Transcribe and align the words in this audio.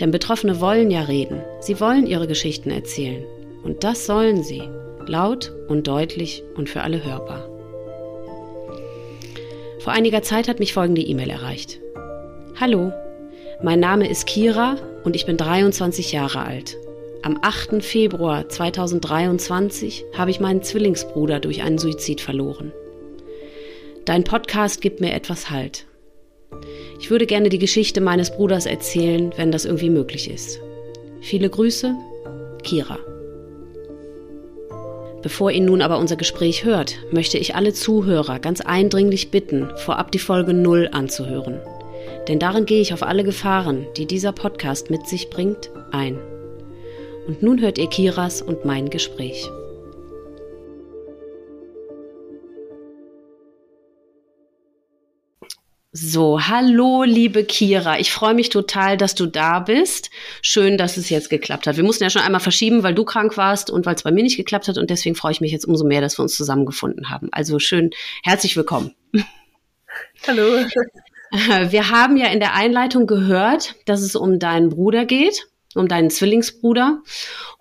Denn 0.00 0.10
Betroffene 0.10 0.60
wollen 0.60 0.90
ja 0.90 1.02
reden. 1.02 1.42
Sie 1.60 1.80
wollen 1.80 2.06
ihre 2.06 2.26
Geschichten 2.26 2.70
erzählen. 2.70 3.24
Und 3.62 3.84
das 3.84 4.06
sollen 4.06 4.42
sie. 4.42 4.62
Laut 5.06 5.52
und 5.68 5.86
deutlich 5.86 6.42
und 6.56 6.68
für 6.68 6.82
alle 6.82 7.04
hörbar. 7.04 7.48
Vor 9.80 9.92
einiger 9.92 10.22
Zeit 10.22 10.46
hat 10.46 10.60
mich 10.60 10.72
folgende 10.72 11.02
E-Mail 11.02 11.30
erreicht. 11.30 11.80
Hallo, 12.60 12.92
mein 13.62 13.80
Name 13.80 14.08
ist 14.08 14.26
Kira 14.26 14.76
und 15.04 15.16
ich 15.16 15.26
bin 15.26 15.36
23 15.36 16.12
Jahre 16.12 16.44
alt. 16.44 16.76
Am 17.22 17.38
8. 17.40 17.82
Februar 17.84 18.48
2023 18.48 20.04
habe 20.12 20.30
ich 20.30 20.40
meinen 20.40 20.62
Zwillingsbruder 20.62 21.40
durch 21.40 21.62
einen 21.62 21.78
Suizid 21.78 22.20
verloren. 22.20 22.72
Dein 24.04 24.24
Podcast 24.24 24.80
gibt 24.80 25.00
mir 25.00 25.12
etwas 25.12 25.50
Halt. 25.50 25.86
Ich 27.02 27.10
würde 27.10 27.26
gerne 27.26 27.48
die 27.48 27.58
Geschichte 27.58 28.00
meines 28.00 28.30
Bruders 28.30 28.64
erzählen, 28.64 29.32
wenn 29.36 29.50
das 29.50 29.64
irgendwie 29.64 29.90
möglich 29.90 30.30
ist. 30.30 30.60
Viele 31.20 31.50
Grüße, 31.50 31.96
Kira. 32.62 32.96
Bevor 35.20 35.50
ihr 35.50 35.62
nun 35.62 35.82
aber 35.82 35.98
unser 35.98 36.14
Gespräch 36.14 36.64
hört, 36.64 36.94
möchte 37.10 37.38
ich 37.38 37.56
alle 37.56 37.72
Zuhörer 37.72 38.38
ganz 38.38 38.60
eindringlich 38.60 39.32
bitten, 39.32 39.68
vorab 39.78 40.12
die 40.12 40.20
Folge 40.20 40.54
0 40.54 40.90
anzuhören. 40.92 41.60
Denn 42.28 42.38
darin 42.38 42.66
gehe 42.66 42.80
ich 42.80 42.94
auf 42.94 43.02
alle 43.02 43.24
Gefahren, 43.24 43.84
die 43.96 44.06
dieser 44.06 44.30
Podcast 44.30 44.88
mit 44.88 45.08
sich 45.08 45.28
bringt, 45.28 45.72
ein. 45.90 46.20
Und 47.26 47.42
nun 47.42 47.60
hört 47.60 47.78
ihr 47.78 47.88
Kiras 47.88 48.42
und 48.42 48.64
mein 48.64 48.90
Gespräch. 48.90 49.50
So, 55.94 56.40
hallo, 56.40 57.02
liebe 57.02 57.44
Kira. 57.44 57.98
Ich 57.98 58.12
freue 58.12 58.32
mich 58.32 58.48
total, 58.48 58.96
dass 58.96 59.14
du 59.14 59.26
da 59.26 59.60
bist. 59.60 60.08
Schön, 60.40 60.78
dass 60.78 60.96
es 60.96 61.10
jetzt 61.10 61.28
geklappt 61.28 61.66
hat. 61.66 61.76
Wir 61.76 61.84
mussten 61.84 62.02
ja 62.02 62.08
schon 62.08 62.22
einmal 62.22 62.40
verschieben, 62.40 62.82
weil 62.82 62.94
du 62.94 63.04
krank 63.04 63.36
warst 63.36 63.70
und 63.70 63.84
weil 63.84 63.96
es 63.96 64.02
bei 64.02 64.10
mir 64.10 64.22
nicht 64.22 64.38
geklappt 64.38 64.68
hat. 64.68 64.78
Und 64.78 64.88
deswegen 64.88 65.16
freue 65.16 65.32
ich 65.32 65.42
mich 65.42 65.52
jetzt 65.52 65.66
umso 65.66 65.84
mehr, 65.84 66.00
dass 66.00 66.18
wir 66.18 66.22
uns 66.22 66.34
zusammengefunden 66.34 67.10
haben. 67.10 67.28
Also 67.30 67.58
schön, 67.58 67.90
herzlich 68.22 68.56
willkommen. 68.56 68.94
Hallo. 70.26 70.64
Wir 71.70 71.90
haben 71.90 72.16
ja 72.16 72.26
in 72.28 72.40
der 72.40 72.54
Einleitung 72.54 73.06
gehört, 73.06 73.74
dass 73.86 74.00
es 74.00 74.16
um 74.16 74.38
deinen 74.38 74.70
Bruder 74.70 75.04
geht 75.06 75.46
um 75.76 75.88
deinen 75.88 76.10
Zwillingsbruder 76.10 77.02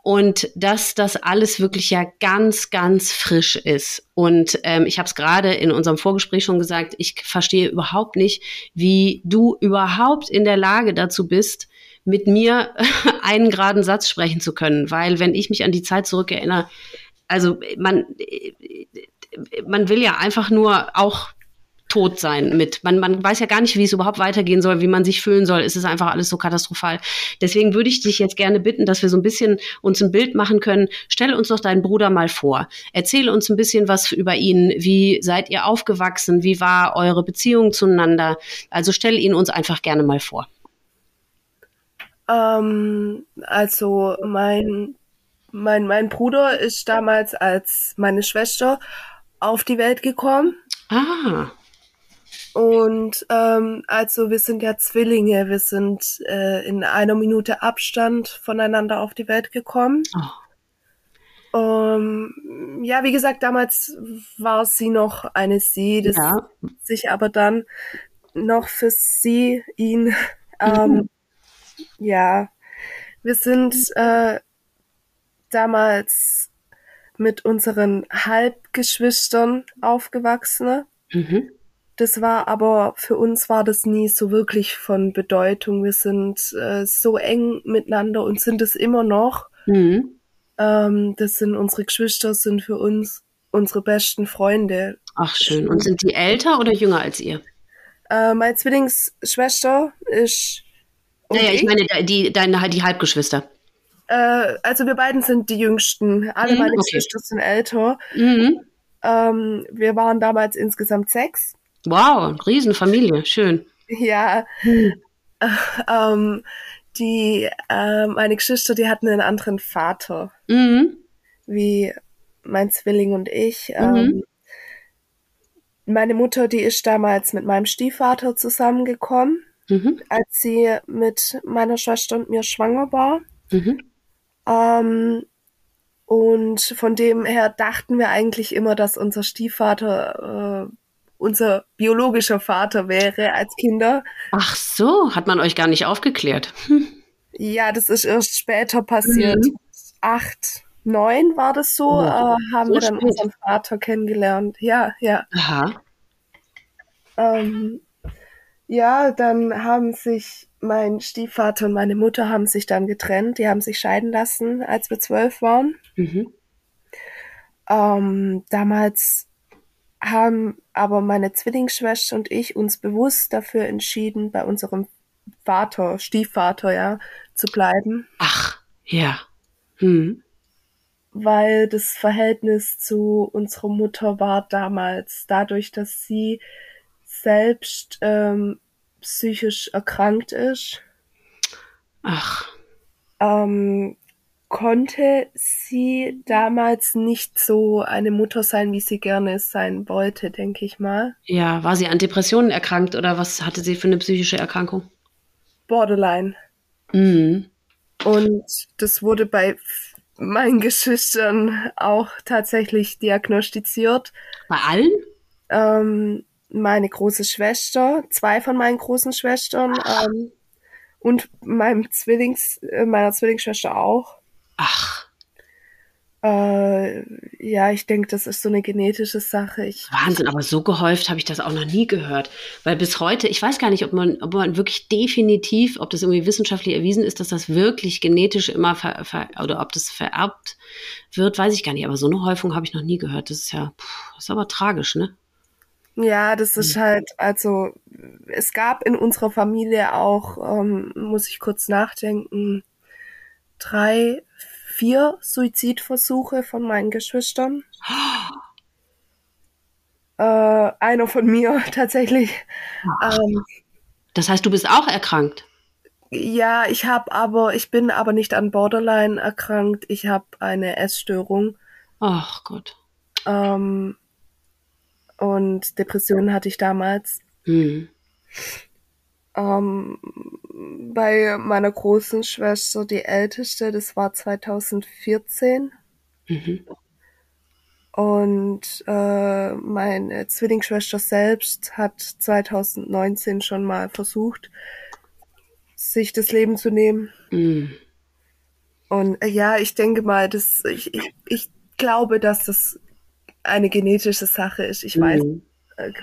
und 0.04 0.50
dass 0.56 0.96
das 0.96 1.16
alles 1.16 1.60
wirklich 1.60 1.90
ja 1.90 2.06
ganz, 2.20 2.70
ganz 2.70 3.12
frisch 3.12 3.56
ist. 3.56 4.08
Und 4.14 4.60
ähm, 4.64 4.86
ich 4.86 4.98
habe 4.98 5.08
es 5.08 5.16
gerade 5.16 5.54
in 5.54 5.72
unserem 5.72 5.98
Vorgespräch 5.98 6.44
schon 6.44 6.60
gesagt, 6.60 6.96
ich 6.98 7.16
verstehe 7.24 7.70
überhaupt 7.70 8.16
nicht, 8.16 8.44
wie 8.74 9.22
du 9.26 9.58
überhaupt 9.60 10.30
in 10.30 10.44
der 10.44 10.58
Lage 10.58 10.94
dazu 10.94 11.28
bist, 11.28 11.68
mit 12.04 12.28
mir 12.28 12.72
einen 13.22 13.50
geraden 13.50 13.84
Satz 13.84 14.10
sprechen 14.10 14.42
zu 14.42 14.54
können. 14.54 14.90
Weil 14.90 15.20
wenn 15.20 15.36
ich 15.36 15.50
mich 15.50 15.64
an 15.64 15.72
die 15.72 15.84
Zeit 15.84 16.08
zurückerinnere, 16.08 16.68
also 17.28 17.60
man, 17.78 18.06
man 19.66 19.88
will 19.88 20.02
ja 20.02 20.18
einfach 20.18 20.50
nur 20.50 20.90
auch 20.96 21.30
tot 21.92 22.22
sein 22.22 22.56
mit. 22.56 22.86
Man, 22.86 23.00
man 23.00 23.22
weiß 23.22 23.40
ja 23.40 23.48
gar 23.48 23.60
nicht, 23.60 23.76
wie 23.76 23.84
es 23.84 23.92
überhaupt 23.92 24.18
weitergehen 24.18 24.62
soll, 24.62 24.80
wie 24.80 24.88
man 24.88 25.04
sich 25.04 25.22
fühlen 25.22 25.46
soll. 25.46 25.60
Es 25.60 25.76
ist 25.76 25.84
einfach 25.84 26.08
alles 26.08 26.30
so 26.30 26.38
katastrophal. 26.38 27.00
Deswegen 27.42 27.74
würde 27.74 27.90
ich 27.90 28.00
dich 28.00 28.18
jetzt 28.18 28.38
gerne 28.38 28.62
bitten, 28.62 28.86
dass 28.86 29.02
wir 29.02 29.10
so 29.10 29.18
ein 29.18 29.22
bisschen 29.22 29.58
uns 29.82 30.02
ein 30.02 30.10
Bild 30.10 30.34
machen 30.34 30.62
können. 30.62 30.88
Stell 31.10 31.34
uns 31.34 31.50
doch 31.50 31.60
deinen 31.60 31.82
Bruder 31.82 32.10
mal 32.10 32.30
vor. 32.30 32.70
Erzähle 32.94 33.34
uns 33.34 33.50
ein 33.50 33.58
bisschen 33.58 33.90
was 33.90 34.14
über 34.14 34.36
ihn. 34.36 34.74
Wie 34.78 35.20
seid 35.22 35.50
ihr 35.50 35.66
aufgewachsen? 35.66 36.44
Wie 36.44 36.62
war 36.62 36.96
eure 36.96 37.26
Beziehung 37.26 37.74
zueinander? 37.74 38.38
Also 38.70 38.94
stell 38.94 39.20
ihn 39.20 39.34
uns 39.34 39.50
einfach 39.50 39.82
gerne 39.82 40.04
mal 40.04 40.22
vor. 40.22 40.48
Ähm, 42.30 43.26
also 43.42 44.16
mein, 44.24 44.96
mein, 45.52 45.88
mein 45.88 46.08
Bruder 46.08 46.58
ist 46.58 46.88
damals 46.88 47.36
als 47.36 47.96
meine 47.98 48.24
Schwester 48.24 48.80
auf 49.42 49.66
die 49.66 49.78
Welt 49.78 50.02
gekommen. 50.02 50.56
Ah. 50.88 51.52
Und 52.54 53.26
ähm, 53.30 53.84
also 53.88 54.30
wir 54.30 54.40
sind 54.40 54.62
ja 54.62 54.78
Zwillinge, 54.78 55.48
wir 55.48 55.60
sind 55.60 56.20
äh, 56.28 56.66
in 56.68 56.84
einer 56.84 57.16
Minute 57.16 57.62
Abstand 57.62 58.28
voneinander 58.28 59.00
auf 59.00 59.14
die 59.14 59.28
Welt 59.28 59.52
gekommen. 59.52 60.04
Oh. 60.16 60.42
Um, 61.54 62.82
ja, 62.82 63.04
wie 63.04 63.12
gesagt, 63.12 63.44
damals 63.44 63.98
war 64.38 64.66
sie 64.66 64.90
noch 64.90 65.26
eine 65.34 65.60
Sie, 65.60 66.02
das 66.02 66.16
ja. 66.16 66.50
sich 66.82 67.10
aber 67.10 67.28
dann 67.28 67.66
noch 68.34 68.70
für 68.70 68.90
sie, 68.90 69.62
ihn, 69.76 70.16
ähm, 70.62 70.92
mhm. 70.92 71.10
ja, 71.98 72.50
wir 73.22 73.36
sind 73.36 73.76
äh, 73.96 74.40
damals 75.50 76.50
mit 77.18 77.44
unseren 77.44 78.06
Halbgeschwistern 78.12 79.66
aufgewachsen. 79.82 80.86
Mhm. 81.12 81.52
Das 82.02 82.20
war 82.20 82.48
aber 82.48 82.96
für 82.98 83.16
uns 83.16 83.48
war 83.48 83.64
das 83.64 83.86
nie 83.86 84.08
so 84.08 84.32
wirklich 84.32 84.76
von 84.76 85.14
Bedeutung. 85.14 85.84
Wir 85.84 85.94
sind 85.94 86.52
äh, 86.60 86.84
so 86.88 87.16
eng 87.16 87.62
miteinander 87.64 88.24
und 88.24 88.42
sind 88.42 88.60
es 88.64 88.76
immer 88.76 89.04
noch. 89.04 89.50
Mhm. 89.68 90.20
Ähm, 90.58 91.14
das 91.18 91.36
sind 91.36 91.56
unsere 91.56 91.86
Geschwister, 91.86 92.34
sind 92.34 92.64
für 92.64 92.78
uns 92.78 93.22
unsere 93.52 93.84
besten 93.84 94.26
Freunde. 94.26 94.98
Ach 95.14 95.36
schön. 95.36 95.70
Und 95.70 95.84
sind 95.84 96.02
die 96.02 96.16
älter 96.16 96.60
oder 96.60 96.74
jünger 96.74 97.02
als 97.02 97.20
ihr? 97.20 97.40
Äh, 98.10 98.34
meine 98.34 98.56
Zwillingsschwester 98.56 99.94
ist. 100.08 100.64
Naja, 101.30 101.52
ich 101.52 101.64
meine 101.64 101.86
die 102.04 102.34
deine 102.34 102.68
die 102.70 102.82
Halbgeschwister. 102.82 103.48
Äh, 104.08 104.56
also 104.64 104.88
wir 104.88 104.96
beiden 104.96 105.22
sind 105.22 105.52
die 105.52 105.60
Jüngsten. 105.60 106.32
Alle 106.32 106.54
mhm, 106.54 106.58
meine 106.58 106.72
okay. 106.72 106.82
Geschwister 106.84 107.20
sind 107.20 107.38
älter. 107.38 108.00
Mhm. 108.16 108.60
Ähm, 109.04 109.68
wir 109.72 109.96
waren 109.96 110.20
damals 110.20 110.56
insgesamt 110.56 111.12
sechs. 111.12 111.54
Wow, 111.86 112.36
Riesenfamilie, 112.46 113.26
schön. 113.26 113.66
Ja. 113.88 114.46
Hm. 114.62 114.94
Ähm, 115.88 116.44
die, 116.98 117.50
äh, 117.70 118.08
meine 118.08 118.36
Geschwister, 118.36 118.76
die 118.76 118.88
hatten 118.88 119.08
einen 119.08 119.22
anderen 119.22 119.60
Vater. 119.60 120.32
Mhm. 120.48 120.98
Wie 121.48 121.94
mein 122.44 122.70
Zwilling 122.70 123.14
und 123.14 123.30
ich. 123.30 123.74
Mhm. 123.78 123.96
Ähm, 123.96 124.24
meine 125.86 126.14
Mutter, 126.14 126.48
die 126.48 126.62
ist 126.62 126.86
damals 126.86 127.34
mit 127.34 127.46
meinem 127.46 127.66
Stiefvater 127.66 128.36
zusammengekommen, 128.36 129.44
mhm. 129.70 130.02
als 130.10 130.28
sie 130.30 130.78
mit 130.86 131.40
meiner 131.44 131.78
Schwester 131.78 132.18
und 132.18 132.30
mir 132.30 132.44
schwanger 132.44 132.92
war. 132.92 133.22
Mhm. 133.52 133.82
Ähm, 134.48 135.24
und 136.06 136.62
von 136.62 136.96
dem 136.96 137.26
her 137.26 137.50
dachten 137.50 137.98
wir 137.98 138.10
eigentlich 138.10 138.54
immer, 138.54 138.76
dass 138.76 138.98
unser 138.98 139.24
Stiefvater 139.24 140.70
äh, 140.70 140.76
unser 141.22 141.66
biologischer 141.78 142.40
Vater 142.40 142.88
wäre 142.88 143.34
als 143.34 143.56
Kinder. 143.56 144.04
Ach 144.32 144.56
so, 144.56 145.14
hat 145.16 145.28
man 145.28 145.40
euch 145.40 145.56
gar 145.56 145.68
nicht 145.68 145.86
aufgeklärt. 145.86 146.54
Hm. 146.66 146.88
Ja, 147.32 147.72
das 147.72 147.90
ist 147.90 148.06
erst 148.06 148.38
später 148.38 148.82
passiert. 148.82 149.46
Mhm. 149.46 149.56
Acht, 150.02 150.64
neun 150.84 151.38
war 151.38 151.54
das 151.54 151.76
so, 151.76 151.90
oh, 151.90 152.02
äh, 152.02 152.38
haben 152.54 152.68
so 152.68 152.74
wir 152.74 152.82
dann 152.82 152.96
spät. 152.96 153.04
unseren 153.04 153.32
Vater 153.32 153.78
kennengelernt. 153.78 154.58
Ja, 154.60 154.94
ja. 155.00 155.26
Aha. 155.36 155.82
Ähm, 157.18 157.82
ja, 158.68 159.12
dann 159.12 159.64
haben 159.64 159.94
sich 159.94 160.50
mein 160.60 161.02
Stiefvater 161.02 161.68
und 161.68 161.74
meine 161.74 161.96
Mutter 161.96 162.30
haben 162.30 162.48
sich 162.48 162.66
dann 162.66 162.88
getrennt. 162.88 163.38
Die 163.38 163.48
haben 163.48 163.62
sich 163.62 163.80
scheiden 163.80 164.12
lassen, 164.12 164.64
als 164.64 164.90
wir 164.90 165.00
zwölf 165.00 165.42
waren. 165.44 165.76
Mhm. 165.96 166.34
Ähm, 167.70 168.44
damals 168.50 169.28
haben 170.02 170.58
aber 170.74 171.02
meine 171.02 171.32
Zwillingsschwester 171.32 172.16
und 172.16 172.32
ich 172.32 172.56
uns 172.56 172.78
bewusst 172.78 173.34
dafür 173.34 173.66
entschieden, 173.66 174.32
bei 174.32 174.44
unserem 174.44 174.88
Vater, 175.46 176.00
Stiefvater, 176.00 176.74
ja, 176.74 177.00
zu 177.36 177.48
bleiben. 177.48 178.08
Ach, 178.18 178.60
ja. 178.84 179.20
Hm. 179.76 180.24
Weil 181.12 181.68
das 181.68 181.92
Verhältnis 181.92 182.80
zu 182.80 183.30
unserer 183.32 183.70
Mutter 183.70 184.20
war 184.20 184.48
damals 184.50 185.26
dadurch, 185.28 185.72
dass 185.72 186.04
sie 186.04 186.40
selbst 187.04 188.00
ähm, 188.02 188.60
psychisch 189.02 189.70
erkrankt 189.74 190.32
ist. 190.32 190.82
Ach. 192.04 192.50
ähm, 193.20 193.98
konnte 194.52 195.28
sie 195.34 196.22
damals 196.26 196.94
nicht 196.94 197.40
so 197.40 197.82
eine 197.82 198.12
Mutter 198.12 198.44
sein, 198.44 198.72
wie 198.74 198.82
sie 198.82 199.00
gerne 199.00 199.40
sein 199.40 199.88
wollte, 199.88 200.30
denke 200.30 200.66
ich 200.66 200.78
mal. 200.78 201.16
Ja, 201.24 201.64
war 201.64 201.78
sie 201.78 201.88
an 201.88 201.98
Depressionen 201.98 202.52
erkrankt 202.52 202.96
oder 202.96 203.18
was 203.18 203.44
hatte 203.44 203.62
sie 203.62 203.76
für 203.76 203.88
eine 203.88 203.98
psychische 203.98 204.38
Erkrankung? 204.38 204.92
Borderline. 205.68 206.36
Mhm. 206.92 207.50
Und 208.04 208.44
das 208.78 209.02
wurde 209.02 209.26
bei 209.26 209.56
meinen 210.18 210.60
Geschwistern 210.60 211.72
auch 211.78 212.10
tatsächlich 212.26 213.00
diagnostiziert. 213.00 214.12
Bei 214.50 214.58
allen? 214.70 214.92
Ähm, 215.50 216.26
meine 216.50 216.90
große 216.90 217.24
Schwester, 217.24 218.04
zwei 218.10 218.42
von 218.42 218.58
meinen 218.58 218.78
großen 218.78 219.14
Schwestern 219.14 219.80
ähm, 220.04 220.34
und 221.00 221.30
meinem 221.42 221.90
Zwillings, 221.90 222.58
äh, 222.58 222.86
meiner 222.86 223.14
Zwillingsschwester 223.14 223.78
auch. 223.78 224.21
Ach. 224.62 225.08
Äh, 226.24 227.02
ja, 227.40 227.72
ich 227.72 227.88
denke, 227.88 228.08
das 228.08 228.28
ist 228.28 228.44
so 228.44 228.50
eine 228.50 228.62
genetische 228.62 229.20
Sache. 229.20 229.66
Ich, 229.66 229.88
Wahnsinn, 229.92 230.28
aber 230.28 230.44
so 230.44 230.62
gehäuft 230.62 231.10
habe 231.10 231.18
ich 231.18 231.26
das 231.26 231.40
auch 231.40 231.52
noch 231.52 231.66
nie 231.66 231.88
gehört. 231.88 232.30
Weil 232.64 232.76
bis 232.76 233.00
heute, 233.00 233.28
ich 233.28 233.42
weiß 233.42 233.58
gar 233.58 233.72
nicht, 233.72 233.84
ob 233.84 233.92
man, 233.92 234.22
ob 234.22 234.36
man 234.36 234.56
wirklich 234.56 234.88
definitiv, 234.88 235.80
ob 235.80 235.90
das 235.90 236.04
irgendwie 236.04 236.28
wissenschaftlich 236.28 236.76
erwiesen 236.76 237.04
ist, 237.04 237.20
dass 237.20 237.30
das 237.30 237.50
wirklich 237.50 238.02
genetisch 238.02 238.50
immer 238.50 238.76
ver, 238.76 239.04
ver, 239.04 239.30
oder 239.42 239.60
ob 239.62 239.72
das 239.72 239.90
vererbt 239.90 240.58
wird, 241.12 241.40
weiß 241.40 241.56
ich 241.56 241.64
gar 241.64 241.74
nicht. 241.74 241.86
Aber 241.86 241.98
so 241.98 242.06
eine 242.06 242.24
Häufung 242.24 242.54
habe 242.54 242.68
ich 242.68 242.74
noch 242.74 242.84
nie 242.84 243.00
gehört. 243.00 243.32
Das 243.32 243.40
ist 243.40 243.52
ja, 243.52 243.74
pff, 243.80 244.12
das 244.16 244.26
ist 244.26 244.30
aber 244.30 244.48
tragisch, 244.48 244.94
ne? 244.94 245.16
Ja, 245.96 246.36
das 246.36 246.56
ist 246.56 246.76
hm. 246.76 246.82
halt, 246.84 247.10
also 247.18 247.74
es 248.28 248.54
gab 248.54 248.84
in 248.84 248.96
unserer 248.96 249.32
Familie 249.32 249.94
auch, 249.96 250.38
ähm, 250.38 250.94
muss 250.96 251.28
ich 251.28 251.40
kurz 251.40 251.68
nachdenken, 251.68 252.64
drei, 253.62 254.24
vier 254.82 255.20
Suizidversuche 255.22 256.42
von 256.42 256.64
meinen 256.64 256.90
Geschwistern. 256.90 257.64
äh, 260.18 260.72
einer 260.80 261.06
von 261.06 261.28
mir 261.28 261.62
tatsächlich. 261.72 262.32
Ähm, 263.04 263.46
das 264.16 264.28
heißt, 264.28 264.44
du 264.44 264.50
bist 264.50 264.68
auch 264.68 264.88
erkrankt? 264.88 265.46
Ja, 266.10 266.66
ich 266.68 266.86
habe 266.86 267.12
aber, 267.12 267.54
ich 267.54 267.70
bin 267.70 267.92
aber 267.92 268.12
nicht 268.12 268.34
an 268.34 268.50
Borderline 268.50 269.22
erkrankt. 269.22 269.86
Ich 269.88 270.08
habe 270.08 270.26
eine 270.40 270.78
Essstörung. 270.78 271.60
Ach 272.00 272.44
Gott. 272.44 272.76
Ähm, 273.28 273.98
und 275.20 275.78
Depressionen 275.78 276.34
hatte 276.34 276.50
ich 276.50 276.58
damals. 276.58 277.20
Hm. 277.44 277.88
Ähm, 279.36 279.98
bei 280.94 281.38
meiner 281.38 281.72
großen 281.72 282.24
Schwester, 282.24 282.86
die 282.86 283.04
älteste, 283.04 283.72
das 283.72 283.96
war 283.96 284.14
2014. 284.14 285.72
Mhm. 286.28 286.66
Und 287.94 288.84
äh, 288.88 289.54
meine 289.54 290.28
Zwillingsschwester 290.28 291.00
selbst 291.00 291.78
hat 291.78 292.00
2019 292.00 293.42
schon 293.42 293.64
mal 293.64 293.90
versucht, 293.90 294.50
sich 295.76 296.14
das 296.14 296.32
Leben 296.32 296.58
zu 296.58 296.70
nehmen. 296.70 297.10
Mhm. 297.32 297.74
Und 298.88 299.22
äh, 299.22 299.28
ja, 299.28 299.58
ich 299.58 299.76
denke 299.76 300.02
mal, 300.02 300.30
dass 300.30 300.64
ich, 300.66 300.94
ich, 300.94 301.14
ich 301.28 301.50
glaube, 301.78 302.20
dass 302.20 302.46
das 302.46 302.80
eine 303.44 303.70
genetische 303.70 304.26
Sache 304.26 304.64
ist. 304.64 304.84
Ich 304.84 304.98
mhm. 304.98 305.02
weiß 305.02 305.24
äh, 305.88 305.94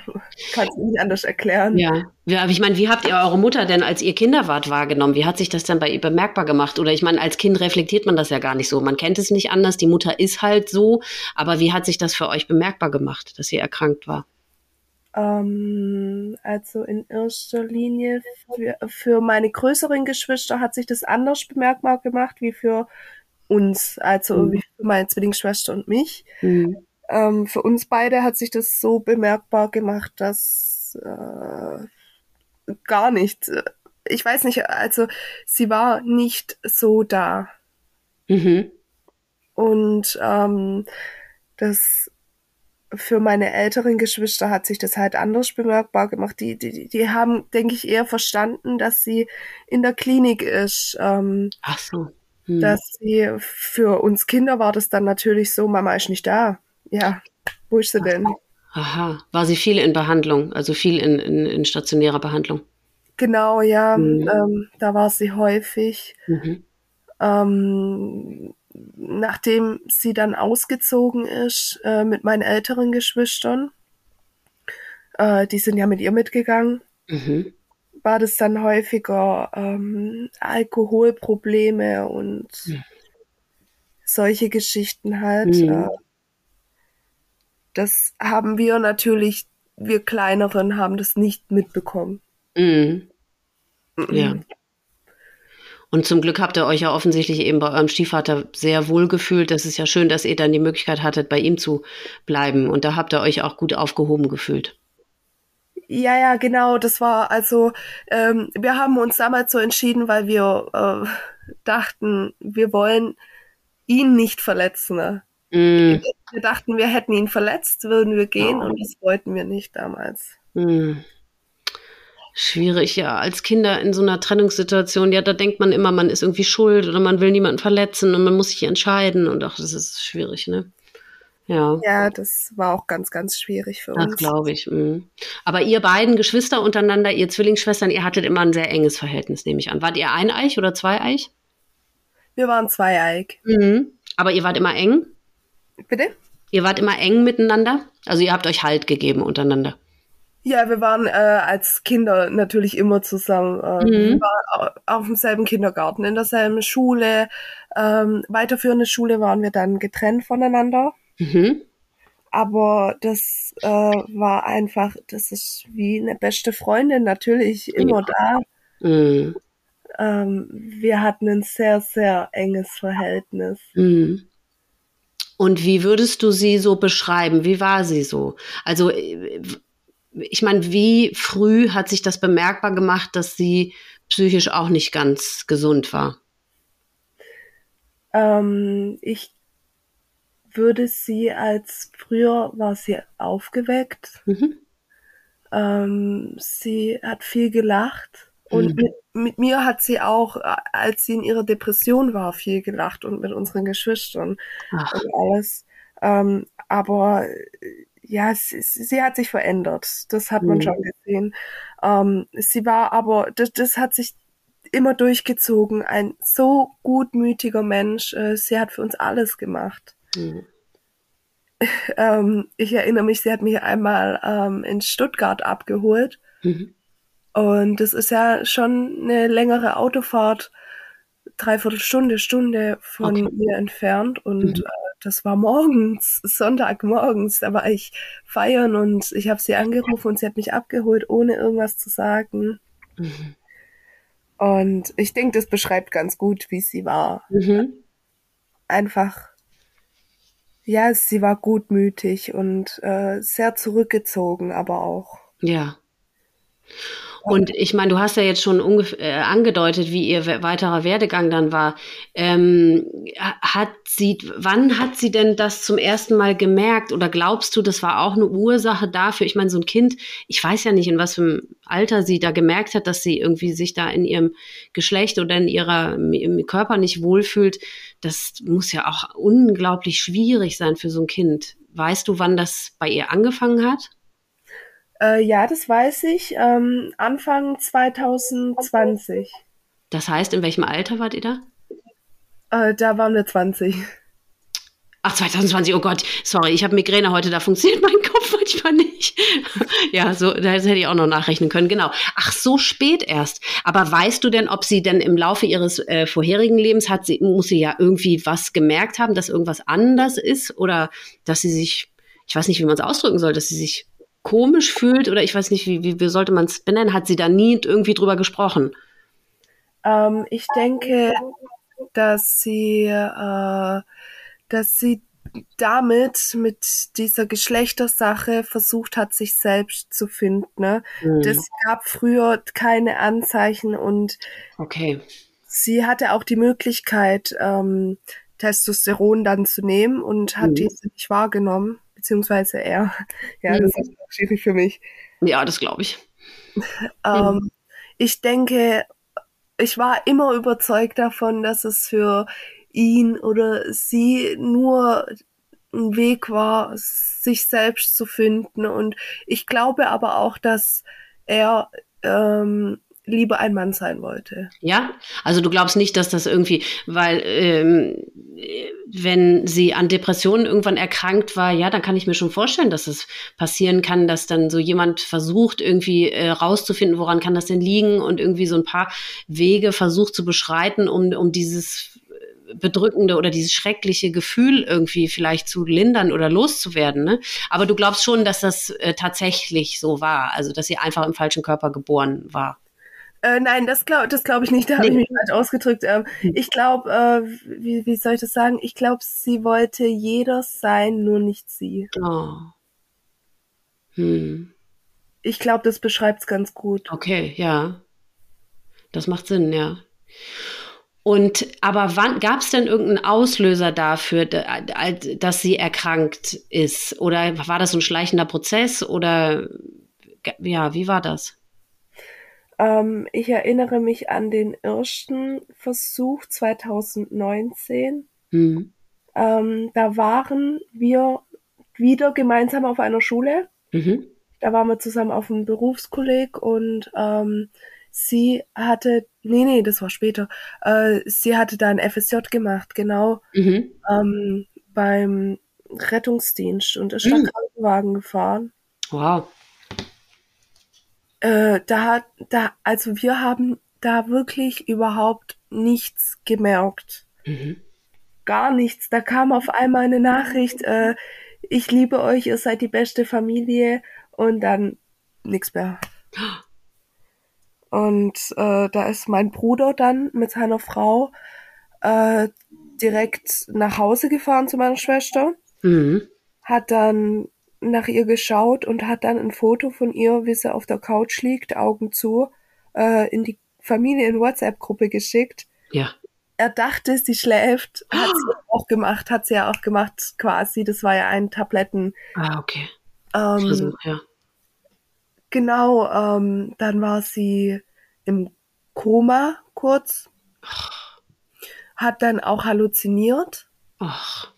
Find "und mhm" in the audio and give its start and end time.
82.08-82.84, 198.50-198.74, 234.26-234.64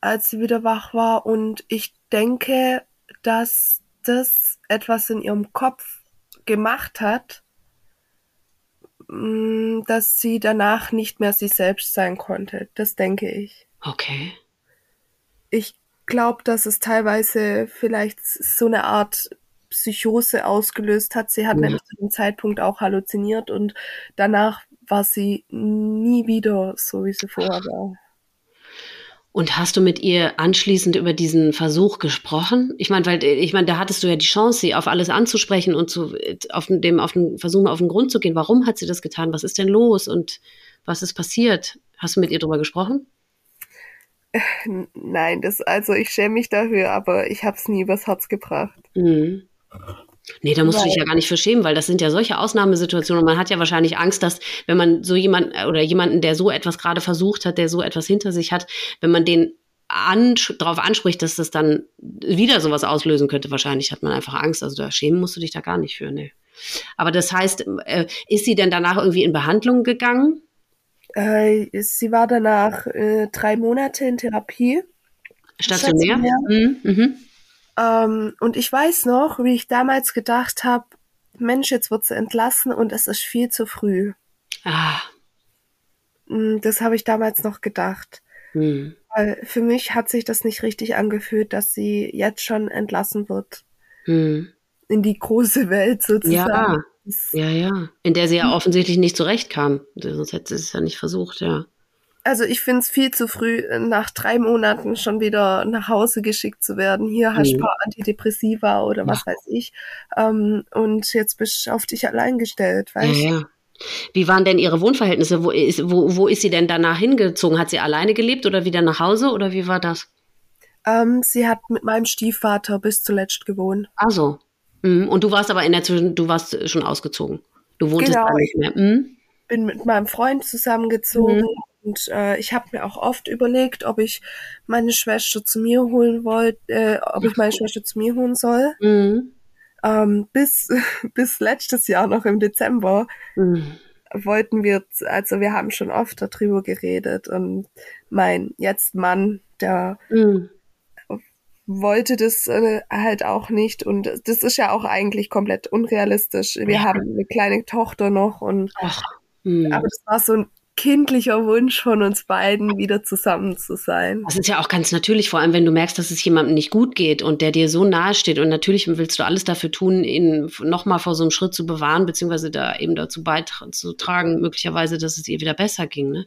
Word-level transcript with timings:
als 0.00 0.30
sie 0.30 0.40
wieder 0.40 0.64
wach 0.64 0.92
war. 0.92 1.24
Und 1.26 1.64
ich 1.68 1.94
denke, 2.14 2.82
dass 3.22 3.82
das 4.04 4.58
etwas 4.68 5.10
in 5.10 5.20
ihrem 5.20 5.52
Kopf 5.52 6.02
gemacht 6.46 7.00
hat, 7.00 7.42
mm, 9.08 9.80
dass 9.86 10.20
sie 10.20 10.38
danach 10.38 10.92
nicht 10.92 11.20
mehr 11.20 11.32
sie 11.32 11.48
selbst 11.48 11.92
sein 11.92 12.16
konnte. 12.16 12.68
Das 12.74 12.94
denke 12.94 13.30
ich. 13.30 13.66
Okay. 13.80 14.32
Ich 15.50 15.74
glaube, 16.06 16.44
dass 16.44 16.66
es 16.66 16.78
teilweise 16.78 17.66
vielleicht 17.66 18.20
so 18.24 18.66
eine 18.66 18.84
Art 18.84 19.30
Psychose 19.70 20.46
ausgelöst 20.46 21.16
hat. 21.16 21.30
Sie 21.30 21.46
hat 21.48 21.56
ja. 21.56 21.62
nämlich 21.62 21.82
zu 21.82 21.96
dem 21.96 22.10
Zeitpunkt 22.10 22.60
auch 22.60 22.80
halluziniert 22.80 23.50
und 23.50 23.74
danach 24.14 24.62
war 24.86 25.02
sie 25.02 25.44
nie 25.48 26.26
wieder 26.26 26.74
so, 26.76 27.04
wie 27.04 27.12
sie 27.12 27.26
vorher 27.26 27.60
war. 27.64 27.98
Und 29.36 29.58
hast 29.58 29.76
du 29.76 29.80
mit 29.80 29.98
ihr 29.98 30.38
anschließend 30.38 30.94
über 30.94 31.12
diesen 31.12 31.52
Versuch 31.52 31.98
gesprochen? 31.98 32.72
Ich 32.78 32.88
meine, 32.88 33.04
weil 33.04 33.24
ich 33.24 33.52
meine, 33.52 33.66
da 33.66 33.78
hattest 33.78 34.00
du 34.00 34.06
ja 34.06 34.14
die 34.14 34.24
Chance, 34.24 34.60
sie 34.60 34.76
auf 34.76 34.86
alles 34.86 35.10
anzusprechen 35.10 35.74
und 35.74 35.90
zu, 35.90 36.14
auf 36.50 36.66
dem 36.68 37.00
auf 37.00 37.14
den 37.14 37.36
Versuchen 37.38 37.66
auf 37.66 37.78
den 37.78 37.88
Grund 37.88 38.12
zu 38.12 38.20
gehen. 38.20 38.36
Warum 38.36 38.64
hat 38.64 38.78
sie 38.78 38.86
das 38.86 39.02
getan? 39.02 39.32
Was 39.32 39.42
ist 39.42 39.58
denn 39.58 39.66
los 39.66 40.06
und 40.06 40.40
was 40.84 41.02
ist 41.02 41.14
passiert? 41.14 41.80
Hast 41.98 42.14
du 42.14 42.20
mit 42.20 42.30
ihr 42.30 42.38
darüber 42.38 42.58
gesprochen? 42.58 43.08
Nein, 44.94 45.40
das 45.40 45.60
also 45.60 45.94
ich 45.94 46.10
schäme 46.10 46.34
mich 46.34 46.48
dafür, 46.48 46.92
aber 46.92 47.28
ich 47.28 47.42
habe 47.42 47.56
es 47.56 47.66
nie 47.66 47.82
übers 47.82 48.06
Herz 48.06 48.28
gebracht. 48.28 48.78
Mhm. 48.94 49.48
Nee, 50.42 50.54
da 50.54 50.64
musst 50.64 50.78
weil, 50.78 50.84
du 50.84 50.90
dich 50.90 50.98
ja 50.98 51.04
gar 51.04 51.14
nicht 51.14 51.28
für 51.28 51.36
schämen, 51.36 51.64
weil 51.64 51.74
das 51.74 51.86
sind 51.86 52.00
ja 52.00 52.10
solche 52.10 52.38
Ausnahmesituationen 52.38 53.22
und 53.22 53.26
man 53.28 53.38
hat 53.38 53.50
ja 53.50 53.58
wahrscheinlich 53.58 53.98
Angst, 53.98 54.22
dass 54.22 54.40
wenn 54.66 54.76
man 54.76 55.04
so 55.04 55.14
jemand 55.14 55.52
oder 55.66 55.82
jemanden, 55.82 56.20
der 56.20 56.34
so 56.34 56.50
etwas 56.50 56.78
gerade 56.78 57.00
versucht 57.00 57.44
hat, 57.44 57.58
der 57.58 57.68
so 57.68 57.82
etwas 57.82 58.06
hinter 58.06 58.32
sich 58.32 58.52
hat, 58.52 58.66
wenn 59.00 59.10
man 59.10 59.24
den 59.24 59.52
an, 59.88 60.34
darauf 60.58 60.78
anspricht, 60.78 61.20
dass 61.20 61.36
das 61.36 61.50
dann 61.50 61.84
wieder 61.98 62.60
sowas 62.60 62.84
auslösen 62.84 63.28
könnte, 63.28 63.50
wahrscheinlich 63.50 63.92
hat 63.92 64.02
man 64.02 64.12
einfach 64.12 64.34
Angst. 64.34 64.62
Also 64.62 64.82
da 64.82 64.90
schämen 64.90 65.20
musst 65.20 65.36
du 65.36 65.40
dich 65.40 65.50
da 65.50 65.60
gar 65.60 65.76
nicht 65.76 65.96
für, 65.96 66.10
nee. 66.10 66.32
Aber 66.96 67.10
das 67.10 67.32
heißt, 67.32 67.66
äh, 67.84 68.06
ist 68.28 68.44
sie 68.44 68.54
denn 68.54 68.70
danach 68.70 68.96
irgendwie 68.96 69.24
in 69.24 69.32
Behandlung 69.32 69.82
gegangen? 69.82 70.42
Äh, 71.14 71.66
sie 71.82 72.12
war 72.12 72.26
danach 72.26 72.86
äh, 72.86 73.28
drei 73.30 73.56
Monate 73.56 74.04
in 74.04 74.16
Therapie. 74.16 74.82
Stationär? 75.60 76.16
Stationär. 76.16 76.36
Mhm. 76.48 76.76
Mhm. 76.82 77.14
Ähm, 77.76 78.34
und 78.40 78.56
ich 78.56 78.70
weiß 78.70 79.06
noch, 79.06 79.38
wie 79.38 79.54
ich 79.54 79.68
damals 79.68 80.14
gedacht 80.14 80.64
habe, 80.64 80.84
Mensch, 81.38 81.70
jetzt 81.70 81.90
wird 81.90 82.04
sie 82.04 82.14
entlassen 82.14 82.72
und 82.72 82.92
es 82.92 83.06
ist 83.06 83.22
viel 83.22 83.48
zu 83.48 83.66
früh. 83.66 84.12
Ah. 84.64 85.00
Mm, 86.26 86.58
das 86.60 86.80
habe 86.80 86.94
ich 86.94 87.04
damals 87.04 87.42
noch 87.42 87.60
gedacht. 87.60 88.22
Hm. 88.52 88.94
Weil 89.14 89.40
für 89.44 89.60
mich 89.60 89.94
hat 89.94 90.08
sich 90.08 90.24
das 90.24 90.44
nicht 90.44 90.62
richtig 90.62 90.94
angefühlt, 90.94 91.52
dass 91.52 91.74
sie 91.74 92.08
jetzt 92.12 92.42
schon 92.42 92.68
entlassen 92.68 93.28
wird. 93.28 93.64
Hm. 94.04 94.52
In 94.88 95.02
die 95.02 95.18
große 95.18 95.68
Welt 95.70 96.02
sozusagen. 96.02 96.84
Ja, 97.32 97.48
ja, 97.48 97.50
ja. 97.50 97.88
In 98.02 98.14
der 98.14 98.28
sie 98.28 98.36
ja 98.36 98.44
hm. 98.44 98.52
offensichtlich 98.52 98.98
nicht 98.98 99.16
zurechtkam. 99.16 99.80
Sonst 99.96 100.32
hätte 100.32 100.56
sie 100.56 100.62
es 100.62 100.72
ja 100.72 100.80
nicht 100.80 100.98
versucht, 100.98 101.40
ja 101.40 101.66
also 102.24 102.44
ich 102.44 102.60
finde 102.60 102.80
es 102.80 102.88
viel 102.88 103.10
zu 103.10 103.28
früh, 103.28 103.62
nach 103.78 104.10
drei 104.10 104.38
Monaten 104.38 104.96
schon 104.96 105.20
wieder 105.20 105.64
nach 105.66 105.88
Hause 105.88 106.22
geschickt 106.22 106.64
zu 106.64 106.76
werden. 106.76 107.06
Hier 107.06 107.36
hast 107.36 107.52
du 107.52 107.56
mhm. 107.56 107.62
ein 107.62 107.66
paar 107.66 107.76
Antidepressiva 107.84 108.82
oder 108.82 109.02
ja. 109.02 109.08
was 109.08 109.26
weiß 109.26 109.46
ich. 109.48 109.72
Ähm, 110.16 110.64
und 110.72 111.12
jetzt 111.12 111.36
bist 111.36 111.66
du 111.66 111.70
auf 111.70 111.86
dich 111.86 112.08
allein 112.08 112.38
gestellt, 112.38 112.94
weißt 112.94 113.20
ja, 113.20 113.30
ja. 113.30 113.42
Wie 114.12 114.28
waren 114.28 114.44
denn 114.44 114.58
Ihre 114.58 114.80
Wohnverhältnisse? 114.80 115.44
Wo 115.44 115.50
ist, 115.50 115.90
wo, 115.90 116.16
wo 116.16 116.28
ist 116.28 116.42
sie 116.42 116.50
denn 116.50 116.68
danach 116.68 116.98
hingezogen? 116.98 117.58
Hat 117.58 117.70
sie 117.70 117.80
alleine 117.80 118.14
gelebt 118.14 118.46
oder 118.46 118.64
wieder 118.64 118.82
nach 118.82 119.00
Hause 119.00 119.30
oder 119.30 119.52
wie 119.52 119.66
war 119.66 119.80
das? 119.80 120.08
Ähm, 120.86 121.22
sie 121.22 121.48
hat 121.48 121.58
mit 121.68 121.82
meinem 121.82 122.04
Stiefvater 122.04 122.78
bis 122.78 123.02
zuletzt 123.02 123.44
gewohnt. 123.46 123.88
Ach 123.96 124.10
so. 124.10 124.38
Mhm. 124.82 125.08
Und 125.08 125.24
du 125.24 125.30
warst 125.30 125.50
aber 125.50 125.64
in 125.64 125.72
der 125.72 125.82
Zwischen, 125.82 126.14
du 126.14 126.28
warst 126.28 126.68
schon 126.68 126.84
ausgezogen. 126.84 127.40
Du 127.78 127.90
wohntest 127.90 128.12
genau. 128.12 128.28
da 128.28 128.34
nicht 128.34 128.56
mehr. 128.56 128.72
Mhm. 128.74 129.16
Bin 129.48 129.66
mit 129.66 129.84
meinem 129.84 130.06
Freund 130.06 130.44
zusammengezogen. 130.44 131.44
Mhm 131.84 131.94
und 131.94 132.08
äh, 132.08 132.38
ich 132.38 132.52
habe 132.52 132.66
mir 132.72 132.84
auch 132.84 132.96
oft 132.96 133.28
überlegt, 133.28 133.84
ob 133.84 133.98
ich 133.98 134.22
meine 134.66 134.92
Schwester 134.92 135.44
zu 135.44 135.60
mir 135.60 135.82
holen 135.82 136.24
wollte, 136.24 136.58
äh, 136.68 136.98
ob 137.02 137.24
ich 137.24 137.36
meine 137.36 137.52
Schwester 137.52 137.84
zu 137.84 137.98
mir 137.98 138.14
holen 138.14 138.34
soll. 138.34 138.74
Mhm. 138.84 139.32
Ähm, 139.82 140.28
bis, 140.32 140.68
bis 141.14 141.40
letztes 141.40 141.88
Jahr 141.88 142.06
noch 142.06 142.24
im 142.24 142.40
Dezember 142.40 143.06
mhm. 143.36 143.76
wollten 144.14 144.64
wir, 144.64 144.82
also 145.04 145.40
wir 145.40 145.52
haben 145.52 145.70
schon 145.70 145.90
oft 145.90 146.22
darüber 146.22 146.62
geredet 146.62 147.28
und 147.28 147.66
mein 148.08 148.54
jetzt 148.56 148.94
Mann, 148.94 149.40
der 149.60 149.98
mhm. 150.08 150.48
wollte 151.66 152.16
das 152.16 152.46
äh, 152.46 152.80
halt 152.90 153.24
auch 153.24 153.50
nicht 153.50 153.82
und 153.82 154.06
das 154.24 154.42
ist 154.42 154.56
ja 154.56 154.70
auch 154.70 154.84
eigentlich 154.84 155.28
komplett 155.28 155.66
unrealistisch. 155.66 156.56
Wir 156.56 156.76
ja. 156.76 156.84
haben 156.84 157.00
eine 157.00 157.26
kleine 157.26 157.64
Tochter 157.66 158.08
noch 158.08 158.40
und 158.40 158.72
Ach. 158.80 159.02
Aber 159.44 159.82
das 159.82 160.02
war 160.06 160.20
so 160.20 160.32
ein 160.32 160.46
kindlicher 160.76 161.44
Wunsch 161.44 161.80
von 161.80 162.02
uns 162.02 162.24
beiden, 162.24 162.76
wieder 162.76 163.02
zusammen 163.02 163.56
zu 163.56 163.76
sein. 163.76 164.22
Das 164.24 164.36
ist 164.36 164.48
ja 164.48 164.60
auch 164.60 164.68
ganz 164.68 164.92
natürlich, 164.92 165.30
vor 165.30 165.40
allem 165.40 165.52
wenn 165.52 165.64
du 165.64 165.70
merkst, 165.70 165.98
dass 165.98 166.10
es 166.10 166.22
jemandem 166.24 166.54
nicht 166.54 166.70
gut 166.70 166.94
geht 166.94 167.22
und 167.22 167.42
der 167.42 167.52
dir 167.52 167.68
so 167.68 167.84
nahe 167.84 168.14
steht. 168.14 168.38
Und 168.38 168.48
natürlich 168.48 168.88
willst 168.88 169.18
du 169.18 169.24
alles 169.24 169.44
dafür 169.44 169.70
tun, 169.70 170.04
ihn 170.04 170.50
nochmal 170.60 170.98
vor 170.98 171.14
so 171.14 171.22
einem 171.22 171.30
Schritt 171.30 171.54
zu 171.54 171.66
bewahren, 171.66 172.06
beziehungsweise 172.06 172.50
da 172.50 172.76
eben 172.76 172.96
dazu 172.96 173.22
beizutragen, 173.22 174.40
möglicherweise, 174.40 174.98
dass 174.98 175.16
es 175.16 175.28
ihr 175.28 175.40
wieder 175.40 175.54
besser 175.54 175.86
ging. 175.86 176.10
Ne? 176.10 176.26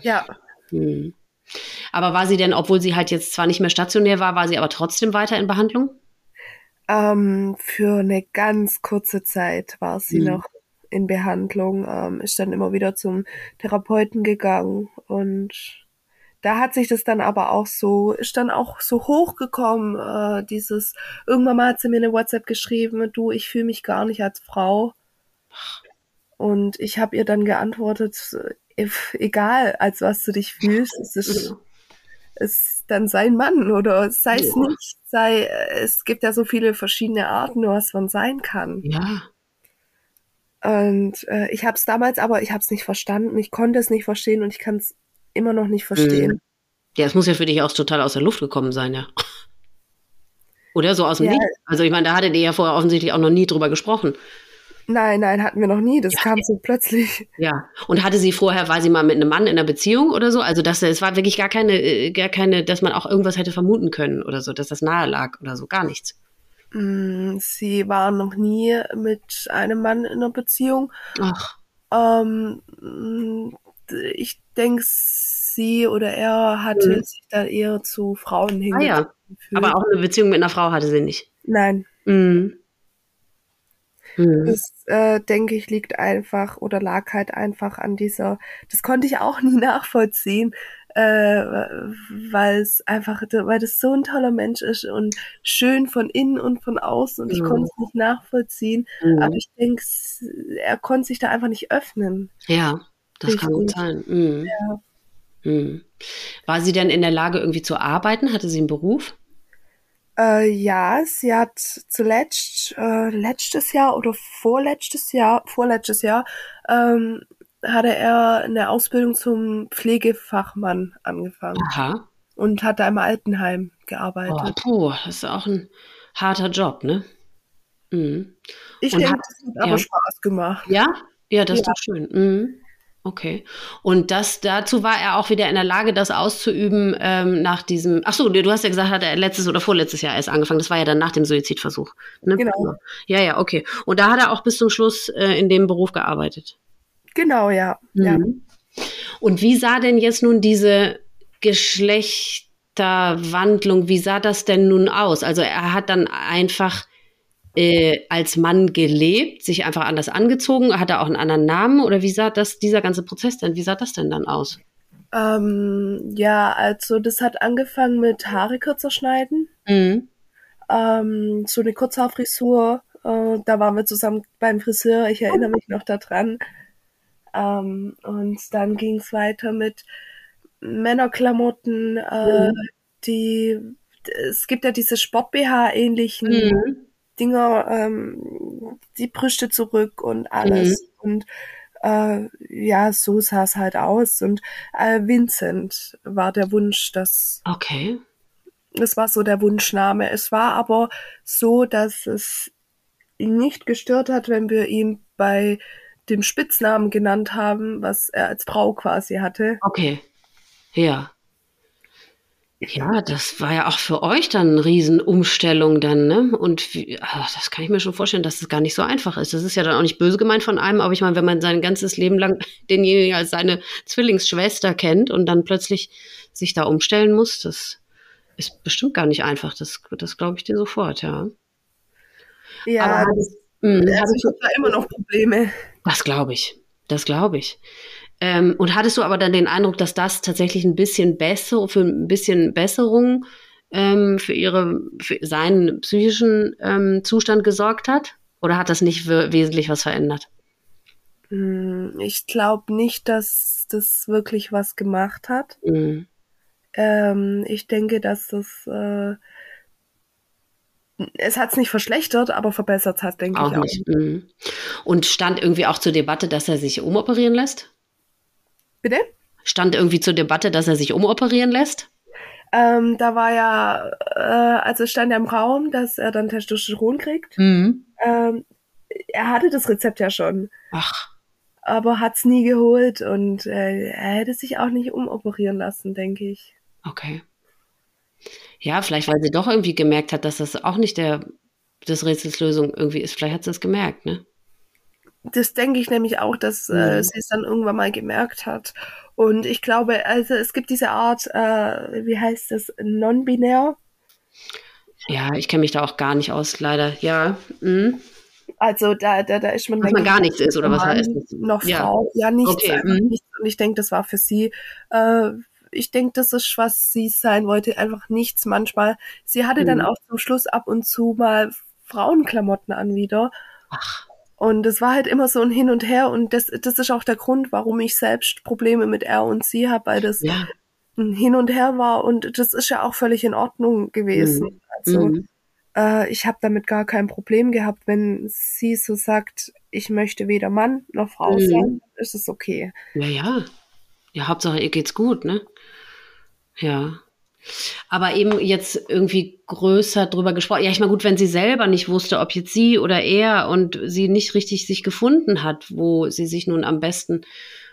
Ja. 0.00 0.26
Hm. 0.70 1.14
Aber 1.90 2.12
war 2.12 2.26
sie 2.26 2.36
denn, 2.36 2.54
obwohl 2.54 2.80
sie 2.80 2.94
halt 2.94 3.10
jetzt 3.10 3.32
zwar 3.32 3.48
nicht 3.48 3.60
mehr 3.60 3.70
stationär 3.70 4.20
war, 4.20 4.36
war 4.36 4.46
sie 4.46 4.58
aber 4.58 4.68
trotzdem 4.68 5.12
weiter 5.12 5.36
in 5.36 5.48
Behandlung? 5.48 5.90
Ähm, 6.88 7.56
für 7.58 7.98
eine 7.98 8.22
ganz 8.32 8.82
kurze 8.82 9.24
Zeit 9.24 9.76
war 9.80 9.98
sie 9.98 10.18
hm. 10.18 10.26
noch 10.26 10.44
in 10.90 11.06
Behandlung, 11.06 11.86
ähm, 11.88 12.20
ist 12.20 12.38
dann 12.38 12.52
immer 12.52 12.72
wieder 12.72 12.94
zum 12.94 13.24
Therapeuten 13.58 14.22
gegangen 14.22 14.88
und 15.06 15.86
da 16.42 16.58
hat 16.58 16.72
sich 16.74 16.88
das 16.88 17.04
dann 17.04 17.20
aber 17.20 17.52
auch 17.52 17.66
so, 17.66 18.12
ist 18.12 18.36
dann 18.36 18.50
auch 18.50 18.80
so 18.80 19.06
hochgekommen, 19.06 19.96
äh, 19.96 20.44
dieses, 20.44 20.94
irgendwann 21.26 21.56
mal 21.56 21.68
hat 21.70 21.80
sie 21.80 21.88
mir 21.88 21.98
eine 21.98 22.12
WhatsApp 22.12 22.46
geschrieben, 22.46 23.10
du, 23.12 23.30
ich 23.30 23.48
fühle 23.48 23.64
mich 23.64 23.82
gar 23.82 24.04
nicht 24.04 24.22
als 24.22 24.40
Frau. 24.40 24.94
Und 26.38 26.80
ich 26.80 26.98
habe 26.98 27.16
ihr 27.16 27.26
dann 27.26 27.44
geantwortet, 27.44 28.16
egal 29.12 29.76
als 29.78 30.00
was 30.00 30.22
du 30.22 30.32
dich 30.32 30.54
fühlst, 30.54 30.98
es 30.98 31.16
ist, 31.16 31.54
ist 32.36 32.84
dann 32.86 33.08
sein 33.08 33.36
Mann 33.36 33.70
oder 33.70 34.10
sei 34.10 34.36
es 34.36 34.54
ja. 34.54 34.62
nicht, 34.62 34.96
sei, 35.04 35.44
es 35.82 36.04
gibt 36.04 36.22
ja 36.22 36.32
so 36.32 36.46
viele 36.46 36.72
verschiedene 36.72 37.28
Arten, 37.28 37.66
was 37.66 37.92
man 37.92 38.08
sein 38.08 38.40
kann. 38.40 38.80
Ja. 38.82 39.22
Und 40.62 41.26
äh, 41.28 41.50
ich 41.52 41.64
habe 41.64 41.76
es 41.76 41.84
damals, 41.84 42.18
aber 42.18 42.42
ich 42.42 42.50
habe 42.50 42.60
es 42.60 42.70
nicht 42.70 42.84
verstanden. 42.84 43.38
Ich 43.38 43.50
konnte 43.50 43.78
es 43.78 43.90
nicht 43.90 44.04
verstehen 44.04 44.42
und 44.42 44.52
ich 44.52 44.58
kann 44.58 44.76
es 44.76 44.94
immer 45.32 45.52
noch 45.52 45.68
nicht 45.68 45.86
verstehen. 45.86 46.32
Mhm. 46.32 46.40
Ja, 46.96 47.06
es 47.06 47.14
muss 47.14 47.26
ja 47.26 47.34
für 47.34 47.46
dich 47.46 47.62
auch 47.62 47.72
total 47.72 48.00
aus 48.00 48.14
der 48.14 48.22
Luft 48.22 48.40
gekommen 48.40 48.72
sein, 48.72 48.94
ja. 48.94 49.06
Oder 50.74 50.94
so 50.94 51.06
aus 51.06 51.18
dem 51.18 51.26
ja. 51.26 51.32
Nichts. 51.32 51.56
Also 51.64 51.82
ich 51.82 51.90
meine, 51.90 52.08
da 52.08 52.16
hattet 52.16 52.34
ihr 52.34 52.40
ja 52.40 52.52
vorher 52.52 52.76
offensichtlich 52.76 53.12
auch 53.12 53.18
noch 53.18 53.30
nie 53.30 53.46
drüber 53.46 53.68
gesprochen. 53.68 54.14
Nein, 54.86 55.20
nein, 55.20 55.42
hatten 55.42 55.60
wir 55.60 55.68
noch 55.68 55.80
nie. 55.80 56.00
Das 56.00 56.14
ja. 56.14 56.20
kam 56.20 56.38
so 56.42 56.58
plötzlich. 56.60 57.28
Ja. 57.38 57.68
Und 57.86 58.02
hatte 58.02 58.18
sie 58.18 58.32
vorher, 58.32 58.68
war 58.68 58.80
sie 58.80 58.90
mal 58.90 59.04
mit 59.04 59.16
einem 59.16 59.28
Mann 59.28 59.46
in 59.46 59.56
einer 59.56 59.64
Beziehung 59.64 60.10
oder 60.10 60.32
so? 60.32 60.40
Also 60.40 60.62
das, 60.62 60.82
es 60.82 61.00
war 61.00 61.16
wirklich 61.16 61.36
gar 61.36 61.48
keine, 61.48 61.80
äh, 61.80 62.10
gar 62.10 62.28
keine, 62.28 62.64
dass 62.64 62.82
man 62.82 62.92
auch 62.92 63.06
irgendwas 63.06 63.38
hätte 63.38 63.52
vermuten 63.52 63.90
können 63.90 64.22
oder 64.22 64.40
so, 64.40 64.52
dass 64.52 64.68
das 64.68 64.82
nahe 64.82 65.08
lag 65.08 65.40
oder 65.40 65.56
so, 65.56 65.66
gar 65.66 65.84
nichts. 65.84 66.19
Mm, 66.72 67.38
sie 67.38 67.88
war 67.88 68.10
noch 68.10 68.34
nie 68.34 68.80
mit 68.94 69.48
einem 69.50 69.82
Mann 69.82 70.04
in 70.04 70.12
einer 70.12 70.30
Beziehung. 70.30 70.92
Ach. 71.20 71.58
Ähm, 71.92 72.62
ich 74.14 74.40
denke, 74.56 74.82
sie 74.84 75.86
oder 75.86 76.12
er 76.12 76.62
hatte 76.62 76.88
mhm. 76.88 77.02
sich 77.02 77.22
da 77.28 77.44
eher 77.44 77.82
zu 77.82 78.14
Frauen 78.14 78.60
hingezogen. 78.60 78.90
Ah, 78.90 79.14
ja. 79.52 79.58
Aber 79.58 79.76
auch 79.76 79.84
eine 79.90 80.00
Beziehung 80.00 80.28
mit 80.28 80.36
einer 80.36 80.48
Frau 80.48 80.70
hatte 80.70 80.86
sie 80.86 81.00
nicht. 81.00 81.32
Nein. 81.42 81.86
Mhm. 82.04 82.60
Mhm. 84.16 84.46
Das, 84.46 84.72
äh, 84.86 85.20
denke 85.20 85.54
ich, 85.54 85.70
liegt 85.70 85.98
einfach 85.98 86.58
oder 86.58 86.80
lag 86.80 87.12
halt 87.12 87.32
einfach 87.32 87.78
an 87.78 87.96
dieser, 87.96 88.38
das 88.70 88.82
konnte 88.82 89.06
ich 89.06 89.18
auch 89.18 89.40
nie 89.42 89.56
nachvollziehen, 89.56 90.54
äh, 90.94 91.44
weil 92.30 92.60
es 92.60 92.80
einfach, 92.86 93.22
weil 93.30 93.58
das 93.58 93.80
so 93.80 93.92
ein 93.92 94.02
toller 94.02 94.30
Mensch 94.30 94.62
ist 94.62 94.84
und 94.84 95.14
schön 95.42 95.86
von 95.86 96.10
innen 96.10 96.38
und 96.38 96.62
von 96.62 96.78
außen 96.78 97.24
und 97.24 97.30
ich 97.30 97.40
mhm. 97.40 97.46
konnte 97.46 97.64
es 97.64 97.78
nicht 97.78 97.94
nachvollziehen, 97.94 98.86
mhm. 99.02 99.18
aber 99.20 99.34
ich 99.34 99.48
denke, 99.58 99.82
er 100.62 100.76
konnte 100.76 101.06
sich 101.06 101.18
da 101.18 101.28
einfach 101.28 101.48
nicht 101.48 101.70
öffnen. 101.70 102.30
Ja. 102.46 102.80
Das 103.18 103.32
Richtig. 103.32 103.40
kann 103.40 103.52
gut 103.52 103.70
sein. 103.70 104.04
Mhm. 104.06 104.46
Ja. 104.46 104.80
Mhm. 105.42 105.84
War 106.46 106.60
sie 106.60 106.72
denn 106.72 106.90
in 106.90 107.02
der 107.02 107.10
Lage, 107.10 107.38
irgendwie 107.38 107.62
zu 107.62 107.76
arbeiten? 107.76 108.32
Hatte 108.32 108.48
sie 108.48 108.58
einen 108.58 108.66
Beruf? 108.66 109.14
Äh, 110.18 110.50
ja, 110.50 111.02
sie 111.06 111.32
hat 111.32 111.58
zuletzt, 111.58 112.74
äh, 112.76 113.10
letztes 113.10 113.72
Jahr 113.72 113.96
oder 113.96 114.12
vorletztes 114.14 115.12
Jahr, 115.12 115.42
vorletztes 115.46 116.02
Jahr, 116.02 116.24
ähm, 116.68 117.22
hatte 117.64 117.94
er 117.94 118.42
eine 118.44 118.70
Ausbildung 118.70 119.14
zum 119.14 119.68
Pflegefachmann 119.70 120.94
angefangen. 121.02 121.62
Aha. 121.72 122.08
Und 122.34 122.62
hat 122.62 122.80
da 122.80 122.88
im 122.88 122.98
Altenheim 122.98 123.72
gearbeitet. 123.86 124.62
Oh, 124.64 124.92
das 125.04 125.16
ist 125.16 125.24
auch 125.24 125.46
ein 125.46 125.68
harter 126.14 126.48
Job, 126.48 126.84
ne? 126.84 127.04
Mhm. 127.90 128.34
Ich 128.80 128.92
denke, 128.92 129.04
das 129.04 129.12
hat 129.12 129.62
aber 129.62 129.72
ja. 129.72 129.78
Spaß 129.78 130.20
gemacht. 130.22 130.66
Ja? 130.68 130.86
Ja, 131.28 131.44
das 131.44 131.58
ja. 131.58 131.60
ist 131.60 131.68
doch 131.68 131.76
schön. 131.76 132.08
Mhm. 132.10 132.60
Okay. 133.02 133.44
Und 133.82 134.10
das 134.10 134.40
dazu 134.40 134.82
war 134.82 135.00
er 135.00 135.16
auch 135.16 135.30
wieder 135.30 135.48
in 135.48 135.54
der 135.54 135.64
Lage, 135.64 135.94
das 135.94 136.10
auszuüben 136.10 136.94
ähm, 137.00 137.40
nach 137.40 137.62
diesem. 137.62 138.02
Ach 138.04 138.12
so, 138.12 138.28
du 138.28 138.50
hast 138.50 138.62
ja 138.62 138.68
gesagt, 138.68 138.90
hat 138.90 139.02
er 139.02 139.16
letztes 139.16 139.48
oder 139.48 139.60
vorletztes 139.60 140.02
Jahr 140.02 140.14
erst 140.14 140.28
angefangen. 140.28 140.58
Das 140.58 140.68
war 140.68 140.76
ja 140.76 140.84
dann 140.84 140.98
nach 140.98 141.12
dem 141.12 141.24
Suizidversuch. 141.24 141.94
Ne? 142.20 142.36
Genau. 142.36 142.74
Ja, 143.06 143.20
ja, 143.20 143.38
okay. 143.38 143.66
Und 143.86 144.00
da 144.00 144.10
hat 144.10 144.20
er 144.20 144.32
auch 144.32 144.42
bis 144.42 144.58
zum 144.58 144.68
Schluss 144.68 145.08
äh, 145.08 145.38
in 145.38 145.48
dem 145.48 145.66
Beruf 145.66 145.92
gearbeitet. 145.92 146.58
Genau, 147.14 147.50
ja. 147.50 147.78
Mhm. 147.94 148.04
ja. 148.04 148.18
Und 149.20 149.42
wie 149.42 149.56
sah 149.56 149.80
denn 149.80 149.98
jetzt 149.98 150.22
nun 150.22 150.40
diese 150.40 151.00
Geschlechterwandlung? 151.40 153.88
Wie 153.88 153.98
sah 153.98 154.20
das 154.20 154.44
denn 154.44 154.68
nun 154.68 154.88
aus? 154.88 155.22
Also 155.22 155.42
er 155.42 155.72
hat 155.72 155.90
dann 155.90 156.08
einfach 156.08 156.86
äh, 157.56 158.00
als 158.08 158.36
Mann 158.36 158.72
gelebt, 158.72 159.44
sich 159.44 159.64
einfach 159.64 159.84
anders 159.84 160.08
angezogen? 160.08 160.78
Hat 160.78 160.90
er 160.90 161.00
auch 161.00 161.06
einen 161.06 161.16
anderen 161.16 161.44
Namen 161.44 161.82
oder 161.82 162.02
wie 162.02 162.10
sah 162.10 162.30
das, 162.30 162.58
dieser 162.58 162.80
ganze 162.80 163.04
Prozess 163.04 163.38
denn, 163.38 163.54
wie 163.54 163.62
sah 163.62 163.74
das 163.74 163.92
denn 163.92 164.10
dann 164.10 164.26
aus? 164.26 164.60
Ähm, 165.12 166.14
ja, 166.16 166.52
also 166.52 167.00
das 167.00 167.20
hat 167.20 167.42
angefangen 167.42 167.98
mit 167.98 168.28
Haare 168.28 168.58
kürzer 168.58 168.90
schneiden. 168.90 169.48
Mhm. 169.66 170.08
Ähm, 170.70 171.44
so 171.46 171.62
eine 171.62 171.72
Kurzhaarfrisur. 171.72 172.82
Äh, 173.02 173.38
da 173.44 173.58
waren 173.58 173.76
wir 173.76 173.86
zusammen 173.86 174.22
beim 174.38 174.60
Friseur, 174.60 175.08
ich 175.08 175.22
erinnere 175.22 175.50
mich 175.50 175.66
noch 175.68 175.82
daran. 175.82 176.38
Ähm, 177.34 177.96
und 178.02 178.38
dann 178.52 178.76
ging 178.76 178.96
es 178.96 179.12
weiter 179.12 179.52
mit 179.52 179.84
Männerklamotten, 180.60 181.96
äh, 181.96 182.48
mhm. 182.48 182.68
die 183.06 183.76
es 184.28 184.46
gibt 184.46 184.64
ja 184.64 184.72
diese 184.72 184.96
Sport-BH-ähnlichen 184.96 186.28
mhm. 186.28 186.76
Dinger, 187.18 187.66
ähm, 187.68 188.78
die 188.98 189.08
Brüste 189.08 189.48
zurück 189.48 190.02
und 190.02 190.32
alles. 190.32 190.80
Mhm. 190.80 190.86
Und 190.98 191.26
äh, 191.82 192.28
ja, 192.48 192.92
so 192.92 193.20
sah 193.20 193.44
es 193.44 193.56
halt 193.56 193.76
aus. 193.76 194.22
Und 194.22 194.40
äh, 194.78 195.00
Vincent 195.02 195.98
war 196.02 196.32
der 196.32 196.50
Wunsch, 196.52 196.92
dass. 196.92 197.42
Okay. 197.44 197.98
Das 198.72 198.96
war 198.96 199.08
so 199.08 199.22
der 199.22 199.40
Wunschname. 199.40 200.10
Es 200.10 200.30
war 200.30 200.52
aber 200.54 200.88
so, 201.24 201.64
dass 201.64 202.06
es 202.06 202.52
ihn 203.18 203.36
nicht 203.36 203.66
gestört 203.66 204.08
hat, 204.08 204.28
wenn 204.28 204.48
wir 204.48 204.66
ihn 204.68 205.04
bei 205.16 205.58
dem 206.10 206.22
Spitznamen 206.22 206.90
genannt 206.90 207.34
haben, 207.34 207.82
was 207.82 208.08
er 208.08 208.28
als 208.28 208.44
Frau 208.44 208.72
quasi 208.72 209.16
hatte. 209.16 209.58
Okay. 209.62 210.00
Ja. 210.74 211.10
Ja, 212.62 213.00
das 213.00 213.40
war 213.40 213.54
ja 213.54 213.68
auch 213.68 213.78
für 213.78 214.02
euch 214.02 214.28
dann 214.28 214.50
eine 214.50 214.64
Riesenumstellung 214.66 215.80
dann, 215.80 216.06
ne? 216.06 216.36
Und 216.36 216.74
wie, 216.74 216.98
ach, 217.00 217.32
das 217.34 217.50
kann 217.50 217.64
ich 217.64 217.70
mir 217.70 217.80
schon 217.80 217.94
vorstellen, 217.94 218.22
dass 218.22 218.40
das 218.40 218.50
gar 218.50 218.60
nicht 218.60 218.74
so 218.74 218.82
einfach 218.82 219.16
ist. 219.16 219.32
Das 219.32 219.44
ist 219.44 219.54
ja 219.54 219.62
dann 219.62 219.76
auch 219.76 219.82
nicht 219.82 219.96
böse 219.96 220.18
gemeint 220.18 220.42
von 220.42 220.58
einem, 220.58 220.82
aber 220.82 220.92
ich 220.92 221.00
meine, 221.00 221.16
wenn 221.16 221.24
man 221.24 221.40
sein 221.40 221.62
ganzes 221.62 221.96
Leben 221.96 222.18
lang 222.18 222.38
denjenigen 222.68 223.14
als 223.14 223.30
seine 223.30 223.62
Zwillingsschwester 223.86 224.74
kennt 224.74 225.10
und 225.10 225.24
dann 225.24 225.44
plötzlich 225.44 225.90
sich 226.34 226.52
da 226.52 226.64
umstellen 226.64 227.12
muss, 227.12 227.40
das 227.40 227.78
ist 228.36 228.62
bestimmt 228.62 228.92
gar 228.92 229.06
nicht 229.06 229.24
einfach. 229.24 229.54
Das, 229.54 229.80
das 229.92 230.18
glaube 230.18 230.36
ich 230.36 230.44
dir 230.44 230.56
sofort, 230.58 231.00
ja. 231.00 231.28
Ja, 232.66 232.84
aber, 232.84 233.14
das, 233.16 233.36
mh, 233.62 234.00
also 234.00 234.14
ich 234.14 234.24
habe 234.26 234.36
da 234.38 234.48
immer 234.58 234.68
noch 234.68 234.86
Probleme. 234.86 235.50
Das 235.84 236.04
glaube 236.04 236.32
ich. 236.32 236.56
Das 236.88 237.04
glaube 237.04 237.38
ich. 237.38 237.58
Ähm, 238.20 238.54
und 238.58 238.74
hattest 238.74 238.98
du 238.98 239.02
aber 239.02 239.16
dann 239.16 239.32
den 239.32 239.46
Eindruck, 239.46 239.78
dass 239.78 239.94
das 239.94 240.20
tatsächlich 240.20 240.64
ein 240.64 240.74
bisschen 240.74 241.16
besser, 241.16 241.68
für 241.68 241.80
ein 241.80 242.06
bisschen 242.06 242.52
Besserung 242.52 243.24
ähm, 243.70 244.18
für 244.18 244.32
ihre, 244.32 244.80
für 245.00 245.18
seinen 245.22 245.80
psychischen 245.80 246.54
ähm, 246.60 247.02
Zustand 247.04 247.44
gesorgt 247.44 247.88
hat? 247.88 248.16
Oder 248.42 248.56
hat 248.56 248.68
das 248.68 248.80
nicht 248.80 249.06
wesentlich 249.06 249.68
was 249.68 249.82
verändert? 249.82 250.28
Hm, 251.28 251.98
ich 252.00 252.26
glaube 252.26 252.74
nicht, 252.74 253.08
dass 253.08 253.66
das 253.70 254.08
wirklich 254.08 254.52
was 254.52 254.76
gemacht 254.76 255.28
hat. 255.28 255.58
Mhm. 255.62 256.06
Ähm, 256.74 257.44
ich 257.46 257.66
denke, 257.66 258.00
dass 258.00 258.28
das 258.28 258.66
äh, 258.66 259.16
es 261.14 261.36
hat 261.36 261.52
es 261.52 261.56
nicht 261.56 261.70
verschlechtert, 261.70 262.30
aber 262.30 262.52
verbessert 262.52 263.02
hat, 263.02 263.20
denke 263.20 263.40
auch 263.40 263.52
ich 263.52 263.58
auch. 263.58 263.62
Nicht. 263.62 263.88
Mhm. 263.88 264.28
Und 264.84 265.06
stand 265.06 265.42
irgendwie 265.42 265.66
auch 265.66 265.78
zur 265.78 265.92
Debatte, 265.92 266.28
dass 266.28 266.48
er 266.48 266.58
sich 266.58 266.80
umoperieren 266.80 267.34
lässt? 267.34 267.72
Bitte? 268.82 268.96
Stand 269.44 269.74
irgendwie 269.74 270.00
zur 270.00 270.14
Debatte, 270.14 270.50
dass 270.50 270.68
er 270.68 270.76
sich 270.76 270.92
umoperieren 270.92 271.50
lässt? 271.50 271.90
Ähm, 272.52 272.98
da 272.98 273.14
war 273.14 273.32
ja, 273.32 273.90
äh, 274.16 274.60
also 274.62 274.86
stand 274.86 275.12
ja 275.12 275.16
im 275.16 275.26
Raum, 275.26 275.70
dass 275.70 275.98
er 275.98 276.10
dann 276.10 276.28
Testosteron 276.28 276.98
kriegt. 276.98 277.38
Mhm. 277.38 277.86
Ähm, 278.04 278.44
er 279.08 279.30
hatte 279.30 279.50
das 279.50 279.68
Rezept 279.68 280.00
ja 280.00 280.10
schon. 280.10 280.50
Ach. 280.72 281.10
Aber 281.62 282.00
hat 282.00 282.16
es 282.16 282.24
nie 282.24 282.44
geholt 282.44 283.02
und 283.02 283.46
äh, 283.46 283.90
er 283.90 284.14
hätte 284.14 284.34
sich 284.34 284.58
auch 284.58 284.70
nicht 284.70 284.92
umoperieren 284.92 285.58
lassen, 285.58 285.94
denke 285.94 286.28
ich. 286.28 286.54
Okay. 286.84 287.22
Ja, 288.60 288.82
vielleicht, 288.82 289.08
weil 289.08 289.22
sie 289.22 289.30
doch 289.30 289.48
irgendwie 289.48 289.74
gemerkt 289.74 290.12
hat, 290.12 290.24
dass 290.24 290.36
das 290.36 290.62
auch 290.62 290.76
nicht 290.76 290.98
der, 290.98 291.20
des 291.88 292.04
Rätsels 292.04 292.40
Lösung 292.40 292.72
irgendwie 292.74 293.00
ist. 293.00 293.14
Vielleicht 293.14 293.34
hat 293.34 293.44
sie 293.44 293.50
es 293.50 293.60
gemerkt, 293.60 294.06
ne? 294.06 294.24
das 295.22 295.54
denke 295.54 295.80
ich 295.80 295.90
nämlich 295.90 296.18
auch, 296.18 296.36
dass 296.36 296.68
äh, 296.68 296.96
mhm. 296.96 297.02
sie 297.02 297.18
es 297.18 297.28
dann 297.28 297.44
irgendwann 297.44 297.76
mal 297.76 297.92
gemerkt 297.92 298.46
hat. 298.46 298.72
Und 299.14 299.44
ich 299.44 299.60
glaube, 299.60 300.06
also 300.06 300.34
es 300.34 300.52
gibt 300.52 300.70
diese 300.70 300.90
Art, 300.90 301.26
äh, 301.26 302.06
wie 302.06 302.18
heißt 302.18 302.50
das, 302.50 302.72
non-binär. 302.82 303.76
Ja, 305.08 305.34
ich 305.34 305.48
kenne 305.48 305.60
mich 305.60 305.72
da 305.72 305.82
auch 305.82 305.96
gar 305.96 306.14
nicht 306.14 306.32
aus, 306.32 306.60
leider. 306.60 306.94
Ja. 307.00 307.36
Mhm. 307.60 308.00
Also 308.58 308.94
da, 308.94 309.22
da, 309.22 309.38
da 309.38 309.50
ist 309.50 309.68
man. 309.68 309.80
Dass 309.80 309.92
man 309.92 310.04
gar 310.04 310.20
nichts 310.20 310.40
ist, 310.40 310.56
oder 310.56 310.70
was 310.70 310.84
heißt 310.84 311.10
das? 311.14 311.32
Noch 311.32 311.64
ja. 311.64 311.78
Frau. 311.78 312.10
Ja, 312.14 312.30
nichts. 312.30 312.52
Okay. 312.52 312.80
Mhm. 312.82 313.08
nichts. 313.08 313.26
Und 313.38 313.46
ich 313.46 313.56
denke, 313.56 313.74
das 313.74 313.90
war 313.90 314.04
für 314.04 314.18
sie. 314.18 314.52
Äh, 314.90 315.30
ich 315.70 315.90
denke, 315.90 316.12
das 316.14 316.32
ist, 316.32 316.56
was 316.56 316.92
sie 316.92 317.08
sein 317.08 317.46
wollte, 317.46 317.78
einfach 317.78 318.08
nichts 318.08 318.46
manchmal. 318.46 318.96
Sie 319.24 319.46
hatte 319.46 319.64
dann 319.64 319.78
mhm. 319.78 319.84
auch 319.84 319.96
zum 320.08 320.18
Schluss 320.18 320.46
ab 320.46 320.66
und 320.66 320.86
zu 320.86 321.14
mal 321.18 321.52
Frauenklamotten 321.84 322.72
an 322.72 322.94
wieder. 322.94 323.30
Ach. 323.70 324.06
Und 324.36 324.64
es 324.64 324.80
war 324.80 324.94
halt 324.94 325.06
immer 325.06 325.28
so 325.28 325.42
ein 325.42 325.50
Hin 325.50 325.68
und 325.68 325.86
Her 325.86 326.08
und 326.08 326.32
das, 326.32 326.46
das 326.46 326.78
ist 326.78 326.90
auch 326.90 327.04
der 327.04 327.16
Grund, 327.16 327.52
warum 327.52 327.78
ich 327.80 327.96
selbst 327.96 328.42
Probleme 328.42 328.86
mit 328.86 329.02
er 329.02 329.24
und 329.24 329.44
sie 329.44 329.68
habe, 329.68 329.86
weil 329.86 330.00
das 330.00 330.22
ja. 330.22 330.46
ein 330.96 331.12
Hin 331.12 331.34
und 331.34 331.50
Her 331.50 331.76
war 331.76 332.04
und 332.04 332.38
das 332.38 332.54
ist 332.54 332.70
ja 332.70 332.82
auch 332.82 332.94
völlig 332.94 333.22
in 333.24 333.34
Ordnung 333.34 333.92
gewesen. 333.92 334.46
Mhm. 334.46 334.60
Also 334.78 335.06
mhm. 335.08 335.26
Äh, 335.76 336.10
ich 336.10 336.26
habe 336.26 336.38
damit 336.40 336.66
gar 336.66 336.84
kein 336.84 337.06
Problem 337.06 337.52
gehabt, 337.52 337.86
wenn 337.86 338.26
sie 338.28 338.76
so 338.76 338.94
sagt, 338.94 339.52
ich 339.70 339.90
möchte 339.90 340.28
weder 340.28 340.50
Mann 340.50 340.84
noch 340.92 341.10
Frau 341.10 341.34
mhm. 341.34 341.48
sein, 341.48 341.80
ist 341.96 342.14
es 342.14 342.28
okay. 342.28 342.72
Ja, 342.94 343.06
ja. 343.06 343.44
Ja, 344.12 344.28
Hauptsache 344.28 344.60
ihr 344.60 344.70
geht's 344.70 344.94
gut, 344.94 345.24
ne? 345.24 345.42
Ja. 346.58 347.00
Aber 347.88 348.14
eben 348.14 348.38
jetzt 348.38 348.78
irgendwie 348.88 349.40
größer 349.46 350.06
drüber 350.06 350.32
gesprochen. 350.32 350.62
Ja, 350.62 350.70
ich 350.70 350.80
meine, 350.80 350.90
gut, 350.90 351.04
wenn 351.04 351.16
sie 351.16 351.26
selber 351.26 351.66
nicht 351.66 351.88
wusste, 351.88 352.18
ob 352.18 352.32
jetzt 352.32 352.52
sie 352.52 352.78
oder 352.78 353.02
er 353.02 353.48
und 353.48 353.80
sie 353.84 354.08
nicht 354.08 354.34
richtig 354.34 354.66
sich 354.66 354.82
gefunden 354.82 355.42
hat, 355.42 355.66
wo 355.70 356.10
sie 356.10 356.26
sich 356.26 356.46
nun 356.46 356.64
am 356.64 356.80
besten 356.80 357.22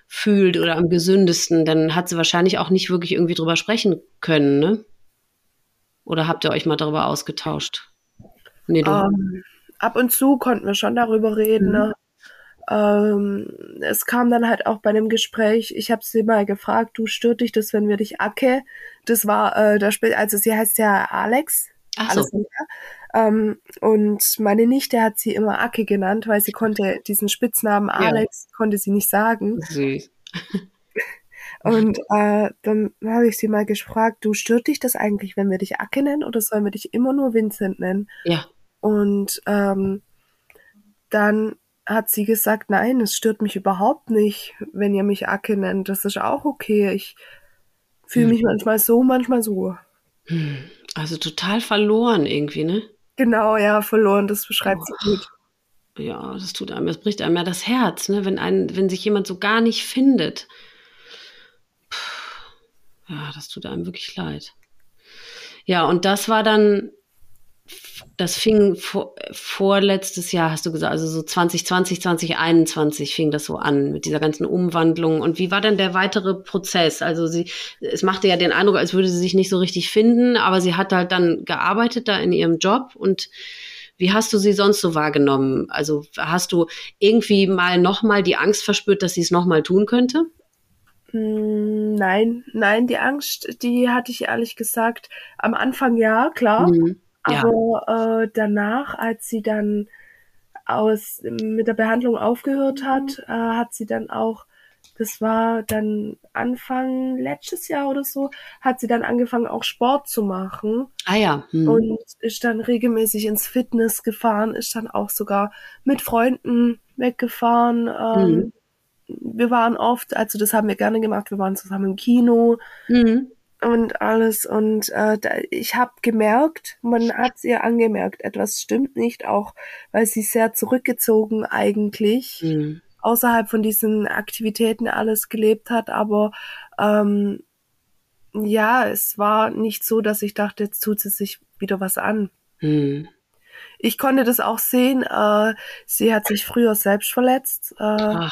fühlt 0.07 0.57
oder 0.57 0.77
am 0.77 0.89
gesündesten, 0.89 1.65
dann 1.65 1.95
hat 1.95 2.07
sie 2.07 2.15
wahrscheinlich 2.15 2.59
auch 2.59 2.69
nicht 2.69 2.89
wirklich 2.89 3.11
irgendwie 3.11 3.33
drüber 3.33 3.57
sprechen 3.57 4.01
können, 4.21 4.59
ne? 4.59 4.85
Oder 6.05 6.29
habt 6.29 6.45
ihr 6.45 6.51
euch 6.51 6.65
mal 6.65 6.77
darüber 6.77 7.07
ausgetauscht? 7.07 7.89
Nee, 8.67 8.83
du. 8.83 8.91
Um, 8.91 9.03
ähm, 9.03 9.43
ab 9.79 9.97
und 9.97 10.13
zu 10.13 10.37
konnten 10.37 10.65
wir 10.65 10.75
schon 10.75 10.95
darüber 10.95 11.35
reden, 11.35 11.67
mhm. 11.67 11.73
ne? 11.73 11.93
Ähm, 12.69 13.47
es 13.81 14.05
kam 14.05 14.29
dann 14.29 14.47
halt 14.47 14.65
auch 14.65 14.79
bei 14.79 14.89
einem 14.89 15.09
Gespräch, 15.09 15.73
ich 15.75 15.91
habe 15.91 16.01
sie 16.03 16.23
mal 16.23 16.45
gefragt, 16.45 16.91
du 16.97 17.05
stört 17.05 17.41
dich 17.41 17.51
das, 17.51 17.73
wenn 17.73 17.87
wir 17.87 17.97
dich 17.97 18.19
Acke? 18.19 18.63
Das 19.05 19.25
war 19.25 19.55
äh, 19.57 19.79
das 19.79 19.93
Spiel, 19.93 20.13
also 20.13 20.37
sie 20.37 20.53
heißt 20.53 20.77
ja 20.77 21.05
Alex. 21.05 21.69
Ach 21.97 22.13
so. 22.13 22.45
Ähm, 23.13 23.59
und 23.81 24.23
meine 24.39 24.67
Nichte 24.67 25.01
hat 25.01 25.17
sie 25.17 25.33
immer 25.33 25.59
Acke 25.61 25.85
genannt, 25.85 26.27
weil 26.27 26.41
sie 26.41 26.51
konnte 26.51 26.99
diesen 27.07 27.29
Spitznamen 27.29 27.89
Alex, 27.89 28.47
ja. 28.49 28.57
konnte 28.57 28.77
sie 28.77 28.91
nicht 28.91 29.09
sagen. 29.09 29.59
Süß. 29.61 30.11
Und 31.63 31.97
äh, 32.09 32.49
dann 32.61 32.91
habe 33.03 33.27
ich 33.27 33.37
sie 33.37 33.47
mal 33.47 33.65
gefragt, 33.65 34.17
du 34.21 34.33
stört 34.33 34.67
dich 34.67 34.79
das 34.79 34.95
eigentlich, 34.95 35.35
wenn 35.37 35.49
wir 35.49 35.57
dich 35.57 35.79
Acke 35.79 36.03
nennen 36.03 36.23
oder 36.23 36.39
sollen 36.39 36.63
wir 36.63 36.71
dich 36.71 36.93
immer 36.93 37.13
nur 37.13 37.33
Vincent 37.33 37.79
nennen? 37.79 38.09
Ja. 38.25 38.45
Und 38.79 39.41
ähm, 39.47 40.03
dann 41.09 41.55
hat 41.87 42.09
sie 42.09 42.25
gesagt, 42.25 42.69
nein, 42.69 42.99
es 42.99 43.15
stört 43.15 43.41
mich 43.41 43.55
überhaupt 43.55 44.09
nicht, 44.09 44.53
wenn 44.73 44.93
ihr 44.93 45.03
mich 45.03 45.27
Acke 45.27 45.55
nennt. 45.55 45.87
Das 45.87 46.03
ist 46.03 46.17
auch 46.17 46.43
okay. 46.43 46.91
Ich 46.93 47.15
fühle 48.05 48.25
hm. 48.25 48.31
mich 48.33 48.43
manchmal 48.43 48.77
so, 48.77 49.03
manchmal 49.03 49.41
so. 49.41 49.75
Hm. 50.25 50.57
Also 50.95 51.17
total 51.17 51.61
verloren 51.61 52.25
irgendwie, 52.25 52.65
ne? 52.65 52.83
Genau, 53.15 53.55
ja, 53.55 53.81
verloren, 53.81 54.27
das 54.27 54.45
beschreibt 54.45 54.81
oh. 54.81 54.85
sie 54.85 55.09
gut. 55.09 55.29
Ja, 55.97 56.33
das 56.33 56.53
tut 56.53 56.71
einem, 56.71 56.85
das 56.85 56.99
bricht 56.99 57.21
einem 57.21 57.37
ja 57.37 57.43
das 57.43 57.65
Herz, 57.67 58.09
ne? 58.09 58.25
Wenn 58.25 58.37
ein, 58.37 58.75
wenn 58.75 58.89
sich 58.89 59.03
jemand 59.03 59.25
so 59.25 59.39
gar 59.39 59.61
nicht 59.61 59.85
findet. 59.85 60.47
Puh. 61.89 63.13
Ja, 63.13 63.31
das 63.33 63.47
tut 63.47 63.65
einem 63.65 63.85
wirklich 63.85 64.15
leid. 64.17 64.53
Ja, 65.63 65.85
und 65.85 66.03
das 66.03 66.27
war 66.27 66.43
dann 66.43 66.91
das 68.17 68.35
fing 68.35 68.75
vor, 68.75 69.15
vorletztes 69.31 70.31
Jahr, 70.31 70.51
hast 70.51 70.65
du 70.65 70.71
gesagt, 70.71 70.91
also 70.91 71.07
so 71.07 71.21
2020, 71.21 72.01
2021 72.01 73.13
fing 73.13 73.31
das 73.31 73.45
so 73.45 73.57
an 73.57 73.91
mit 73.91 74.05
dieser 74.05 74.19
ganzen 74.19 74.45
Umwandlung. 74.45 75.21
Und 75.21 75.37
wie 75.39 75.51
war 75.51 75.61
denn 75.61 75.77
der 75.77 75.93
weitere 75.93 76.35
Prozess? 76.35 77.01
Also 77.01 77.27
sie, 77.27 77.49
es 77.79 78.03
machte 78.03 78.27
ja 78.27 78.37
den 78.37 78.51
Eindruck, 78.51 78.77
als 78.77 78.93
würde 78.93 79.07
sie 79.07 79.19
sich 79.19 79.33
nicht 79.33 79.49
so 79.49 79.59
richtig 79.59 79.89
finden, 79.89 80.37
aber 80.37 80.61
sie 80.61 80.75
hat 80.75 80.93
halt 80.93 81.11
dann 81.11 81.45
gearbeitet 81.45 82.07
da 82.07 82.17
in 82.19 82.31
ihrem 82.31 82.57
Job 82.57 82.95
und 82.95 83.29
wie 83.97 84.11
hast 84.13 84.31
du 84.31 84.37
sie 84.37 84.53
sonst 84.53 84.81
so 84.81 84.93
wahrgenommen? 84.93 85.67
Also 85.69 86.05
hast 86.17 86.51
du 86.51 86.67
irgendwie 86.99 87.47
mal 87.47 87.79
nochmal 87.79 88.21
die 88.21 88.35
Angst 88.35 88.63
verspürt, 88.63 89.01
dass 89.01 89.15
sie 89.15 89.21
es 89.21 89.31
nochmal 89.31 89.63
tun 89.63 89.87
könnte? 89.87 90.25
Hm, 91.11 91.95
nein, 91.95 92.43
nein, 92.53 92.85
die 92.85 92.97
Angst, 92.97 93.63
die 93.63 93.89
hatte 93.89 94.11
ich 94.11 94.25
ehrlich 94.25 94.55
gesagt 94.55 95.09
am 95.37 95.53
Anfang 95.53 95.97
ja, 95.97 96.29
klar. 96.33 96.69
Mhm. 96.69 97.01
Aber 97.27 97.83
ja. 97.87 98.21
äh, 98.21 98.29
danach, 98.33 98.95
als 98.95 99.27
sie 99.27 99.41
dann 99.41 99.87
aus 100.65 101.21
mit 101.23 101.67
der 101.67 101.73
Behandlung 101.73 102.17
aufgehört 102.17 102.83
hat, 102.83 103.19
äh, 103.27 103.31
hat 103.31 103.73
sie 103.73 103.85
dann 103.85 104.09
auch, 104.09 104.45
das 104.97 105.21
war 105.21 105.63
dann 105.63 106.17
Anfang 106.33 107.17
letztes 107.17 107.67
Jahr 107.67 107.89
oder 107.89 108.03
so, 108.03 108.29
hat 108.61 108.79
sie 108.79 108.87
dann 108.87 109.03
angefangen 109.03 109.47
auch 109.47 109.63
Sport 109.63 110.07
zu 110.07 110.23
machen. 110.23 110.87
Ah 111.05 111.15
ja. 111.15 111.47
Hm. 111.51 111.67
Und 111.67 111.99
ist 112.19 112.43
dann 112.43 112.59
regelmäßig 112.59 113.25
ins 113.25 113.47
Fitness 113.47 114.03
gefahren, 114.03 114.55
ist 114.55 114.75
dann 114.75 114.87
auch 114.87 115.09
sogar 115.09 115.51
mit 115.83 116.01
Freunden 116.01 116.79
weggefahren. 116.97 117.87
Ähm, 117.87 118.25
hm. 118.25 118.53
Wir 119.07 119.49
waren 119.49 119.77
oft, 119.77 120.17
also 120.17 120.37
das 120.37 120.53
haben 120.53 120.67
wir 120.67 120.75
gerne 120.75 120.99
gemacht, 120.99 121.31
wir 121.31 121.37
waren 121.37 121.55
zusammen 121.55 121.91
im 121.91 121.95
Kino. 121.95 122.57
Mhm 122.89 123.31
und 123.61 124.01
alles. 124.01 124.45
Und 124.45 124.89
äh, 124.89 125.17
da, 125.17 125.29
ich 125.49 125.75
habe 125.75 125.93
gemerkt, 126.01 126.77
man 126.81 127.11
hat 127.11 127.33
es 127.35 127.43
ihr 127.43 127.63
angemerkt, 127.63 128.21
etwas 128.21 128.61
stimmt 128.61 128.95
nicht, 128.95 129.25
auch 129.25 129.53
weil 129.91 130.05
sie 130.05 130.21
sehr 130.21 130.53
zurückgezogen 130.53 131.45
eigentlich 131.45 132.41
mhm. 132.43 132.81
außerhalb 133.01 133.49
von 133.49 133.63
diesen 133.63 134.07
Aktivitäten 134.07 134.87
alles 134.87 135.29
gelebt 135.29 135.69
hat. 135.69 135.89
Aber 135.89 136.31
ähm, 136.79 137.43
ja, 138.33 138.87
es 138.87 139.17
war 139.17 139.49
nicht 139.49 139.83
so, 139.83 140.01
dass 140.01 140.21
ich 140.21 140.33
dachte, 140.33 140.65
jetzt 140.65 140.81
tut 140.81 140.99
sie 140.99 141.09
sich 141.09 141.39
wieder 141.59 141.79
was 141.79 141.97
an. 141.97 142.29
Mhm. 142.61 143.07
Ich 143.79 143.97
konnte 143.97 144.23
das 144.23 144.39
auch 144.39 144.59
sehen. 144.59 145.03
Äh, 145.03 145.55
sie 145.85 146.13
hat 146.13 146.27
sich 146.27 146.45
früher 146.45 146.75
selbst 146.75 147.11
verletzt. 147.11 147.73
Äh, 147.79 147.83
Ach. 147.83 148.31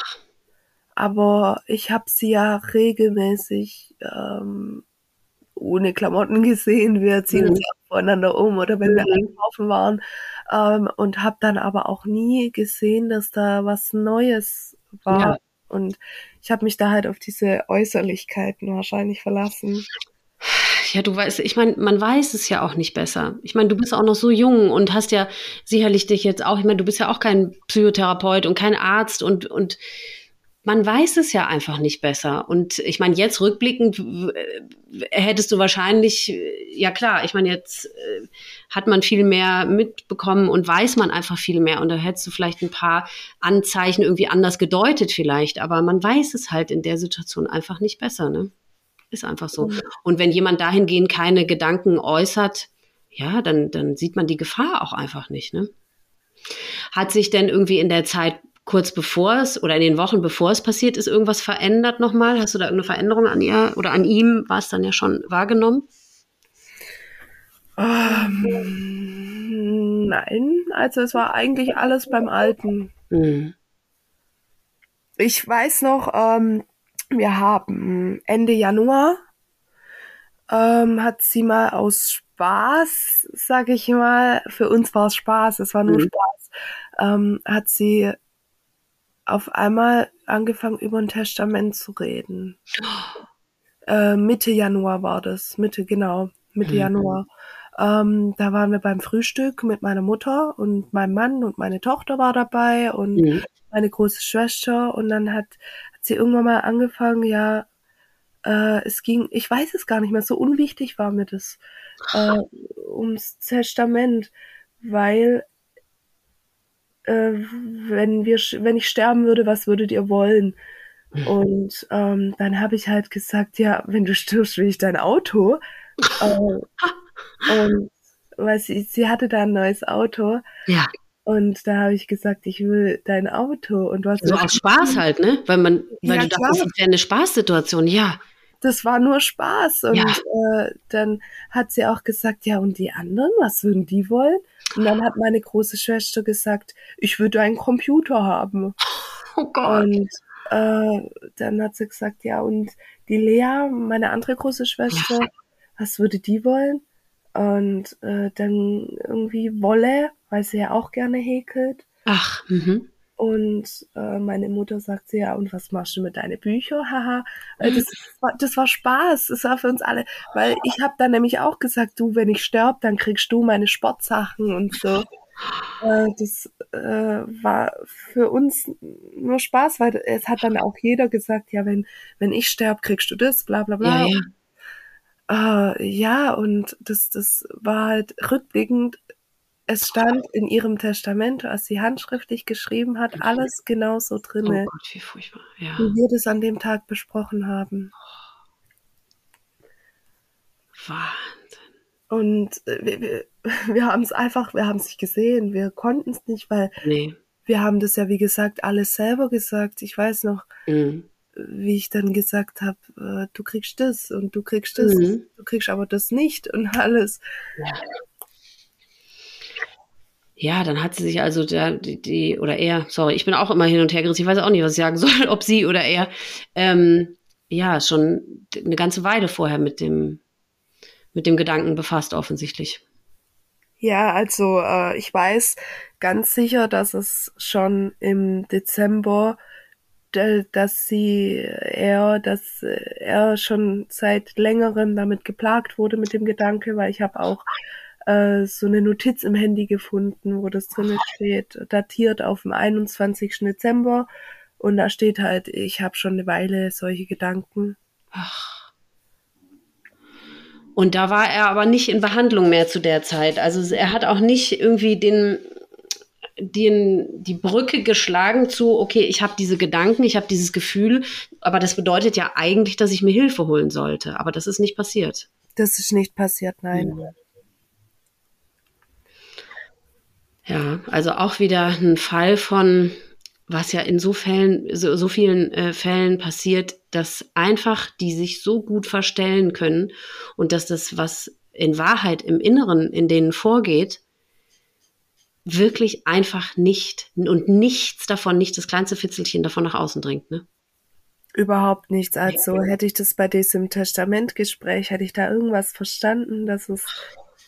Aber 0.94 1.60
ich 1.66 1.90
habe 1.90 2.04
sie 2.06 2.30
ja 2.30 2.56
regelmäßig 2.56 3.96
ähm, 4.00 4.85
ohne 5.56 5.92
Klamotten 5.92 6.42
gesehen. 6.42 7.00
Wir 7.00 7.24
ziehen 7.24 7.44
mhm. 7.44 7.50
uns 7.50 7.60
voneinander 7.88 8.36
um 8.36 8.58
oder 8.58 8.78
wenn 8.78 8.92
mhm. 8.92 8.96
wir 8.96 9.04
einkaufen 9.14 9.68
waren. 9.68 10.02
Ähm, 10.52 10.88
und 10.96 11.22
habe 11.22 11.36
dann 11.40 11.58
aber 11.58 11.88
auch 11.88 12.04
nie 12.04 12.52
gesehen, 12.52 13.08
dass 13.08 13.30
da 13.30 13.64
was 13.64 13.92
Neues 13.92 14.76
war. 15.02 15.20
Ja. 15.20 15.36
Und 15.68 15.98
ich 16.40 16.50
habe 16.50 16.64
mich 16.64 16.76
da 16.76 16.90
halt 16.90 17.06
auf 17.06 17.18
diese 17.18 17.64
Äußerlichkeiten 17.68 18.74
wahrscheinlich 18.76 19.22
verlassen. 19.22 19.84
Ja, 20.92 21.02
du 21.02 21.14
weißt, 21.16 21.40
ich 21.40 21.56
meine, 21.56 21.74
man 21.76 22.00
weiß 22.00 22.34
es 22.34 22.48
ja 22.48 22.62
auch 22.64 22.74
nicht 22.74 22.94
besser. 22.94 23.38
Ich 23.42 23.54
meine, 23.54 23.68
du 23.68 23.76
bist 23.76 23.92
auch 23.92 24.04
noch 24.04 24.14
so 24.14 24.30
jung 24.30 24.70
und 24.70 24.92
hast 24.92 25.10
ja 25.10 25.28
sicherlich 25.64 26.06
dich 26.06 26.22
jetzt 26.22 26.44
auch, 26.44 26.58
ich 26.58 26.64
meine, 26.64 26.76
du 26.76 26.84
bist 26.84 27.00
ja 27.00 27.10
auch 27.10 27.18
kein 27.18 27.54
Psychotherapeut 27.66 28.46
und 28.46 28.56
kein 28.56 28.74
Arzt 28.76 29.22
und, 29.22 29.46
und 29.46 29.78
man 30.66 30.84
weiß 30.84 31.16
es 31.18 31.32
ja 31.32 31.46
einfach 31.46 31.78
nicht 31.78 32.00
besser. 32.00 32.48
Und 32.48 32.80
ich 32.80 32.98
meine, 32.98 33.14
jetzt 33.14 33.40
rückblickend 33.40 34.02
hättest 35.12 35.52
du 35.52 35.58
wahrscheinlich, 35.58 36.34
ja 36.74 36.90
klar, 36.90 37.24
ich 37.24 37.34
meine, 37.34 37.48
jetzt 37.48 37.86
äh, 37.86 38.26
hat 38.68 38.88
man 38.88 39.02
viel 39.02 39.22
mehr 39.22 39.64
mitbekommen 39.64 40.48
und 40.48 40.66
weiß 40.66 40.96
man 40.96 41.12
einfach 41.12 41.38
viel 41.38 41.60
mehr. 41.60 41.80
Und 41.80 41.88
da 41.88 41.94
hättest 41.94 42.26
du 42.26 42.32
vielleicht 42.32 42.62
ein 42.62 42.72
paar 42.72 43.08
Anzeichen 43.38 44.02
irgendwie 44.02 44.26
anders 44.26 44.58
gedeutet 44.58 45.12
vielleicht. 45.12 45.60
Aber 45.60 45.82
man 45.82 46.02
weiß 46.02 46.34
es 46.34 46.50
halt 46.50 46.72
in 46.72 46.82
der 46.82 46.98
Situation 46.98 47.46
einfach 47.46 47.78
nicht 47.78 48.00
besser, 48.00 48.28
ne? 48.28 48.50
Ist 49.10 49.24
einfach 49.24 49.48
so. 49.48 49.68
Mhm. 49.68 49.80
Und 50.02 50.18
wenn 50.18 50.32
jemand 50.32 50.60
dahingehend 50.60 51.08
keine 51.08 51.46
Gedanken 51.46 52.00
äußert, 52.00 52.70
ja, 53.08 53.40
dann, 53.40 53.70
dann 53.70 53.96
sieht 53.96 54.16
man 54.16 54.26
die 54.26 54.36
Gefahr 54.36 54.82
auch 54.82 54.92
einfach 54.92 55.30
nicht, 55.30 55.54
ne? 55.54 55.70
Hat 56.90 57.12
sich 57.12 57.30
denn 57.30 57.48
irgendwie 57.48 57.78
in 57.78 57.88
der 57.88 58.02
Zeit 58.02 58.40
kurz 58.66 58.92
bevor 58.92 59.36
es 59.36 59.62
oder 59.62 59.76
in 59.76 59.80
den 59.80 59.96
Wochen 59.96 60.20
bevor 60.20 60.50
es 60.50 60.60
passiert 60.60 60.98
ist, 60.98 61.06
irgendwas 61.06 61.40
verändert 61.40 61.98
nochmal? 62.00 62.38
Hast 62.38 62.54
du 62.54 62.58
da 62.58 62.66
irgendeine 62.66 62.84
Veränderung 62.84 63.26
an 63.26 63.40
ihr 63.40 63.72
oder 63.76 63.92
an 63.92 64.04
ihm, 64.04 64.44
war 64.48 64.58
es 64.58 64.68
dann 64.68 64.84
ja 64.84 64.92
schon 64.92 65.24
wahrgenommen? 65.28 65.88
Ähm, 67.78 68.42
nein, 70.08 70.64
also 70.74 71.00
es 71.00 71.14
war 71.14 71.32
eigentlich 71.32 71.76
alles 71.76 72.10
beim 72.10 72.28
Alten. 72.28 72.92
Mhm. 73.08 73.54
Ich 75.16 75.48
weiß 75.48 75.80
noch, 75.82 76.12
ähm, 76.12 76.64
wir 77.08 77.38
haben 77.38 78.20
Ende 78.26 78.52
Januar 78.52 79.16
ähm, 80.50 81.02
hat 81.02 81.22
sie 81.22 81.42
mal 81.42 81.70
aus 81.70 82.10
Spaß, 82.12 83.28
sag 83.32 83.68
ich 83.68 83.88
mal, 83.88 84.42
für 84.48 84.68
uns 84.68 84.94
war 84.94 85.06
es 85.06 85.14
Spaß, 85.14 85.60
es 85.60 85.74
war 85.74 85.84
nur 85.84 85.96
mhm. 85.96 86.08
Spaß, 86.08 86.50
ähm, 87.00 87.40
hat 87.44 87.68
sie 87.68 88.12
auf 89.26 89.52
einmal 89.52 90.10
angefangen, 90.24 90.78
über 90.78 90.98
ein 90.98 91.08
Testament 91.08 91.74
zu 91.74 91.92
reden. 91.92 92.58
Äh, 93.86 94.16
Mitte 94.16 94.50
Januar 94.50 95.02
war 95.02 95.20
das. 95.20 95.58
Mitte, 95.58 95.84
genau. 95.84 96.30
Mitte 96.52 96.72
mhm. 96.72 96.78
Januar. 96.78 97.26
Ähm, 97.78 98.34
da 98.38 98.52
waren 98.52 98.72
wir 98.72 98.78
beim 98.78 99.00
Frühstück 99.00 99.62
mit 99.62 99.82
meiner 99.82 100.00
Mutter 100.00 100.58
und 100.58 100.92
meinem 100.92 101.14
Mann 101.14 101.44
und 101.44 101.58
meine 101.58 101.80
Tochter 101.80 102.18
war 102.18 102.32
dabei 102.32 102.92
und 102.92 103.16
mhm. 103.16 103.44
meine 103.70 103.90
große 103.90 104.22
Schwester. 104.22 104.94
Und 104.94 105.08
dann 105.08 105.32
hat, 105.32 105.46
hat 105.92 106.00
sie 106.02 106.14
irgendwann 106.14 106.44
mal 106.44 106.60
angefangen, 106.60 107.22
ja, 107.24 107.66
äh, 108.44 108.84
es 108.84 109.02
ging, 109.02 109.28
ich 109.30 109.50
weiß 109.50 109.74
es 109.74 109.86
gar 109.86 110.00
nicht 110.00 110.12
mehr, 110.12 110.22
so 110.22 110.36
unwichtig 110.36 110.98
war 110.98 111.10
mir 111.10 111.26
das, 111.26 111.58
äh, 112.14 112.38
ums 112.88 113.38
Testament, 113.38 114.30
weil 114.80 115.44
äh, 117.06 117.32
wenn 117.88 118.24
wir, 118.24 118.36
wenn 118.36 118.76
ich 118.76 118.88
sterben 118.88 119.24
würde, 119.24 119.46
was 119.46 119.66
würdet 119.66 119.90
ihr 119.90 120.08
wollen? 120.08 120.54
Und 121.26 121.86
ähm, 121.90 122.34
dann 122.38 122.60
habe 122.60 122.74
ich 122.74 122.88
halt 122.88 123.10
gesagt, 123.10 123.58
ja, 123.58 123.82
wenn 123.86 124.04
du 124.04 124.14
stirbst, 124.14 124.58
will 124.58 124.66
ich 124.66 124.78
dein 124.78 124.96
Auto. 124.96 125.58
äh, 126.20 126.36
und 127.48 127.90
weil 128.36 128.58
sie, 128.58 128.82
sie 128.82 129.08
hatte 129.08 129.28
da 129.28 129.42
ein 129.42 129.52
neues 129.52 129.82
Auto. 129.82 130.40
Ja. 130.66 130.86
Und 131.24 131.66
da 131.66 131.76
habe 131.76 131.94
ich 131.94 132.06
gesagt, 132.06 132.46
ich 132.46 132.60
will 132.60 133.00
dein 133.04 133.28
Auto. 133.28 133.88
Und 133.88 134.04
was 134.04 134.20
so 134.20 134.34
also 134.34 134.44
aus 134.44 134.54
Spaß 134.54 134.96
halt, 134.96 135.18
ne? 135.20 135.42
Weil 135.46 135.58
man, 135.58 135.84
weil 136.02 136.16
ja, 136.16 136.22
du 136.22 136.28
dachtest, 136.28 136.66
das 136.66 136.72
wäre 136.76 136.86
eine 136.86 136.98
Spaßsituation, 136.98 137.86
ja. 137.86 138.20
Das 138.60 138.84
war 138.84 138.98
nur 138.98 139.20
Spaß. 139.20 139.84
Und 139.84 139.96
ja. 139.96 140.66
äh, 140.66 140.74
dann 140.88 141.22
hat 141.50 141.72
sie 141.72 141.86
auch 141.86 142.04
gesagt, 142.04 142.46
ja, 142.46 142.58
und 142.58 142.78
die 142.78 142.92
anderen, 142.92 143.30
was 143.38 143.64
würden 143.64 143.86
die 143.86 144.10
wollen? 144.10 144.38
Und 144.76 144.84
dann 144.84 145.02
hat 145.04 145.16
meine 145.16 145.40
große 145.40 145.76
Schwester 145.76 146.22
gesagt, 146.22 146.74
ich 146.96 147.18
würde 147.18 147.40
einen 147.40 147.56
Computer 147.56 148.22
haben. 148.22 148.74
Oh 149.36 149.44
Gott. 149.52 149.84
Und 149.84 150.08
äh, 150.50 151.10
dann 151.36 151.62
hat 151.62 151.76
sie 151.76 151.88
gesagt, 151.88 152.24
ja, 152.24 152.40
und 152.40 152.70
die 153.08 153.18
Lea, 153.18 153.68
meine 153.70 154.10
andere 154.10 154.34
große 154.36 154.66
Schwester, 154.66 155.20
ja. 155.20 155.28
was 155.78 155.98
würde 155.98 156.18
die 156.18 156.44
wollen? 156.44 156.80
Und 157.34 157.98
äh, 158.02 158.30
dann 158.34 158.96
irgendwie 159.06 159.62
Wolle, 159.62 160.10
weil 160.30 160.42
sie 160.42 160.58
ja 160.58 160.70
auch 160.70 160.90
gerne 160.90 161.18
häkelt. 161.18 161.84
Ach, 162.06 162.48
mhm. 162.48 162.88
Und 163.16 163.86
äh, 163.94 164.18
meine 164.18 164.50
Mutter 164.50 164.78
sagt 164.78 165.08
sie, 165.08 165.18
ja, 165.18 165.34
und 165.34 165.52
was 165.52 165.72
machst 165.72 165.96
du 165.96 166.02
mit 166.02 166.18
deinen 166.18 166.38
Büchern? 166.38 166.90
Haha. 166.90 167.24
Äh, 167.58 167.72
das, 167.74 167.86
war, 168.20 168.34
das 168.38 168.56
war 168.56 168.66
Spaß. 168.66 169.28
Das 169.28 169.44
war 169.44 169.58
für 169.58 169.68
uns 169.68 169.82
alle. 169.82 170.04
Weil 170.34 170.54
ich 170.64 170.82
habe 170.82 170.94
dann 170.98 171.12
nämlich 171.12 171.38
auch 171.38 171.58
gesagt, 171.58 171.98
du, 171.98 172.14
wenn 172.14 172.28
ich 172.28 172.44
sterbe, 172.44 172.78
dann 172.82 172.96
kriegst 172.96 173.32
du 173.32 173.42
meine 173.42 173.66
Sportsachen 173.66 174.54
und 174.54 174.74
so. 174.74 175.02
Äh, 175.82 176.08
das 176.18 176.50
äh, 176.72 177.24
war 177.42 177.72
für 177.86 178.30
uns 178.30 178.70
nur 179.14 179.38
Spaß, 179.38 179.80
weil 179.80 180.02
es 180.04 180.28
hat 180.28 180.42
dann 180.42 180.56
auch 180.56 180.74
jeder 180.80 181.08
gesagt, 181.08 181.52
ja, 181.52 181.64
wenn, 181.64 181.86
wenn 182.18 182.32
ich 182.32 182.48
sterbe, 182.48 182.80
kriegst 182.82 183.10
du 183.10 183.16
das, 183.16 183.44
bla 183.44 183.62
bla 183.62 183.76
bla. 183.76 184.06
Ja, 184.06 184.20
ja. 185.28 185.72
Äh, 185.72 185.84
ja, 185.84 186.32
und 186.34 186.76
das, 186.80 187.10
das 187.10 187.44
war 187.54 187.88
halt 187.88 188.14
rückblickend 188.30 188.98
es 189.66 189.86
stand 189.86 190.24
in 190.32 190.46
ihrem 190.46 190.78
Testament, 190.78 191.44
als 191.44 191.66
sie 191.66 191.80
handschriftlich 191.80 192.46
geschrieben 192.46 192.98
hat, 192.98 193.20
alles 193.22 193.62
genauso 193.64 194.18
drin. 194.18 194.46
Oh 194.46 194.64
Gott, 194.64 194.88
wie 194.92 195.00
furchtbar. 195.00 195.42
Ja. 195.58 195.76
Wie 195.78 195.94
wir 195.94 196.08
das 196.10 196.26
an 196.26 196.40
dem 196.40 196.58
Tag 196.58 196.86
besprochen 196.86 197.48
haben. 197.48 197.90
Wahnsinn. 200.86 201.36
Und 202.08 202.66
äh, 202.66 202.78
wir, 202.84 203.00
wir, 203.00 203.24
wir 203.74 203.86
haben 203.86 204.02
es 204.02 204.12
einfach, 204.12 204.54
wir 204.54 204.66
haben 204.66 204.78
es 204.78 204.86
nicht 204.86 205.00
gesehen, 205.00 205.52
wir 205.52 205.70
konnten 205.70 206.10
es 206.10 206.24
nicht, 206.26 206.48
weil 206.48 206.70
nee. 206.84 207.16
wir 207.44 207.60
haben 207.60 207.80
das 207.80 207.96
ja, 207.96 208.08
wie 208.08 208.18
gesagt, 208.18 208.62
alles 208.62 208.94
selber 208.94 209.28
gesagt. 209.28 209.82
Ich 209.82 209.98
weiß 209.98 210.24
noch, 210.24 210.44
mhm. 210.68 211.08
wie 211.34 211.76
ich 211.76 211.88
dann 211.88 212.12
gesagt 212.12 212.60
habe, 212.60 212.78
äh, 212.98 213.26
du 213.32 213.42
kriegst 213.42 213.80
das 213.80 214.12
und 214.12 214.36
du 214.36 214.42
kriegst 214.42 214.78
das, 214.78 214.94
mhm. 214.94 215.26
du 215.36 215.44
kriegst 215.44 215.68
aber 215.68 215.86
das 215.86 216.12
nicht 216.12 216.52
und 216.52 216.68
alles. 216.78 217.18
Ja. 217.58 217.72
Ja, 220.38 220.64
dann 220.64 220.82
hat 220.82 220.94
sie 220.94 221.02
sich 221.02 221.22
also 221.22 221.46
der, 221.46 221.72
die, 221.72 222.00
die, 222.00 222.38
oder 222.38 222.58
er, 222.58 222.84
sorry, 222.90 223.14
ich 223.14 223.24
bin 223.24 223.32
auch 223.32 223.50
immer 223.50 223.64
hin 223.64 223.80
und 223.80 223.94
her 223.94 224.02
gerissen, 224.02 224.20
ich 224.20 224.28
weiß 224.28 224.36
auch 224.38 224.50
nicht, 224.50 224.62
was 224.62 224.72
ich 224.72 224.76
sagen 224.76 224.96
soll, 224.98 225.28
ob 225.28 225.42
sie 225.42 225.64
oder 225.64 225.82
er, 225.82 226.10
ähm, 226.54 227.16
ja, 227.48 227.80
schon 227.80 228.46
eine 228.54 228.76
ganze 228.76 229.02
Weile 229.02 229.28
vorher 229.28 229.58
mit 229.58 229.80
dem, 229.80 230.20
mit 231.14 231.26
dem 231.26 231.38
Gedanken 231.38 231.74
befasst, 231.74 232.12
offensichtlich. 232.12 232.86
Ja, 233.78 234.12
also 234.12 234.60
äh, 234.60 234.98
ich 234.98 235.12
weiß 235.12 235.56
ganz 236.00 236.34
sicher, 236.34 236.68
dass 236.68 236.92
es 236.92 237.32
schon 237.38 237.94
im 237.98 238.46
Dezember, 238.48 239.38
dass 240.12 240.86
sie, 240.86 241.36
er, 241.36 242.18
dass 242.18 242.62
er 242.62 243.36
schon 243.38 243.86
seit 243.88 244.36
längerem 244.38 244.96
damit 244.96 245.24
geplagt 245.24 245.78
wurde 245.78 245.96
mit 245.96 246.12
dem 246.12 246.24
Gedanke, 246.24 246.76
weil 246.76 246.90
ich 246.90 247.00
habe 247.00 247.20
auch 247.20 247.44
äh, 248.06 248.46
so 248.46 248.66
eine 248.66 248.80
Notiz 248.80 249.24
im 249.24 249.34
Handy 249.34 249.66
gefunden, 249.66 250.40
wo 250.40 250.48
das 250.48 250.68
drin 250.68 250.96
steht, 251.14 251.58
datiert 251.68 252.22
auf 252.22 252.42
dem 252.42 252.52
21. 252.52 253.38
Dezember. 253.40 254.06
Und 254.58 254.76
da 254.76 254.88
steht 254.88 255.18
halt, 255.18 255.48
ich 255.48 255.80
habe 255.80 255.96
schon 255.96 256.14
eine 256.14 256.26
Weile 256.26 256.70
solche 256.70 257.06
Gedanken. 257.06 257.76
Ach. 258.10 258.72
Und 260.74 260.94
da 260.94 261.10
war 261.10 261.28
er 261.28 261.48
aber 261.48 261.66
nicht 261.66 261.88
in 261.88 262.00
Behandlung 262.00 262.48
mehr 262.48 262.68
zu 262.68 262.80
der 262.80 263.02
Zeit. 263.02 263.38
Also 263.38 263.74
er 263.74 263.92
hat 263.92 264.04
auch 264.04 264.20
nicht 264.20 264.60
irgendwie 264.60 264.98
den, 265.00 265.38
den, 266.38 267.08
die 267.22 267.34
Brücke 267.34 267.82
geschlagen 267.82 268.48
zu, 268.48 268.78
okay, 268.78 269.00
ich 269.00 269.22
habe 269.22 269.34
diese 269.38 269.56
Gedanken, 269.56 270.04
ich 270.04 270.16
habe 270.16 270.26
dieses 270.28 270.52
Gefühl, 270.52 271.02
aber 271.40 271.58
das 271.58 271.76
bedeutet 271.76 272.16
ja 272.16 272.32
eigentlich, 272.34 272.76
dass 272.76 272.92
ich 272.92 273.02
mir 273.02 273.12
Hilfe 273.12 273.46
holen 273.46 273.70
sollte. 273.70 274.20
Aber 274.20 274.32
das 274.32 274.46
ist 274.46 274.60
nicht 274.60 274.76
passiert. 274.76 275.28
Das 275.54 275.78
ist 275.78 275.92
nicht 275.92 276.14
passiert, 276.14 276.56
nein. 276.62 276.88
Mhm. 276.88 277.25
Ja, 280.46 280.80
also 280.86 281.12
auch 281.12 281.40
wieder 281.40 281.66
ein 281.66 281.96
Fall 281.96 282.36
von, 282.36 282.92
was 283.48 283.72
ja 283.72 283.80
in 283.80 283.98
so 283.98 284.12
Fällen, 284.12 284.74
so, 284.74 284.96
so 284.96 285.08
vielen 285.08 285.52
äh, 285.52 285.72
Fällen 285.72 286.18
passiert, 286.18 286.76
dass 286.92 287.28
einfach 287.34 287.90
die 288.00 288.14
sich 288.14 288.42
so 288.42 288.62
gut 288.62 288.86
verstellen 288.86 289.52
können 289.52 289.90
und 290.36 290.52
dass 290.52 290.66
das, 290.66 290.96
was 290.96 291.36
in 291.52 291.78
Wahrheit 291.78 292.22
im 292.22 292.38
Inneren 292.38 292.92
in 292.92 293.08
denen 293.08 293.32
vorgeht, 293.32 294.02
wirklich 295.44 296.06
einfach 296.06 296.56
nicht 296.56 297.10
und 297.14 297.48
nichts 297.48 298.06
davon, 298.06 298.38
nicht 298.38 298.56
das 298.56 298.68
kleinste 298.68 298.96
Fitzelchen 298.96 299.42
davon 299.42 299.64
nach 299.64 299.74
außen 299.74 300.02
dringt, 300.02 300.30
ne? 300.30 300.46
Überhaupt 301.34 301.90
nichts. 301.90 302.16
Also 302.16 302.62
hätte 302.62 302.86
ich 302.86 302.94
das 302.94 303.14
bei 303.14 303.28
diesem 303.28 303.68
Testamentgespräch, 303.68 304.90
hätte 304.90 305.04
ich 305.04 305.12
da 305.12 305.30
irgendwas 305.30 305.70
verstanden, 305.72 306.46
dass 306.46 306.70
es, 306.70 306.86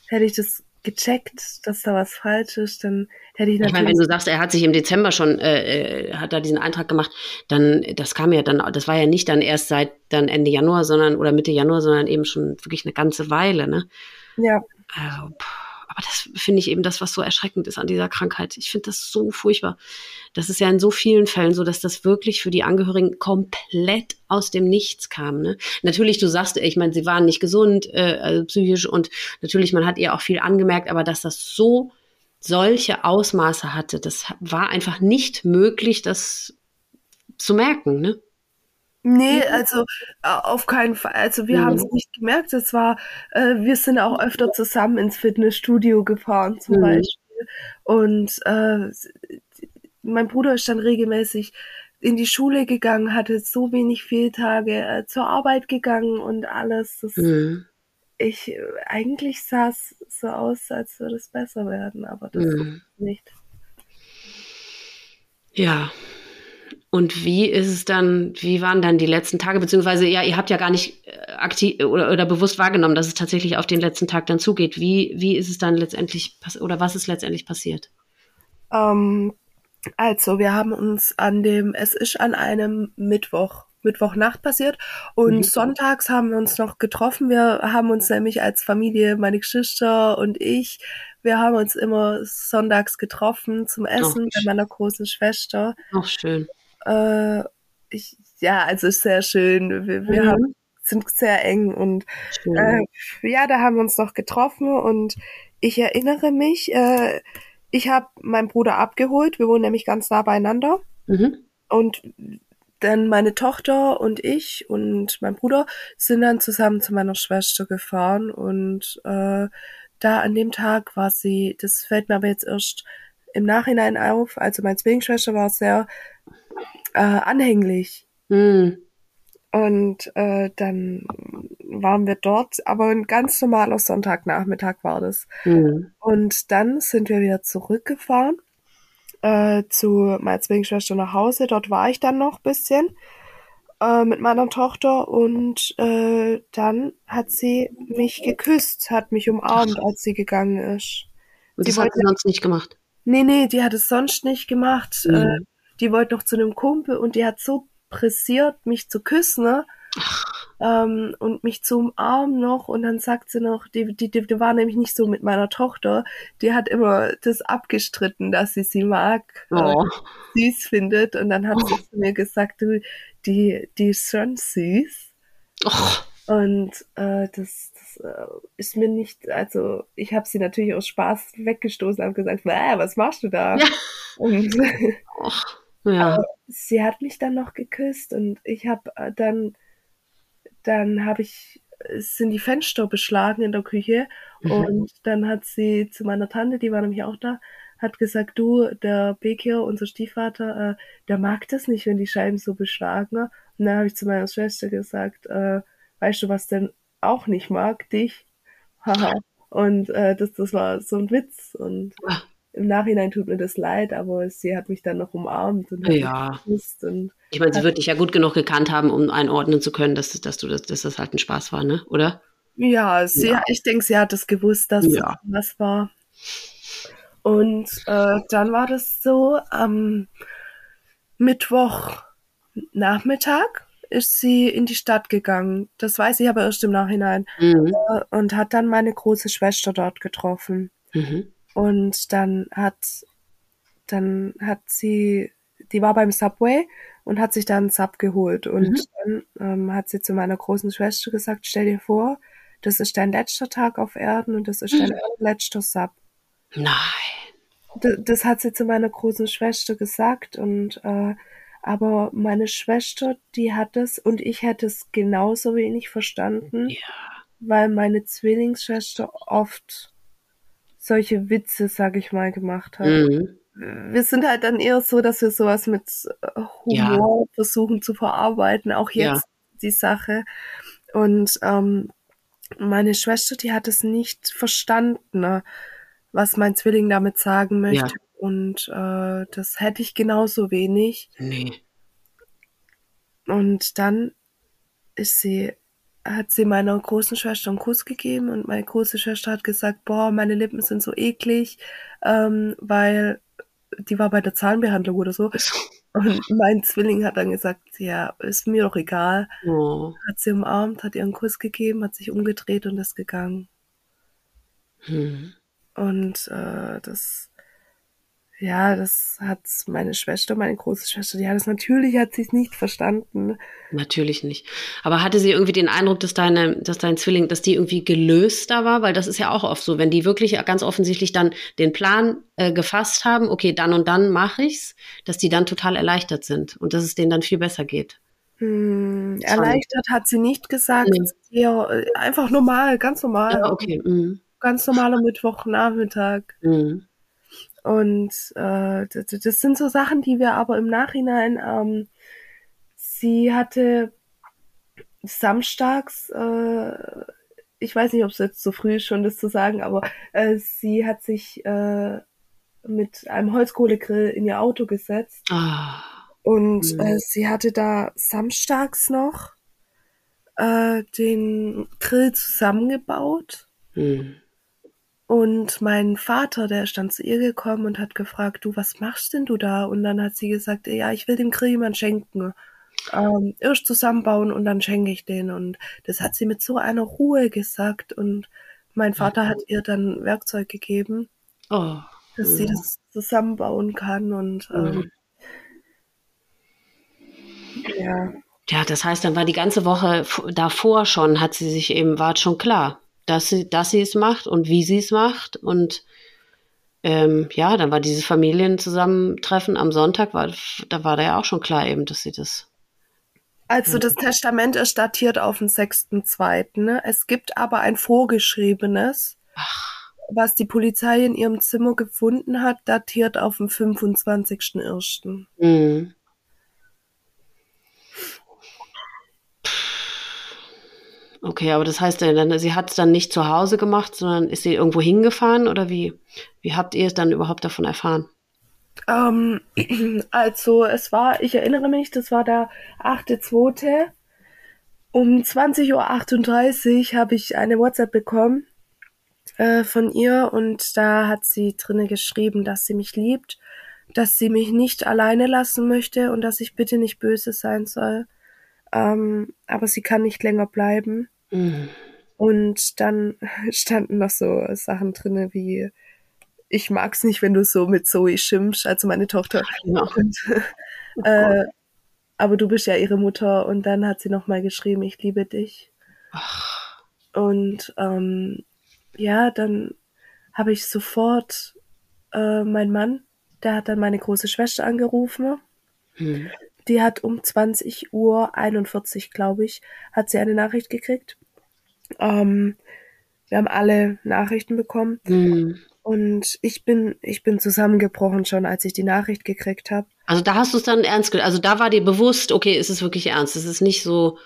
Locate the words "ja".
8.33-8.43, 8.97-9.07, 14.37-14.63, 20.61-20.71, 65.53-65.93, 70.07-70.23, 70.49-70.57, 98.39-98.65, 103.23-103.47, 183.57-183.67, 185.89-186.19, 215.89-216.41, 217.87-217.95, 222.57-223.07, 223.29-223.43, 224.87-225.17, 266.71-266.79, 277.27-277.35, 279.25-279.59, 287.95-288.03, 307.79-308.15, 318.41-318.77, 329.19-329.31, 343.33-343.51, 380.67-380.93, 397.79-398.13, 398.51-398.65, 407.33-407.57, 411.03-411.19, 469.65-469.83, 472.67-472.75, 478.97-479.31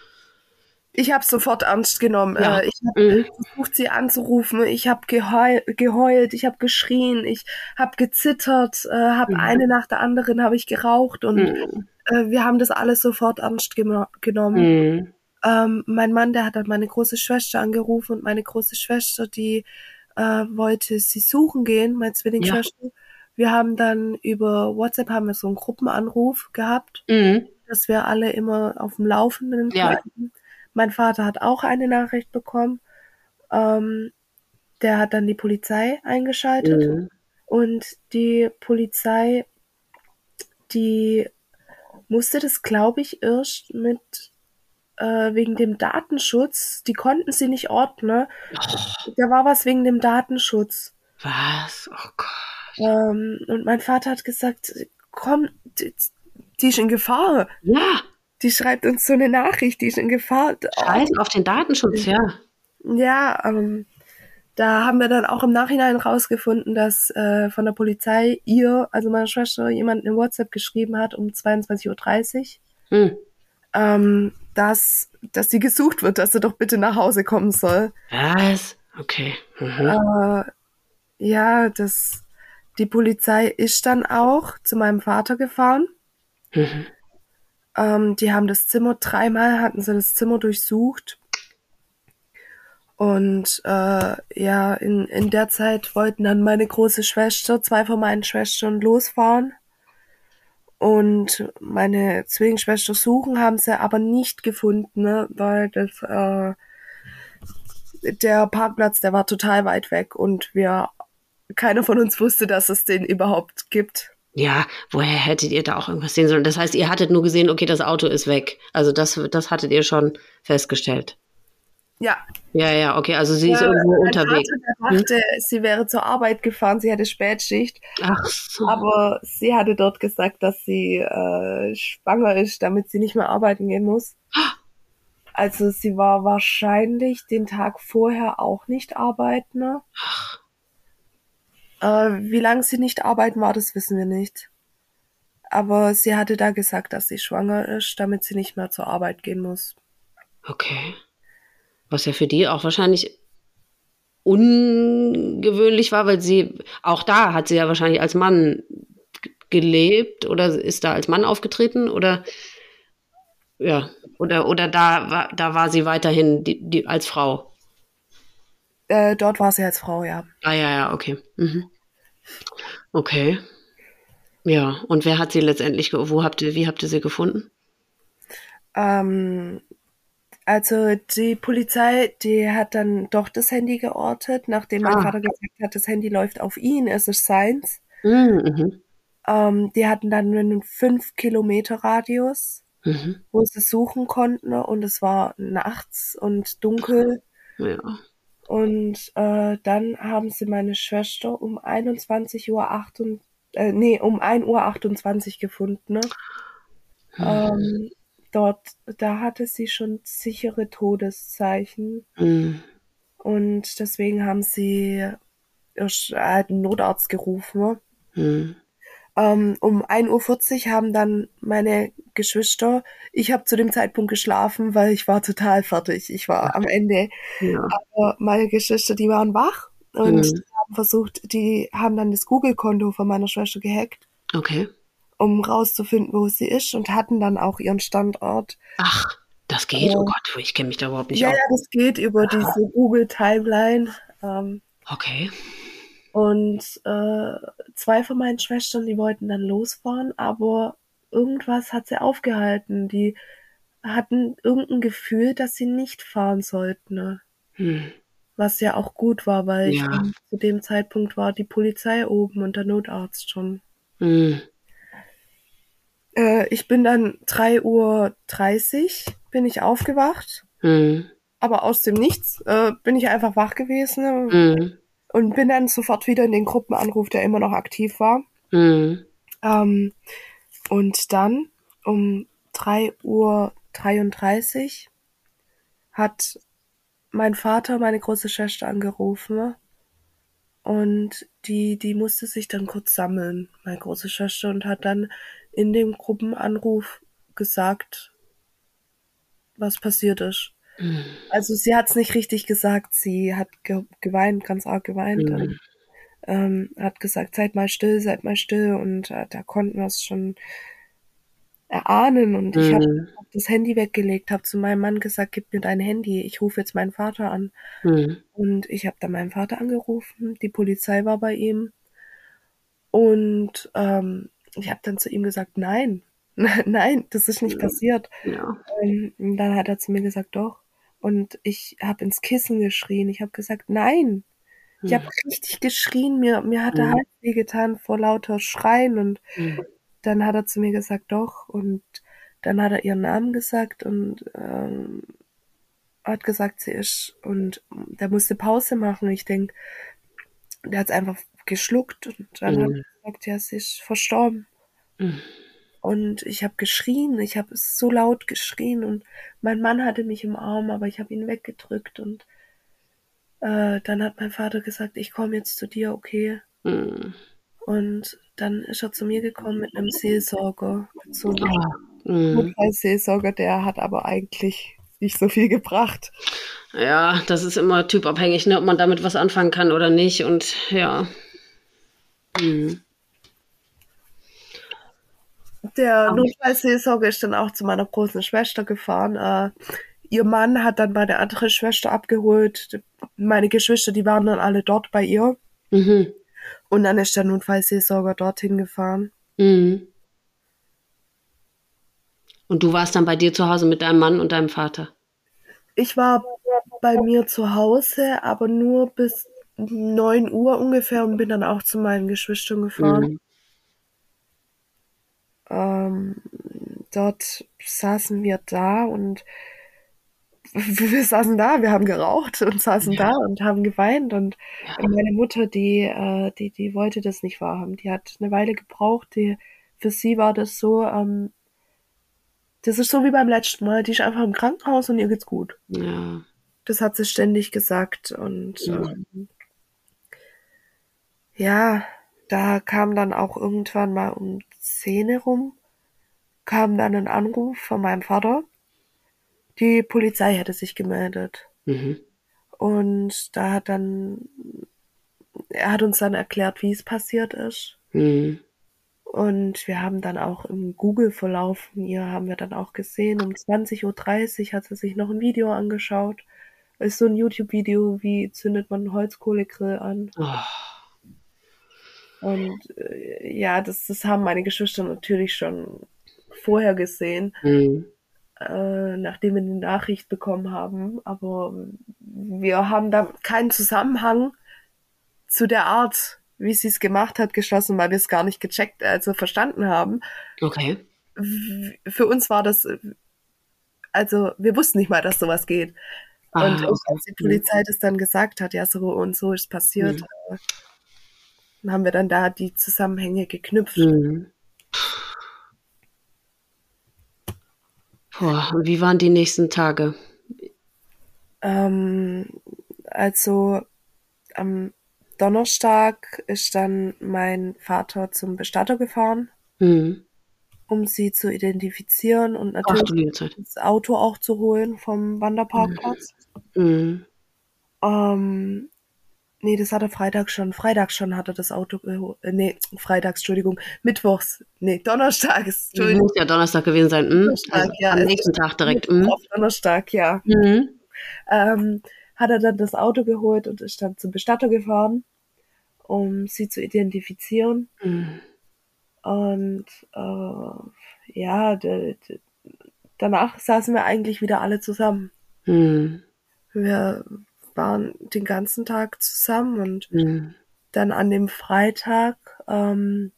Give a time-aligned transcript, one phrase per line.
[0.95, 2.37] Ich habe sofort ernst genommen.
[2.41, 2.59] Ja.
[2.59, 3.27] Äh, ich habe mhm.
[3.47, 4.63] versucht, sie anzurufen.
[4.65, 7.45] Ich habe geheul, geheult, ich habe geschrien, ich
[7.79, 9.41] habe gezittert, äh, habe mhm.
[9.41, 11.89] eine nach der anderen habe ich geraucht und mhm.
[12.07, 13.85] äh, wir haben das alles sofort ernst ge
[14.21, 14.61] genommen.
[14.61, 15.15] Mhm.
[15.45, 19.65] Ähm, mein Mann, der hat dann meine große Schwester angerufen und meine große Schwester, die
[20.15, 22.85] äh, wollte sie suchen gehen, meine Zwillingsschwester.
[22.85, 22.91] Ja.
[23.35, 27.49] Wir haben dann über WhatsApp haben wir so einen Gruppenanruf gehabt, mhm.
[27.67, 29.93] dass wir alle immer auf dem Laufenden ja.
[29.93, 30.33] bleiben.
[30.75, 32.81] Mein Vater hat auch eine Nachricht bekommen.
[33.51, 34.13] Ähm,
[34.81, 37.09] der hat dann die Polizei eingeschaltet mhm.
[37.47, 39.47] und die Polizei,
[40.73, 41.29] die
[42.09, 44.33] musste das, glaube ich, erst mit
[44.97, 46.83] äh, wegen dem Datenschutz.
[46.85, 48.27] Die konnten sie nicht ordnen.
[48.53, 49.13] Oh.
[49.17, 50.95] Da war was wegen dem Datenschutz.
[51.23, 51.89] Was?
[51.93, 52.79] Oh Gott.
[52.79, 54.73] Ähm, und mein Vater hat gesagt,
[55.11, 55.95] komm, die,
[56.61, 57.49] die, ist in Gefahr.
[57.63, 58.01] Ja.
[58.43, 60.57] Die schreibt uns so eine Nachricht, die ist in Gefahr.
[60.79, 62.19] Scheiß auf den Datenschutz, ja.
[62.85, 63.87] Ja, ähm,
[64.57, 69.09] da haben wir dann auch im Nachhinein rausgefunden, dass äh, von der Polizei ihr, also
[69.09, 72.39] meine Schwester, jemand in WhatsApp geschrieben hat um 22.30
[72.91, 72.99] Uhr.
[72.99, 73.17] Hm
[73.75, 77.93] ähm, dass, dass sie gesucht wird, dass sie doch bitte nach Hause kommen soll.
[78.11, 78.77] Was?
[78.99, 79.35] Okay.
[79.59, 79.89] Mhm.
[79.89, 80.45] Äh,
[81.19, 82.23] ja, das,
[82.79, 85.87] die Polizei ist dann auch zu meinem Vater gefahren.
[86.55, 86.87] Mhm.
[87.77, 91.19] Ähm, die haben das Zimmer, dreimal hatten sie das Zimmer durchsucht.
[92.97, 98.23] Und äh, ja, in, in der Zeit wollten dann meine große Schwester, zwei von meinen
[98.23, 99.55] Schwestern losfahren
[100.83, 105.29] und meine Zwillingsschwester suchen, haben sie aber nicht gefunden, ne?
[105.31, 106.55] weil das, äh,
[108.03, 110.89] der Parkplatz, der war total weit weg und wir,
[111.55, 114.12] keiner von uns wusste, dass es den überhaupt gibt.
[114.35, 116.45] Ja, woher hättet ihr da auch irgendwas sehen sollen?
[116.45, 118.59] Das heißt, ihr hattet nur gesehen, okay, das Auto ist weg.
[118.73, 121.19] Also das, das hattet ihr schon festgestellt.
[122.03, 122.17] Ja.
[122.53, 124.49] Ja, ja, okay, also sie ist irgendwo unterwegs.
[124.81, 125.23] Vater, dachte, hm?
[125.39, 127.81] sie wäre zur Arbeit gefahren, sie hatte Spätschicht.
[128.03, 128.67] Ach so.
[128.67, 133.69] Aber sie hatte dort gesagt, dass sie äh, schwanger ist, damit sie nicht mehr arbeiten
[133.69, 134.17] gehen muss.
[135.35, 139.81] Also sie war wahrscheinlich den Tag vorher auch nicht arbeiten.
[139.97, 140.42] Ach.
[141.83, 144.51] Äh, wie lange sie nicht arbeiten war, das wissen wir nicht.
[145.51, 149.23] Aber sie hatte da gesagt, dass sie schwanger ist, damit sie nicht mehr zur Arbeit
[149.23, 149.75] gehen muss.
[150.47, 150.95] Okay.
[151.91, 153.19] Was ja für die auch wahrscheinlich
[154.23, 158.63] ungewöhnlich war, weil sie, auch da hat sie ja wahrscheinlich als Mann
[159.51, 162.25] gelebt oder ist da als Mann aufgetreten oder
[163.59, 167.53] ja, oder, oder da war, da war sie weiterhin die, die, als Frau.
[168.87, 170.25] Äh, dort war sie als Frau, ja.
[170.43, 171.19] Ah ja, ja, okay.
[171.37, 171.71] Mhm.
[172.93, 173.39] Okay.
[174.45, 177.51] Ja, und wer hat sie letztendlich, wo habt ihr, wie habt ihr sie gefunden?
[178.75, 179.61] Ähm,
[180.45, 185.03] also die Polizei, die hat dann doch das Handy geortet, nachdem mein ah.
[185.03, 187.81] Vater gesagt hat, das Handy läuft auf ihn, es ist seins.
[188.03, 188.83] Mhm.
[189.27, 193.23] Ähm, die hatten dann einen 5 Kilometer Radius, mhm.
[193.31, 197.23] wo sie suchen konnten und es war nachts und dunkel.
[197.59, 197.79] Ja.
[198.53, 203.23] Und äh, dann haben sie meine Schwester um 21 Uhr 8 und,
[203.55, 205.95] äh, nee, um 1 Uhr 28 gefunden.
[205.95, 206.01] Ne?
[207.17, 207.25] Mhm.
[207.25, 207.91] Ähm,
[208.31, 212.05] dort, da hatte sie schon sichere Todeszeichen.
[212.19, 212.63] Mhm.
[213.17, 215.11] Und deswegen haben sie
[216.15, 217.79] einen Notarzt gerufen.
[218.15, 218.57] Mhm.
[219.17, 222.83] Ähm, um 1.40 Uhr haben dann meine Geschwister,
[223.13, 226.11] ich habe zu dem Zeitpunkt geschlafen, weil ich war total fertig.
[226.11, 227.09] Ich war am Ende.
[227.41, 227.69] Ja.
[227.95, 230.43] Aber meine Geschwister, die waren wach und mhm.
[230.61, 234.09] haben versucht, die haben dann das Google-Konto von meiner Schwester gehackt.
[234.35, 234.69] Okay
[235.23, 238.59] um rauszufinden, wo sie ist und hatten dann auch ihren Standort.
[238.79, 239.93] Ach, das geht?
[239.93, 241.35] Äh, oh Gott, ich kenne mich da überhaupt nicht ja, aus.
[241.35, 242.27] Ja, das geht über ah.
[242.27, 243.95] diese Google Timeline.
[244.23, 245.31] Ähm, okay.
[246.13, 247.35] Und äh,
[247.75, 250.77] zwei von meinen Schwestern, die wollten dann losfahren, aber
[251.11, 252.89] irgendwas hat sie aufgehalten.
[252.89, 253.17] Die
[253.83, 256.95] hatten irgendein Gefühl, dass sie nicht fahren sollten.
[256.95, 257.21] Ne?
[257.53, 257.93] Hm.
[258.37, 260.03] Was ja auch gut war, weil ja.
[260.05, 263.61] ich, zu dem Zeitpunkt war die Polizei oben und der Notarzt schon.
[263.99, 264.41] Hm.
[266.15, 268.15] Äh, ich bin dann 3.30 Uhr
[269.31, 270.45] bin ich aufgewacht.
[270.65, 271.11] Mhm.
[271.41, 274.79] aber aus dem Nichts äh, bin ich einfach wach gewesen mhm.
[275.13, 278.25] Und bin dann sofort wieder in den Gruppenanruf, der immer noch aktiv war.
[278.51, 279.05] Mhm.
[279.43, 279.93] Ähm,
[280.69, 281.49] und dann
[281.85, 284.89] um 3 Uhr 33
[285.93, 286.39] hat
[287.11, 289.55] mein Vater meine große Schwester angerufen
[290.63, 295.11] und die, die musste sich dann kurz sammeln, meine große Schwester, und hat dann
[295.53, 297.03] in dem Gruppenanruf
[297.35, 298.13] gesagt,
[299.57, 300.53] was passiert ist.
[300.83, 301.05] Mhm.
[301.31, 305.29] Also sie hat es nicht richtig gesagt, sie hat ge geweint, ganz arg geweint.
[305.29, 305.35] Mhm.
[305.35, 305.61] Und,
[306.27, 308.75] ähm, hat gesagt, seid mal still, seid mal still.
[308.75, 310.35] Und äh, da konnten wir es schon
[311.69, 312.35] erahnen.
[312.35, 313.09] Und ich habe mhm.
[313.17, 316.61] hab das Handy weggelegt, habe zu meinem Mann gesagt, gib mir dein Handy, ich rufe
[316.61, 317.53] jetzt meinen Vater an.
[317.83, 318.19] Mhm.
[318.33, 321.73] Und ich habe dann meinen Vater angerufen, die Polizei war bei ihm.
[322.91, 326.03] Und ähm, ich habe dann zu ihm gesagt, nein,
[326.67, 327.61] nein, das ist nicht ja.
[327.61, 328.11] passiert.
[328.25, 328.57] Ja.
[328.83, 330.62] Ähm, und dann hat er zu mir gesagt, doch.
[331.03, 333.09] Und ich habe ins Kissen geschrien.
[333.09, 334.23] Ich habe gesagt, nein.
[334.85, 335.11] Ich habe hm.
[335.27, 336.21] richtig geschrien.
[336.21, 336.93] Mir, mir hat der hm.
[336.95, 338.99] Hals wehgetan vor lauter Schreien.
[338.99, 339.67] Und hm.
[340.03, 341.49] dann hat er zu mir gesagt, doch.
[341.49, 341.83] Und
[342.43, 345.03] dann hat er ihren Namen gesagt und ähm,
[346.05, 347.17] hat gesagt, sie ist.
[347.25, 349.11] Und der musste Pause machen.
[349.11, 349.55] Ich denke,
[350.65, 352.07] der hat einfach geschluckt.
[352.07, 354.47] Und dann hat er gesagt, ja, sie ist verstorben.
[355.83, 359.05] Und ich habe geschrien, ich habe so laut geschrien und
[359.41, 362.25] mein Mann hatte mich im Arm, aber ich habe ihn weggedrückt und
[363.41, 366.41] äh, dann hat mein Vater gesagt, ich komme jetzt zu dir, okay.
[366.63, 367.15] Mhm.
[367.67, 371.51] Und dann ist er zu mir gekommen mit einem Seelsorger, so einem
[372.05, 372.11] oh.
[372.13, 372.55] mhm.
[372.71, 376.13] Seelsorger, der hat aber eigentlich nicht so viel gebracht.
[376.73, 380.23] Ja, das ist immer typabhängig, ne, ob man damit was anfangen kann oder nicht.
[380.23, 381.09] Und ja.
[382.41, 382.83] Mhm.
[385.77, 389.17] Der Notfallseelsorger ist dann auch zu meiner großen Schwester gefahren.
[389.17, 389.51] Äh,
[390.11, 392.83] ihr Mann hat dann meine andere Schwester abgeholt.
[393.17, 395.37] Meine Geschwister, die waren dann alle dort bei ihr.
[395.71, 396.13] Mhm.
[396.69, 399.13] Und dann ist der Notfallseelsorger dorthin gefahren.
[399.37, 399.87] Mhm.
[402.49, 404.89] Und du warst dann bei dir zu Hause mit deinem Mann und deinem Vater?
[405.75, 406.25] Ich war
[406.83, 411.79] bei mir zu Hause, aber nur bis 9 Uhr ungefähr und bin dann auch zu
[411.79, 413.03] meinen Geschwistern gefahren.
[413.13, 413.19] Mhm.
[415.53, 416.17] Ähm,
[416.93, 419.25] dort saßen wir da und
[420.55, 423.11] wir saßen da, wir haben geraucht und saßen ja.
[423.11, 424.37] da und haben geweint und
[424.81, 427.77] meine Mutter, die, äh, die, die wollte das nicht wahrhaben.
[427.77, 429.15] Die hat eine Weile gebraucht.
[429.15, 429.39] Die,
[429.79, 431.33] für sie war das so, ähm,
[432.63, 433.83] das ist so wie beim letzten Mal.
[433.83, 435.59] Die ist einfach im Krankenhaus und ihr geht's gut.
[435.69, 436.23] Ja.
[436.65, 438.83] Das hat sie ständig gesagt und ja.
[438.83, 439.29] Ähm,
[441.35, 441.85] ja,
[442.33, 445.53] da kam dann auch irgendwann mal um Zähne rum,
[446.47, 448.43] kam dann ein Anruf von meinem Vater.
[449.59, 451.51] Die Polizei hätte sich gemeldet.
[451.67, 452.01] Mhm.
[452.57, 454.31] Und da hat dann,
[455.51, 457.79] er hat uns dann erklärt, wie es passiert ist.
[457.93, 458.41] Mhm.
[459.05, 463.33] Und wir haben dann auch im Google-Verlauf von ihr haben wir dann auch gesehen, um
[463.33, 466.23] 20.30 Uhr hat sie sich noch ein Video angeschaut.
[466.79, 470.11] ist so ein YouTube-Video, wie zündet man einen Holzkohlegrill an.
[470.17, 470.72] Oh.
[472.23, 475.81] Und äh, ja, das, das haben meine Geschwister natürlich schon
[476.43, 477.87] vorher gesehen, mhm.
[478.41, 481.01] äh, nachdem wir die Nachricht bekommen haben.
[481.05, 481.53] Aber
[481.99, 484.33] wir haben da keinen Zusammenhang
[485.27, 488.83] zu der Art, wie sie es gemacht hat, geschlossen, weil wir es gar nicht gecheckt,
[488.85, 490.01] also verstanden haben.
[490.41, 490.77] Okay.
[491.89, 492.67] Für uns war das,
[493.93, 495.75] also wir wussten nicht mal, dass sowas geht.
[496.33, 500.01] Ah, und als die Polizei das dann gesagt hat, ja, so und so ist passiert,
[500.01, 500.39] mhm.
[501.63, 503.79] Dann haben wir dann da die Zusammenhänge geknüpft.
[503.79, 504.33] Mhm.
[508.19, 509.95] Boah, und wie waren die nächsten Tage?
[511.41, 512.27] Ähm,
[512.85, 513.61] also
[514.35, 514.73] am
[515.19, 520.05] Donnerstag ist dann mein Vater zum Bestatter gefahren, mhm.
[520.67, 526.11] um sie zu identifizieren und natürlich Ach, das Auto auch zu holen vom Wanderparkplatz.
[526.55, 527.07] Mhm.
[527.83, 528.71] Ähm,
[529.45, 530.53] Nee, das hat er Freitag schon.
[530.53, 532.17] Freitag schon hat er das Auto geholt.
[532.23, 533.59] Äh, nee, Freitags, Entschuldigung.
[533.83, 534.45] Mittwochs.
[534.61, 535.71] Nee, Donnerstags.
[535.71, 536.03] Entschuldigung.
[536.03, 537.07] Muss ja Donnerstag gewesen sein.
[537.07, 537.23] Hm?
[537.23, 537.91] Donnerstag, also ja.
[537.91, 538.87] Am nächsten Tag direkt.
[538.87, 539.11] Hm?
[539.11, 540.23] Auf Donnerstag, ja.
[540.25, 540.69] Mhm.
[541.29, 541.83] Ähm,
[542.15, 545.03] hat er dann das Auto geholt und ist dann zum Bestatter gefahren,
[545.83, 547.69] um sie zu identifizieren.
[547.83, 548.21] Mhm.
[549.03, 551.59] Und äh, ja,
[552.99, 555.11] danach saßen wir eigentlich wieder alle zusammen.
[555.47, 556.05] Mhm.
[556.53, 557.05] Wir
[557.57, 560.35] waren den ganzen Tag zusammen und mhm.
[560.73, 562.17] dann an dem Freitag,
[562.49, 563.13] ähm,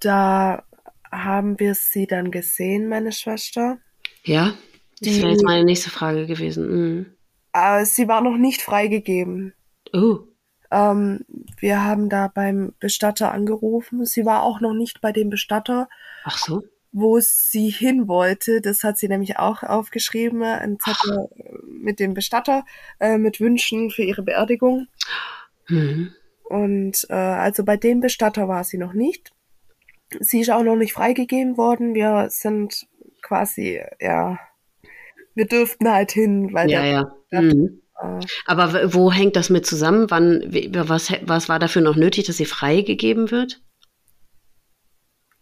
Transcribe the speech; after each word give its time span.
da 0.00 0.64
haben 1.10 1.60
wir 1.60 1.74
sie 1.74 2.06
dann 2.06 2.30
gesehen, 2.30 2.88
meine 2.88 3.12
Schwester. 3.12 3.78
Ja, 4.24 4.54
Das 5.00 5.18
wäre 5.18 5.30
jetzt 5.30 5.44
meine 5.44 5.64
nächste 5.64 5.90
Frage 5.90 6.26
gewesen. 6.26 6.68
Mhm. 6.68 7.06
Äh, 7.52 7.84
sie 7.84 8.08
war 8.08 8.20
noch 8.22 8.36
nicht 8.36 8.62
freigegeben. 8.62 9.52
Oh. 9.92 10.20
Ähm, 10.70 11.26
wir 11.58 11.84
haben 11.84 12.08
da 12.08 12.28
beim 12.28 12.72
Bestatter 12.80 13.30
angerufen. 13.30 14.06
Sie 14.06 14.24
war 14.24 14.42
auch 14.42 14.60
noch 14.60 14.72
nicht 14.72 15.00
bei 15.02 15.12
dem 15.12 15.28
Bestatter. 15.28 15.88
Ach 16.24 16.38
so. 16.38 16.62
Wo 16.92 17.18
sie 17.20 17.70
hin 17.70 18.06
wollte, 18.06 18.60
das 18.60 18.84
hat 18.84 18.98
sie 18.98 19.08
nämlich 19.08 19.38
auch 19.38 19.62
aufgeschrieben, 19.62 20.42
ein 20.42 20.78
Zettel 20.78 21.28
mit 21.66 21.98
dem 21.98 22.12
Bestatter, 22.12 22.64
äh, 23.00 23.16
mit 23.16 23.40
Wünschen 23.40 23.90
für 23.90 24.02
ihre 24.02 24.22
Beerdigung. 24.22 24.88
Mhm. 25.68 26.12
Und 26.44 27.06
äh, 27.08 27.14
also 27.14 27.64
bei 27.64 27.78
dem 27.78 28.00
Bestatter 28.00 28.46
war 28.46 28.62
sie 28.62 28.76
noch 28.76 28.92
nicht. 28.92 29.30
Sie 30.20 30.40
ist 30.40 30.50
auch 30.50 30.62
noch 30.62 30.76
nicht 30.76 30.92
freigegeben 30.92 31.56
worden. 31.56 31.94
Wir 31.94 32.26
sind 32.28 32.86
quasi, 33.22 33.80
ja, 33.98 34.38
wir 35.34 35.46
dürften 35.46 35.90
halt 35.90 36.12
hin, 36.12 36.52
weil 36.52 36.70
ja, 36.70 36.82
der, 36.82 37.16
ja. 37.30 37.40
Mhm. 37.40 37.80
Äh, 38.02 38.20
Aber 38.46 38.92
wo 38.92 39.10
hängt 39.10 39.36
das 39.36 39.48
mit 39.48 39.64
zusammen? 39.64 40.10
Wann, 40.10 40.42
was, 40.88 41.12
was 41.22 41.48
war 41.48 41.58
dafür 41.58 41.82
noch 41.82 41.96
nötig, 41.96 42.26
dass 42.26 42.36
sie 42.36 42.44
freigegeben 42.44 43.30
wird? 43.30 43.62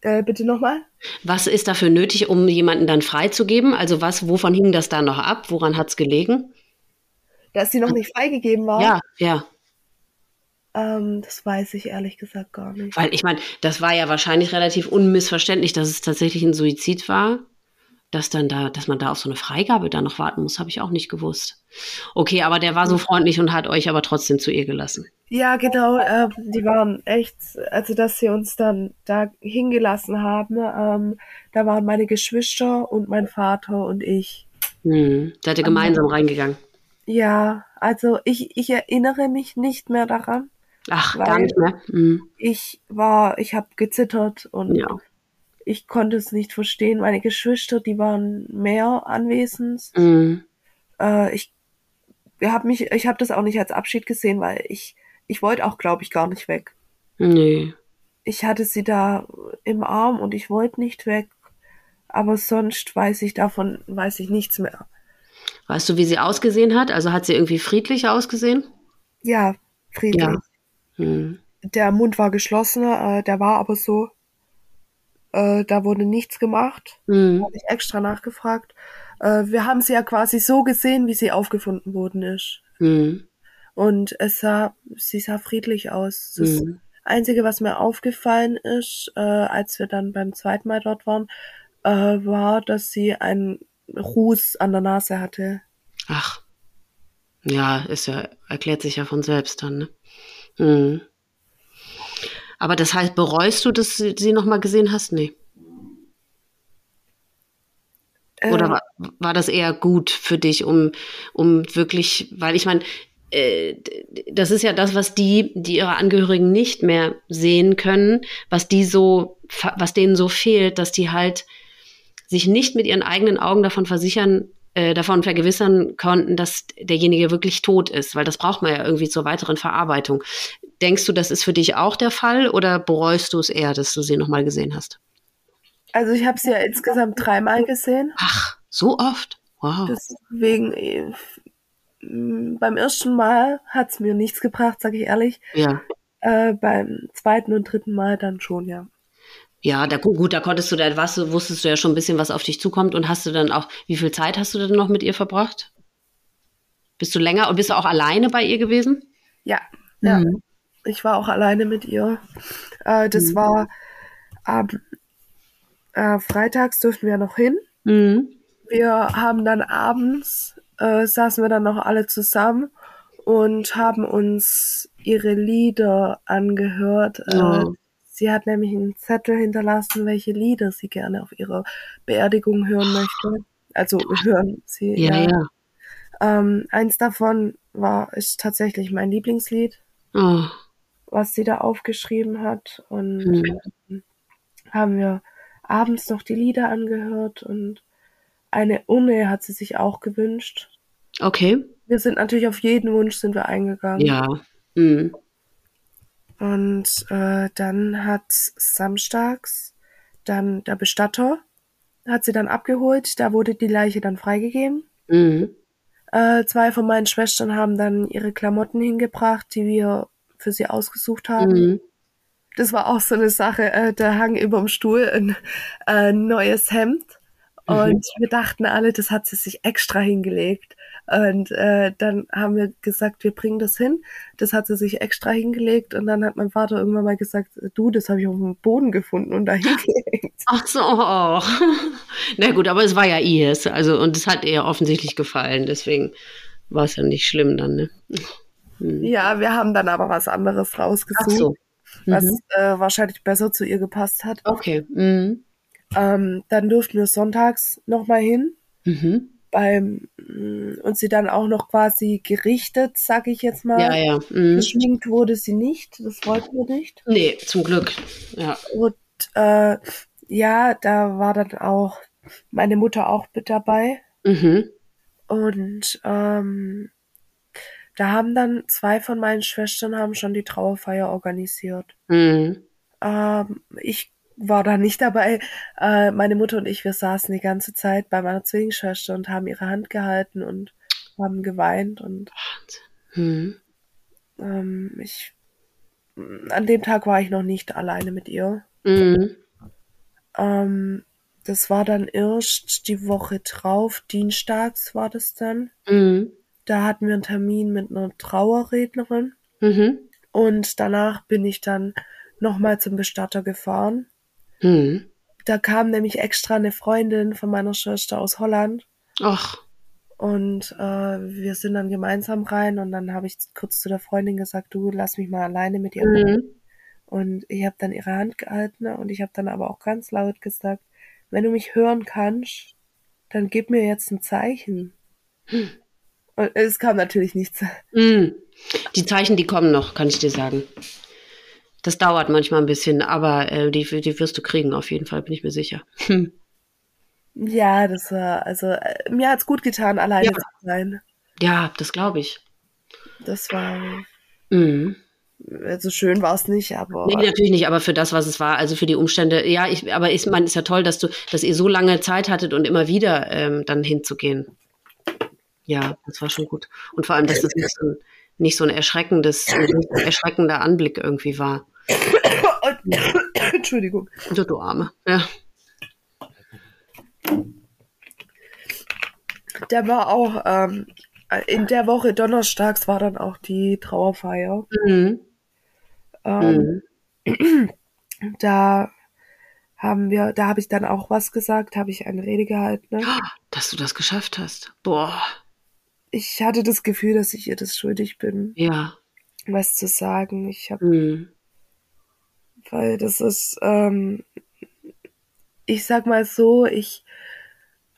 Äh, 0.02 0.22
bitte 0.22 0.44
nochmal? 0.44 0.80
Was 1.24 1.46
ist 1.46 1.68
dafür 1.68 1.90
nötig, 1.90 2.28
um 2.28 2.48
jemanden 2.48 2.86
dann 2.86 3.02
freizugeben? 3.02 3.74
Also 3.74 4.00
was, 4.00 4.28
wovon 4.28 4.54
hing 4.54 4.72
das 4.72 4.88
da 4.88 5.02
noch 5.02 5.18
ab? 5.18 5.50
Woran 5.50 5.76
hat 5.76 5.88
es 5.88 5.96
gelegen? 5.96 6.54
Dass 7.52 7.70
sie 7.70 7.80
noch 7.80 7.90
nicht 7.90 8.10
freigegeben 8.16 8.66
war? 8.66 8.80
Ja, 8.80 9.00
ja. 9.18 9.44
Ähm, 10.72 11.20
das 11.22 11.44
weiß 11.44 11.74
ich 11.74 11.86
ehrlich 11.86 12.16
gesagt 12.16 12.52
gar 12.52 12.72
nicht. 12.72 12.96
Weil 12.96 13.12
ich 13.12 13.22
meine, 13.22 13.40
das 13.60 13.80
war 13.80 13.92
ja 13.92 14.08
wahrscheinlich 14.08 14.52
relativ 14.52 14.86
unmissverständlich, 14.86 15.72
dass 15.72 15.88
es 15.88 16.00
tatsächlich 16.00 16.44
ein 16.44 16.54
Suizid 16.54 17.08
war 17.08 17.40
dass 18.10 18.28
dann 18.28 18.48
da, 18.48 18.70
dass 18.70 18.88
man 18.88 18.98
da 18.98 19.12
auf 19.12 19.18
so 19.18 19.28
eine 19.28 19.36
Freigabe 19.36 19.88
dann 19.88 20.04
noch 20.04 20.18
warten 20.18 20.42
muss, 20.42 20.58
habe 20.58 20.68
ich 20.68 20.80
auch 20.80 20.90
nicht 20.90 21.08
gewusst. 21.08 21.62
Okay, 22.14 22.42
aber 22.42 22.58
der 22.58 22.74
war 22.74 22.86
so 22.86 22.98
freundlich 22.98 23.38
und 23.38 23.52
hat 23.52 23.68
euch 23.68 23.88
aber 23.88 24.02
trotzdem 24.02 24.38
zu 24.38 24.50
ihr 24.50 24.64
gelassen. 24.64 25.06
Ja, 25.28 25.56
genau. 25.56 25.96
Äh, 25.96 26.28
die 26.36 26.64
waren 26.64 27.04
echt, 27.06 27.36
also 27.70 27.94
dass 27.94 28.18
sie 28.18 28.28
uns 28.28 28.56
dann 28.56 28.94
da 29.04 29.30
hingelassen 29.40 30.22
haben, 30.22 30.56
ähm, 30.56 31.18
da 31.52 31.66
waren 31.66 31.84
meine 31.84 32.06
Geschwister 32.06 32.90
und 32.90 33.08
mein 33.08 33.28
Vater 33.28 33.86
und 33.86 34.02
ich. 34.02 34.48
Hm, 34.82 35.32
seid 35.44 35.58
ihr 35.58 35.64
gemeinsam 35.64 36.06
um, 36.06 36.10
reingegangen? 36.10 36.56
Ja, 37.06 37.64
also 37.76 38.18
ich, 38.24 38.56
ich 38.56 38.70
erinnere 38.70 39.28
mich 39.28 39.56
nicht 39.56 39.88
mehr 39.88 40.06
daran. 40.06 40.50
Ach, 40.90 41.16
gar 41.16 41.38
nicht 41.38 41.56
mehr. 41.56 41.80
Hm. 41.86 42.22
Ich 42.36 42.80
war, 42.88 43.38
ich 43.38 43.54
habe 43.54 43.68
gezittert 43.76 44.48
und 44.50 44.74
ja 44.74 44.88
ich 45.70 45.86
konnte 45.86 46.16
es 46.16 46.32
nicht 46.32 46.52
verstehen. 46.52 46.98
Meine 46.98 47.20
Geschwister, 47.20 47.78
die 47.78 47.96
waren 47.96 48.44
mehr 48.50 49.04
anwesend. 49.06 49.92
Mhm. 49.96 50.42
Äh, 51.00 51.32
ich 51.32 51.52
habe 52.42 52.66
mich, 52.66 52.90
ich 52.90 53.06
habe 53.06 53.18
das 53.18 53.30
auch 53.30 53.42
nicht 53.42 53.58
als 53.58 53.70
Abschied 53.70 54.04
gesehen, 54.04 54.40
weil 54.40 54.64
ich, 54.68 54.96
ich 55.28 55.42
wollte 55.42 55.64
auch, 55.64 55.78
glaube 55.78 56.02
ich, 56.02 56.10
gar 56.10 56.26
nicht 56.26 56.48
weg. 56.48 56.74
Nee. 57.18 57.72
Ich 58.24 58.44
hatte 58.44 58.64
sie 58.64 58.82
da 58.82 59.28
im 59.62 59.84
Arm 59.84 60.18
und 60.18 60.34
ich 60.34 60.50
wollte 60.50 60.80
nicht 60.80 61.06
weg. 61.06 61.28
Aber 62.08 62.36
sonst 62.36 62.96
weiß 62.96 63.22
ich 63.22 63.34
davon, 63.34 63.84
weiß 63.86 64.18
ich 64.18 64.28
nichts 64.28 64.58
mehr. 64.58 64.88
Weißt 65.68 65.88
du, 65.88 65.96
wie 65.96 66.04
sie 66.04 66.18
ausgesehen 66.18 66.76
hat? 66.76 66.90
Also 66.90 67.12
hat 67.12 67.26
sie 67.26 67.34
irgendwie 67.34 67.60
friedlich 67.60 68.08
ausgesehen? 68.08 68.64
Ja, 69.22 69.54
friedlich. 69.92 70.24
Ja. 70.24 70.42
Hm. 70.96 71.38
Der 71.62 71.92
Mund 71.92 72.18
war 72.18 72.32
geschlossen, 72.32 72.82
äh, 72.82 73.22
der 73.22 73.38
war 73.38 73.58
aber 73.58 73.76
so. 73.76 74.08
Äh, 75.32 75.64
da 75.64 75.84
wurde 75.84 76.04
nichts 76.04 76.38
gemacht. 76.38 77.00
Mhm. 77.06 77.44
Habe 77.44 77.56
ich 77.56 77.62
extra 77.68 78.00
nachgefragt. 78.00 78.74
Äh, 79.20 79.44
wir 79.46 79.66
haben 79.66 79.80
sie 79.80 79.92
ja 79.92 80.02
quasi 80.02 80.40
so 80.40 80.62
gesehen, 80.62 81.06
wie 81.06 81.14
sie 81.14 81.30
aufgefunden 81.30 81.94
worden 81.94 82.22
ist. 82.22 82.62
Mhm. 82.78 83.28
Und 83.74 84.14
es 84.18 84.40
sah, 84.40 84.74
sie 84.96 85.20
sah 85.20 85.38
friedlich 85.38 85.90
aus. 85.90 86.34
Das 86.36 86.60
mhm. 86.60 86.80
Einzige, 87.04 87.44
was 87.44 87.60
mir 87.60 87.78
aufgefallen 87.78 88.56
ist, 88.56 89.12
äh, 89.16 89.20
als 89.20 89.78
wir 89.78 89.86
dann 89.86 90.12
beim 90.12 90.32
zweiten 90.32 90.68
Mal 90.68 90.80
dort 90.80 91.06
waren, 91.06 91.28
äh, 91.84 91.90
war, 91.90 92.60
dass 92.60 92.90
sie 92.90 93.14
einen 93.14 93.60
Ruß 93.96 94.56
an 94.56 94.72
der 94.72 94.80
Nase 94.80 95.20
hatte. 95.20 95.62
Ach. 96.08 96.42
Ja, 97.42 97.84
ist 97.88 98.06
ja, 98.06 98.28
erklärt 98.48 98.82
sich 98.82 98.96
ja 98.96 99.04
von 99.06 99.22
selbst 99.22 99.62
dann, 99.62 99.78
ne? 99.78 99.88
Mhm. 100.58 101.00
Aber 102.60 102.76
das 102.76 102.94
heißt, 102.94 103.14
bereust 103.16 103.64
du, 103.64 103.72
dass 103.72 103.96
du 103.96 104.14
sie 104.16 104.32
nochmal 104.32 104.60
gesehen 104.60 104.92
hast? 104.92 105.12
Nee. 105.12 105.32
Oder 108.44 108.66
ähm. 108.66 108.70
war, 108.70 108.82
war 109.18 109.34
das 109.34 109.48
eher 109.48 109.72
gut 109.72 110.10
für 110.10 110.38
dich, 110.38 110.62
um, 110.64 110.92
um 111.32 111.64
wirklich, 111.74 112.32
weil 112.36 112.54
ich 112.54 112.66
meine, 112.66 112.80
äh, 113.30 113.76
das 114.30 114.50
ist 114.50 114.62
ja 114.62 114.74
das, 114.74 114.94
was 114.94 115.14
die, 115.14 115.52
die 115.54 115.76
ihre 115.76 115.96
Angehörigen 115.96 116.52
nicht 116.52 116.82
mehr 116.82 117.14
sehen 117.28 117.76
können, 117.76 118.20
was 118.50 118.68
die 118.68 118.84
so, 118.84 119.38
was 119.76 119.94
denen 119.94 120.14
so 120.14 120.28
fehlt, 120.28 120.78
dass 120.78 120.92
die 120.92 121.10
halt 121.10 121.46
sich 122.26 122.46
nicht 122.46 122.76
mit 122.76 122.86
ihren 122.86 123.02
eigenen 123.02 123.38
Augen 123.38 123.62
davon 123.62 123.86
versichern, 123.86 124.50
äh, 124.74 124.94
davon 124.94 125.22
vergewissern 125.22 125.96
konnten, 125.96 126.36
dass 126.36 126.66
derjenige 126.80 127.30
wirklich 127.30 127.62
tot 127.62 127.90
ist, 127.90 128.14
weil 128.14 128.24
das 128.24 128.38
braucht 128.38 128.62
man 128.62 128.72
ja 128.72 128.84
irgendwie 128.84 129.08
zur 129.08 129.24
weiteren 129.24 129.56
Verarbeitung. 129.56 130.22
Denkst 130.82 131.04
du, 131.04 131.12
das 131.12 131.30
ist 131.30 131.44
für 131.44 131.52
dich 131.52 131.74
auch 131.74 131.96
der 131.96 132.10
Fall 132.10 132.48
oder 132.48 132.78
bereust 132.78 133.32
du 133.32 133.38
es 133.38 133.50
eher, 133.50 133.74
dass 133.74 133.92
du 133.92 134.02
sie 134.02 134.16
nochmal 134.16 134.44
gesehen 134.44 134.74
hast? 134.74 134.98
Also 135.92 136.12
ich 136.12 136.24
habe 136.24 136.38
sie 136.38 136.50
ja 136.50 136.58
insgesamt 136.58 137.14
dreimal 137.18 137.64
gesehen. 137.64 138.12
Ach, 138.16 138.58
so 138.70 138.96
oft? 138.98 139.40
Wow. 139.60 139.88
Deswegen, 139.88 140.72
äh, 140.72 141.12
beim 142.00 142.76
ersten 142.76 143.14
Mal 143.14 143.60
hat 143.66 143.90
es 143.90 144.00
mir 144.00 144.14
nichts 144.14 144.40
gebracht, 144.40 144.80
sage 144.80 144.96
ich 144.96 145.02
ehrlich. 145.04 145.40
Ja. 145.52 145.82
Äh, 146.20 146.54
beim 146.54 147.08
zweiten 147.12 147.52
und 147.52 147.64
dritten 147.64 147.92
Mal 147.92 148.16
dann 148.16 148.40
schon, 148.40 148.66
ja. 148.66 148.86
Ja, 149.62 149.86
da, 149.86 149.98
gut, 149.98 150.32
da 150.32 150.40
konntest 150.40 150.72
du, 150.72 150.76
da 150.76 150.96
was, 150.96 151.30
wusstest 151.32 151.64
du 151.64 151.68
ja 151.68 151.76
schon 151.76 151.92
ein 151.92 151.94
bisschen, 151.94 152.16
was 152.16 152.30
auf 152.30 152.42
dich 152.42 152.60
zukommt 152.60 152.94
und 152.94 153.08
hast 153.08 153.26
du 153.26 153.32
dann 153.32 153.52
auch, 153.52 153.68
wie 153.86 153.96
viel 153.96 154.10
Zeit 154.10 154.38
hast 154.38 154.54
du 154.54 154.58
denn 154.58 154.70
noch 154.70 154.88
mit 154.88 155.02
ihr 155.02 155.12
verbracht? 155.12 155.74
Bist 156.96 157.14
du 157.14 157.18
länger 157.18 157.50
und 157.50 157.56
bist 157.56 157.68
du 157.68 157.74
auch 157.74 157.84
alleine 157.84 158.30
bei 158.30 158.42
ihr 158.42 158.56
gewesen? 158.56 159.02
Ja, 159.44 159.60
ja. 160.00 160.20
Mhm 160.20 160.40
ich 160.84 161.04
war 161.04 161.16
auch 161.16 161.28
alleine 161.28 161.64
mit 161.64 161.84
ihr. 161.84 162.18
Äh, 162.84 163.08
das 163.08 163.30
mhm. 163.30 163.34
war 163.34 163.68
am 164.44 164.68
äh, 165.92 166.18
freitags 166.18 166.80
durften 166.80 167.06
wir 167.06 167.18
noch 167.18 167.36
hin. 167.36 167.58
Mhm. 167.84 168.28
Wir 168.68 168.92
haben 168.92 169.44
dann 169.44 169.62
abends, 169.62 170.60
äh, 170.78 171.06
saßen 171.06 171.42
wir 171.42 171.48
dann 171.48 171.64
noch 171.64 171.78
alle 171.78 172.06
zusammen 172.06 172.70
und 173.24 173.74
haben 173.74 174.04
uns 174.04 174.88
ihre 175.02 175.34
Lieder 175.34 176.20
angehört. 176.24 177.20
Oh. 177.34 177.74
Sie 178.02 178.30
hat 178.30 178.46
nämlich 178.46 178.70
einen 178.70 178.96
Zettel 178.96 179.36
hinterlassen, 179.36 180.06
welche 180.06 180.32
Lieder 180.32 180.72
sie 180.72 180.88
gerne 180.88 181.22
auf 181.22 181.36
ihrer 181.38 181.64
Beerdigung 182.06 182.66
hören 182.66 182.92
möchte. 182.92 183.44
Also 183.74 183.98
hören 184.24 184.62
sie. 184.66 184.94
Ja, 184.94 185.16
ja. 185.16 185.30
ja. 185.30 185.48
Ähm, 186.20 186.66
eins 186.70 186.98
davon 186.98 187.54
war 187.72 188.12
ist 188.12 188.40
tatsächlich 188.40 188.92
mein 188.92 189.10
Lieblingslied. 189.10 189.80
Oh 190.14 190.44
was 191.10 191.34
sie 191.34 191.44
da 191.44 191.58
aufgeschrieben 191.58 192.42
hat. 192.42 192.82
Und 192.88 193.18
mhm. 193.18 194.02
haben 194.70 194.98
wir 194.98 195.22
abends 195.62 196.08
noch 196.10 196.22
die 196.22 196.34
Lieder 196.34 196.68
angehört 196.68 197.42
und 197.42 197.82
eine 198.50 198.82
Urne 198.86 199.28
hat 199.28 199.42
sie 199.42 199.52
sich 199.52 199.76
auch 199.76 200.00
gewünscht. 200.00 200.68
Okay. 201.20 201.64
Wir 201.86 201.98
sind 201.98 202.16
natürlich 202.16 202.48
auf 202.48 202.60
jeden 202.60 202.92
Wunsch 202.92 203.16
sind 203.16 203.34
wir 203.34 203.46
eingegangen. 203.46 204.04
Ja. 204.04 204.26
Mhm. 204.74 205.14
Und 206.38 207.06
äh, 207.10 207.50
dann 207.54 208.04
hat 208.04 208.24
samstags 208.28 209.74
dann 210.24 210.64
der 210.64 210.76
Bestatter 210.76 211.40
hat 212.06 212.24
sie 212.24 212.32
dann 212.32 212.48
abgeholt. 212.48 213.18
Da 213.20 213.32
wurde 213.32 213.54
die 213.54 213.66
Leiche 213.66 214.00
dann 214.00 214.16
freigegeben. 214.16 214.84
Mhm. 215.08 215.50
Äh, 216.12 216.44
zwei 216.44 216.72
von 216.72 216.86
meinen 216.86 217.06
Schwestern 217.06 217.54
haben 217.54 217.76
dann 217.78 218.08
ihre 218.08 218.32
Klamotten 218.32 218.80
hingebracht, 218.80 219.46
die 219.54 219.64
wir 219.66 220.08
für 220.40 220.52
sie 220.52 220.66
ausgesucht 220.66 221.28
haben. 221.28 221.52
Mhm. 221.52 221.80
Das 222.56 222.72
war 222.72 222.88
auch 222.88 223.00
so 223.00 223.14
eine 223.14 223.30
Sache, 223.30 223.72
äh, 223.72 223.92
da 223.92 224.16
hang 224.16 224.36
über 224.36 224.58
dem 224.58 224.68
Stuhl 224.68 225.08
ein 225.08 225.36
äh, 225.86 226.12
neues 226.12 226.70
Hemd 226.70 227.04
mhm. 227.68 227.74
und 227.74 228.06
wir 228.18 228.28
dachten 228.28 228.66
alle, 228.66 228.92
das 228.92 229.10
hat 229.10 229.26
sie 229.26 229.36
sich 229.36 229.64
extra 229.64 230.00
hingelegt. 230.00 230.76
Und 231.06 231.50
äh, 231.50 231.92
dann 231.98 232.28
haben 232.30 232.54
wir 232.54 232.72
gesagt, 232.82 233.24
wir 233.24 233.32
bringen 233.32 233.58
das 233.58 233.76
hin. 233.76 234.04
Das 234.36 234.52
hat 234.52 234.68
sie 234.68 234.76
sich 234.76 235.00
extra 235.00 235.30
hingelegt 235.30 235.94
und 235.94 236.06
dann 236.06 236.24
hat 236.24 236.36
mein 236.36 236.50
Vater 236.50 236.78
irgendwann 236.78 237.04
mal 237.04 237.16
gesagt, 237.16 237.50
du, 237.74 237.90
das 237.90 238.08
habe 238.08 238.20
ich 238.20 238.28
auf 238.28 238.36
dem 238.36 238.54
Boden 238.56 238.92
gefunden 238.92 239.32
und 239.32 239.46
da 239.46 239.54
hingelegt. 239.54 240.42
Ach 240.46 240.66
so. 240.66 240.80
Oh. 240.80 241.40
Na 242.36 242.52
gut, 242.52 242.68
aber 242.68 242.84
es 242.84 242.94
war 242.94 243.06
ja 243.06 243.18
ihrs, 243.18 243.66
also 243.66 244.00
und 244.00 244.16
es 244.16 244.28
hat 244.28 244.44
ihr 244.44 244.64
offensichtlich 244.64 245.16
gefallen, 245.16 245.66
deswegen 245.66 246.12
war 246.68 246.84
es 246.84 246.94
ja 246.94 247.02
nicht 247.02 247.26
schlimm 247.26 247.56
dann, 247.56 247.74
ne? 247.74 247.90
Hm. 248.80 249.04
Ja, 249.04 249.40
wir 249.40 249.54
haben 249.54 249.74
dann 249.74 249.88
aber 249.88 250.08
was 250.08 250.28
anderes 250.28 250.78
rausgesucht, 250.78 251.30
so. 251.36 251.54
mhm. 252.06 252.12
was 252.12 252.24
äh, 252.56 252.78
wahrscheinlich 252.78 253.22
besser 253.22 253.52
zu 253.52 253.64
ihr 253.64 253.78
gepasst 253.78 254.24
hat. 254.24 254.40
Okay. 254.44 254.84
Mhm. 254.88 255.44
Ähm, 255.94 256.44
dann 256.48 256.68
durften 256.68 256.98
wir 256.98 257.06
sonntags 257.06 257.80
nochmal 257.86 258.20
hin. 258.20 258.54
Mhm. 258.84 259.30
beim 259.50 260.08
und 260.82 260.96
sie 260.96 261.08
dann 261.08 261.28
auch 261.28 261.48
noch 261.48 261.68
quasi 261.68 262.20
gerichtet, 262.24 262.92
sag 262.96 263.26
ich 263.26 263.42
jetzt 263.42 263.64
mal. 263.64 263.80
Ja, 263.80 263.94
ja. 263.94 264.18
Mhm. 264.30 264.56
Geschminkt 264.56 265.06
wurde 265.06 265.36
sie 265.36 265.54
nicht, 265.54 266.00
das 266.00 266.18
wollten 266.24 266.56
wir 266.56 266.74
nicht. 266.74 267.02
Nee, 267.06 267.36
zum 267.44 267.64
Glück. 267.64 267.92
Ja. 268.36 268.56
Und 268.74 268.94
äh, 269.34 269.76
ja, 270.28 270.74
da 270.80 271.18
war 271.18 271.34
dann 271.34 271.52
auch 271.58 271.98
meine 272.50 272.76
Mutter 272.76 273.08
auch 273.08 273.26
mit 273.34 273.50
dabei. 273.50 274.00
Mhm. 274.24 274.70
Und 275.26 276.00
ähm, 276.04 276.90
da 277.96 278.12
haben 278.12 278.34
dann 278.34 278.64
zwei 278.68 279.00
von 279.00 279.18
meinen 279.18 279.42
Schwestern 279.42 279.96
haben 279.96 280.14
schon 280.14 280.34
die 280.34 280.44
Trauerfeier 280.44 281.08
organisiert. 281.08 281.96
Mhm. 282.08 282.62
Ähm, 283.00 283.62
ich 283.80 284.12
war 284.36 284.64
da 284.64 284.78
nicht 284.78 285.00
dabei. 285.00 285.40
Äh, 285.78 286.10
meine 286.10 286.34
Mutter 286.34 286.56
und 286.58 286.66
ich, 286.66 286.84
wir 286.84 286.92
saßen 286.92 287.32
die 287.32 287.40
ganze 287.40 287.74
Zeit 287.74 288.08
bei 288.08 288.22
meiner 288.22 288.42
Zwillingsschwester 288.42 289.14
und 289.14 289.28
haben 289.28 289.46
ihre 289.46 289.66
Hand 289.66 289.90
gehalten 289.90 290.42
und 290.42 290.72
haben 291.18 291.42
geweint 291.42 292.00
und 292.00 292.30
mhm. 293.14 293.56
ähm, 294.38 294.98
ich 294.98 295.34
an 296.50 296.66
dem 296.66 296.82
Tag 296.82 297.06
war 297.06 297.20
ich 297.20 297.30
noch 297.30 297.42
nicht 297.42 297.76
alleine 297.76 298.12
mit 298.12 298.28
ihr. 298.28 298.64
Mhm. 298.84 299.36
Ähm, 300.36 301.04
das 301.44 301.70
war 301.70 301.84
dann 301.84 302.08
erst 302.08 302.88
die 302.88 303.06
Woche 303.06 303.40
drauf, 303.40 304.02
dienstags 304.10 304.94
war 304.94 305.10
das 305.10 305.34
dann. 305.34 305.70
Mhm. 305.88 306.32
Da 306.64 306.84
hatten 306.84 307.06
wir 307.06 307.14
einen 307.14 307.22
Termin 307.22 307.72
mit 307.72 307.90
einer 307.90 308.10
Trauerrednerin. 308.18 309.32
Mhm. 309.60 309.98
Und 310.32 310.78
danach 310.78 311.26
bin 311.26 311.44
ich 311.44 311.60
dann 311.60 311.94
nochmal 312.38 312.78
zum 312.80 312.96
Bestatter 312.96 313.42
gefahren. 313.42 314.06
Mhm. 314.60 315.10
Da 315.44 315.58
kam 315.58 315.90
nämlich 315.90 316.18
extra 316.18 316.56
eine 316.56 316.72
Freundin 316.72 317.34
von 317.34 317.50
meiner 317.50 317.74
Schwester 317.74 318.20
aus 318.20 318.38
Holland. 318.38 318.86
Ach. 319.20 319.58
Und 320.16 320.72
äh, 320.78 321.18
wir 321.18 321.54
sind 321.54 321.74
dann 321.74 321.88
gemeinsam 321.88 322.42
rein 322.44 322.78
und 322.78 322.92
dann 322.92 323.14
habe 323.14 323.26
ich 323.26 323.38
kurz 323.54 323.80
zu 323.80 323.88
der 323.88 323.98
Freundin 323.98 324.36
gesagt, 324.36 324.74
du 324.74 324.90
lass 324.90 325.16
mich 325.16 325.30
mal 325.30 325.44
alleine 325.44 325.78
mit 325.78 325.96
ihr. 325.96 326.06
Mhm. 326.06 326.60
Und 327.06 327.44
ich 327.48 327.64
habe 327.64 327.76
dann 327.78 327.92
ihre 327.92 328.12
Hand 328.12 328.38
gehalten 328.38 328.86
und 328.86 329.10
ich 329.10 329.22
habe 329.22 329.32
dann 329.34 329.48
aber 329.48 329.70
auch 329.70 329.78
ganz 329.78 330.10
laut 330.10 330.40
gesagt, 330.40 330.84
wenn 331.30 331.44
du 331.44 331.50
mich 331.50 331.74
hören 331.74 332.04
kannst, 332.04 332.76
dann 333.30 333.48
gib 333.48 333.70
mir 333.70 333.84
jetzt 333.84 334.10
ein 334.10 334.20
Zeichen. 334.20 334.92
Hm. 335.46 335.70
Und 336.40 336.52
es 336.54 336.78
kam 336.78 336.96
natürlich 336.96 337.34
nichts. 337.34 337.62
Mhm. 337.92 338.34
Die 338.96 339.04
Zeichen, 339.04 339.36
die 339.36 339.46
kommen 339.46 339.70
noch, 339.70 339.92
kann 339.92 340.08
ich 340.08 340.18
dir 340.18 340.30
sagen. 340.30 340.62
Das 341.82 341.98
dauert 341.98 342.30
manchmal 342.30 342.60
ein 342.60 342.66
bisschen, 342.66 343.02
aber 343.02 343.52
äh, 343.52 343.70
die, 343.70 343.84
die 343.84 344.18
wirst 344.18 344.38
du 344.38 344.42
kriegen, 344.42 344.72
auf 344.72 344.90
jeden 344.90 345.04
Fall, 345.04 345.20
bin 345.20 345.34
ich 345.34 345.42
mir 345.44 345.50
sicher. 345.50 345.82
Hm. 346.06 346.32
Ja, 347.34 347.88
das 347.88 348.10
war, 348.10 348.46
also 348.46 348.68
äh, 348.68 349.10
mir 349.10 349.28
hat's 349.28 349.44
gut 349.44 349.62
getan, 349.62 349.98
alleine 349.98 350.26
Ja. 350.28 350.32
zu 350.32 350.40
sein. 350.66 351.00
Ja, 351.42 351.72
das 351.76 351.92
glaube 351.92 352.20
ich. 352.20 352.40
Das 353.26 353.50
war, 353.52 353.78
Mhm. 354.48 354.96
also 355.62 355.90
schön 355.90 356.22
war 356.22 356.34
es 356.34 356.48
nicht, 356.48 356.74
aber 356.78 357.06
Nee, 357.06 357.16
natürlich 357.16 357.50
nicht, 357.50 357.66
aber 357.66 357.80
für 357.80 357.92
das, 357.94 358.14
was 358.14 358.26
es 358.26 358.40
war, 358.40 358.56
also 358.56 358.76
für 358.76 358.86
die 358.86 358.96
Umstände, 358.96 359.46
ja, 359.46 359.68
ich, 359.68 359.92
aber 359.94 360.10
ich 360.10 360.24
meine, 360.24 360.46
ist 360.46 360.54
ja 360.54 360.62
toll, 360.62 360.82
dass 360.82 360.98
du, 360.98 361.08
dass 361.30 361.44
ihr 361.44 361.54
so 361.54 361.68
lange 361.68 362.00
Zeit 362.00 362.30
hattet 362.30 362.54
und 362.54 362.66
immer 362.66 362.88
wieder 362.88 363.30
ähm, 363.30 363.64
dann 363.66 363.84
hinzugehen. 363.84 364.56
Ja, 365.70 365.96
das 366.04 366.20
war 366.20 366.28
schon 366.28 366.46
gut. 366.46 366.68
Und 366.94 367.06
vor 367.06 367.14
allem, 367.14 367.28
dass 367.28 367.42
das 367.42 367.54
nicht 367.54 367.70
so 367.72 367.86
ein, 367.86 367.96
nicht 368.38 368.56
so 368.56 368.64
ein 368.64 368.70
erschreckendes, 368.70 369.46
nicht 369.56 369.70
so 369.70 369.94
ein 369.94 370.04
erschreckender 370.04 370.60
Anblick 370.60 370.98
irgendwie 370.98 371.38
war. 371.38 371.68
Entschuldigung. 373.52 374.10
Du, 374.34 374.42
du 374.42 374.60
Arme. 374.60 374.90
Ja. 375.06 375.22
Der 379.70 379.86
war 379.86 380.08
auch, 380.08 380.42
ähm, 380.44 380.88
in 381.46 381.68
der 381.68 381.86
Woche 381.86 382.14
donnerstags 382.14 382.88
war 382.88 382.98
dann 382.98 383.16
auch 383.16 383.36
die 383.36 383.78
Trauerfeier. 383.80 384.66
Mhm. 384.84 385.20
Ähm, 386.24 386.82
Mhm. 387.24 387.70
Da 388.40 388.90
haben 389.78 390.10
wir, 390.10 390.34
da 390.34 390.46
habe 390.48 390.60
ich 390.60 390.68
dann 390.68 390.84
auch 390.84 391.08
was 391.08 391.32
gesagt, 391.32 391.74
habe 391.76 391.90
ich 391.90 392.06
eine 392.06 392.22
Rede 392.22 392.44
gehalten. 392.44 392.86
Ne? 392.90 393.02
Dass 393.50 393.70
du 393.70 393.76
das 393.76 393.94
geschafft 393.94 394.38
hast. 394.38 394.74
Boah. 394.82 395.22
Ich 396.10 396.40
hatte 396.42 396.62
das 396.62 396.82
Gefühl, 396.82 397.14
dass 397.14 397.34
ich 397.34 397.46
ihr 397.48 397.56
das 397.56 397.76
schuldig 397.76 398.18
bin, 398.18 398.52
Ja. 398.56 398.94
was 399.46 399.74
zu 399.74 399.86
sagen. 399.86 400.48
Ich 400.48 400.70
habe, 400.70 400.84
Mhm. 400.84 401.28
weil 402.70 402.98
das 402.98 403.20
ist, 403.20 403.58
ähm, 403.62 404.24
ich 405.66 405.84
sag 405.86 406.06
mal 406.06 406.24
so, 406.24 406.66
ich 406.66 407.04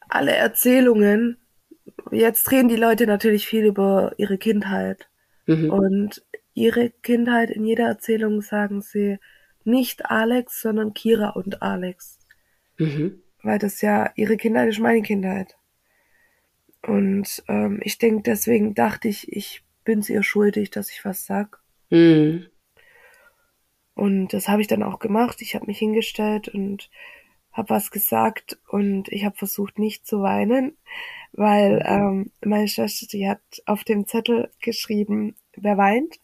alle 0.08 0.32
Erzählungen, 0.32 1.38
jetzt 2.10 2.50
reden 2.50 2.68
die 2.68 2.76
Leute 2.76 3.06
natürlich 3.06 3.46
viel 3.46 3.64
über 3.64 4.12
ihre 4.18 4.36
Kindheit. 4.36 5.08
Mhm. 5.46 5.70
Und 5.70 6.22
ihre 6.54 6.90
Kindheit 6.90 7.50
in 7.50 7.64
jeder 7.64 7.86
Erzählung 7.86 8.42
sagen 8.42 8.82
sie 8.82 9.18
nicht 9.64 10.06
Alex, 10.06 10.60
sondern 10.60 10.92
Kira 10.92 11.30
und 11.30 11.62
Alex. 11.62 12.18
Mhm. 12.78 13.22
Weil 13.42 13.58
das 13.58 13.80
ja 13.80 14.10
ihre 14.16 14.36
Kindheit 14.36 14.68
ist 14.68 14.80
meine 14.80 15.02
Kindheit. 15.02 15.56
Und 16.86 17.42
ähm, 17.48 17.80
ich 17.82 17.98
denke, 17.98 18.22
deswegen 18.22 18.74
dachte 18.74 19.08
ich, 19.08 19.32
ich 19.32 19.62
bin's 19.84 20.08
ihr 20.08 20.22
schuldig, 20.22 20.70
dass 20.70 20.90
ich 20.90 21.04
was 21.04 21.26
sag. 21.26 21.60
Mhm. 21.90 22.46
Und 23.94 24.28
das 24.28 24.48
habe 24.48 24.62
ich 24.62 24.68
dann 24.68 24.82
auch 24.82 24.98
gemacht. 24.98 25.42
Ich 25.42 25.54
habe 25.54 25.66
mich 25.66 25.78
hingestellt 25.78 26.48
und 26.48 26.90
habe 27.52 27.70
was 27.70 27.90
gesagt 27.90 28.58
und 28.68 29.08
ich 29.08 29.24
habe 29.24 29.36
versucht 29.36 29.78
nicht 29.78 30.06
zu 30.06 30.22
weinen, 30.22 30.76
weil 31.32 31.82
ähm, 31.84 32.32
meine 32.42 32.68
Schwester, 32.68 33.06
die 33.06 33.28
hat 33.28 33.40
auf 33.66 33.84
dem 33.84 34.06
Zettel 34.06 34.50
geschrieben, 34.60 35.36
wer 35.54 35.76
weint, 35.76 36.18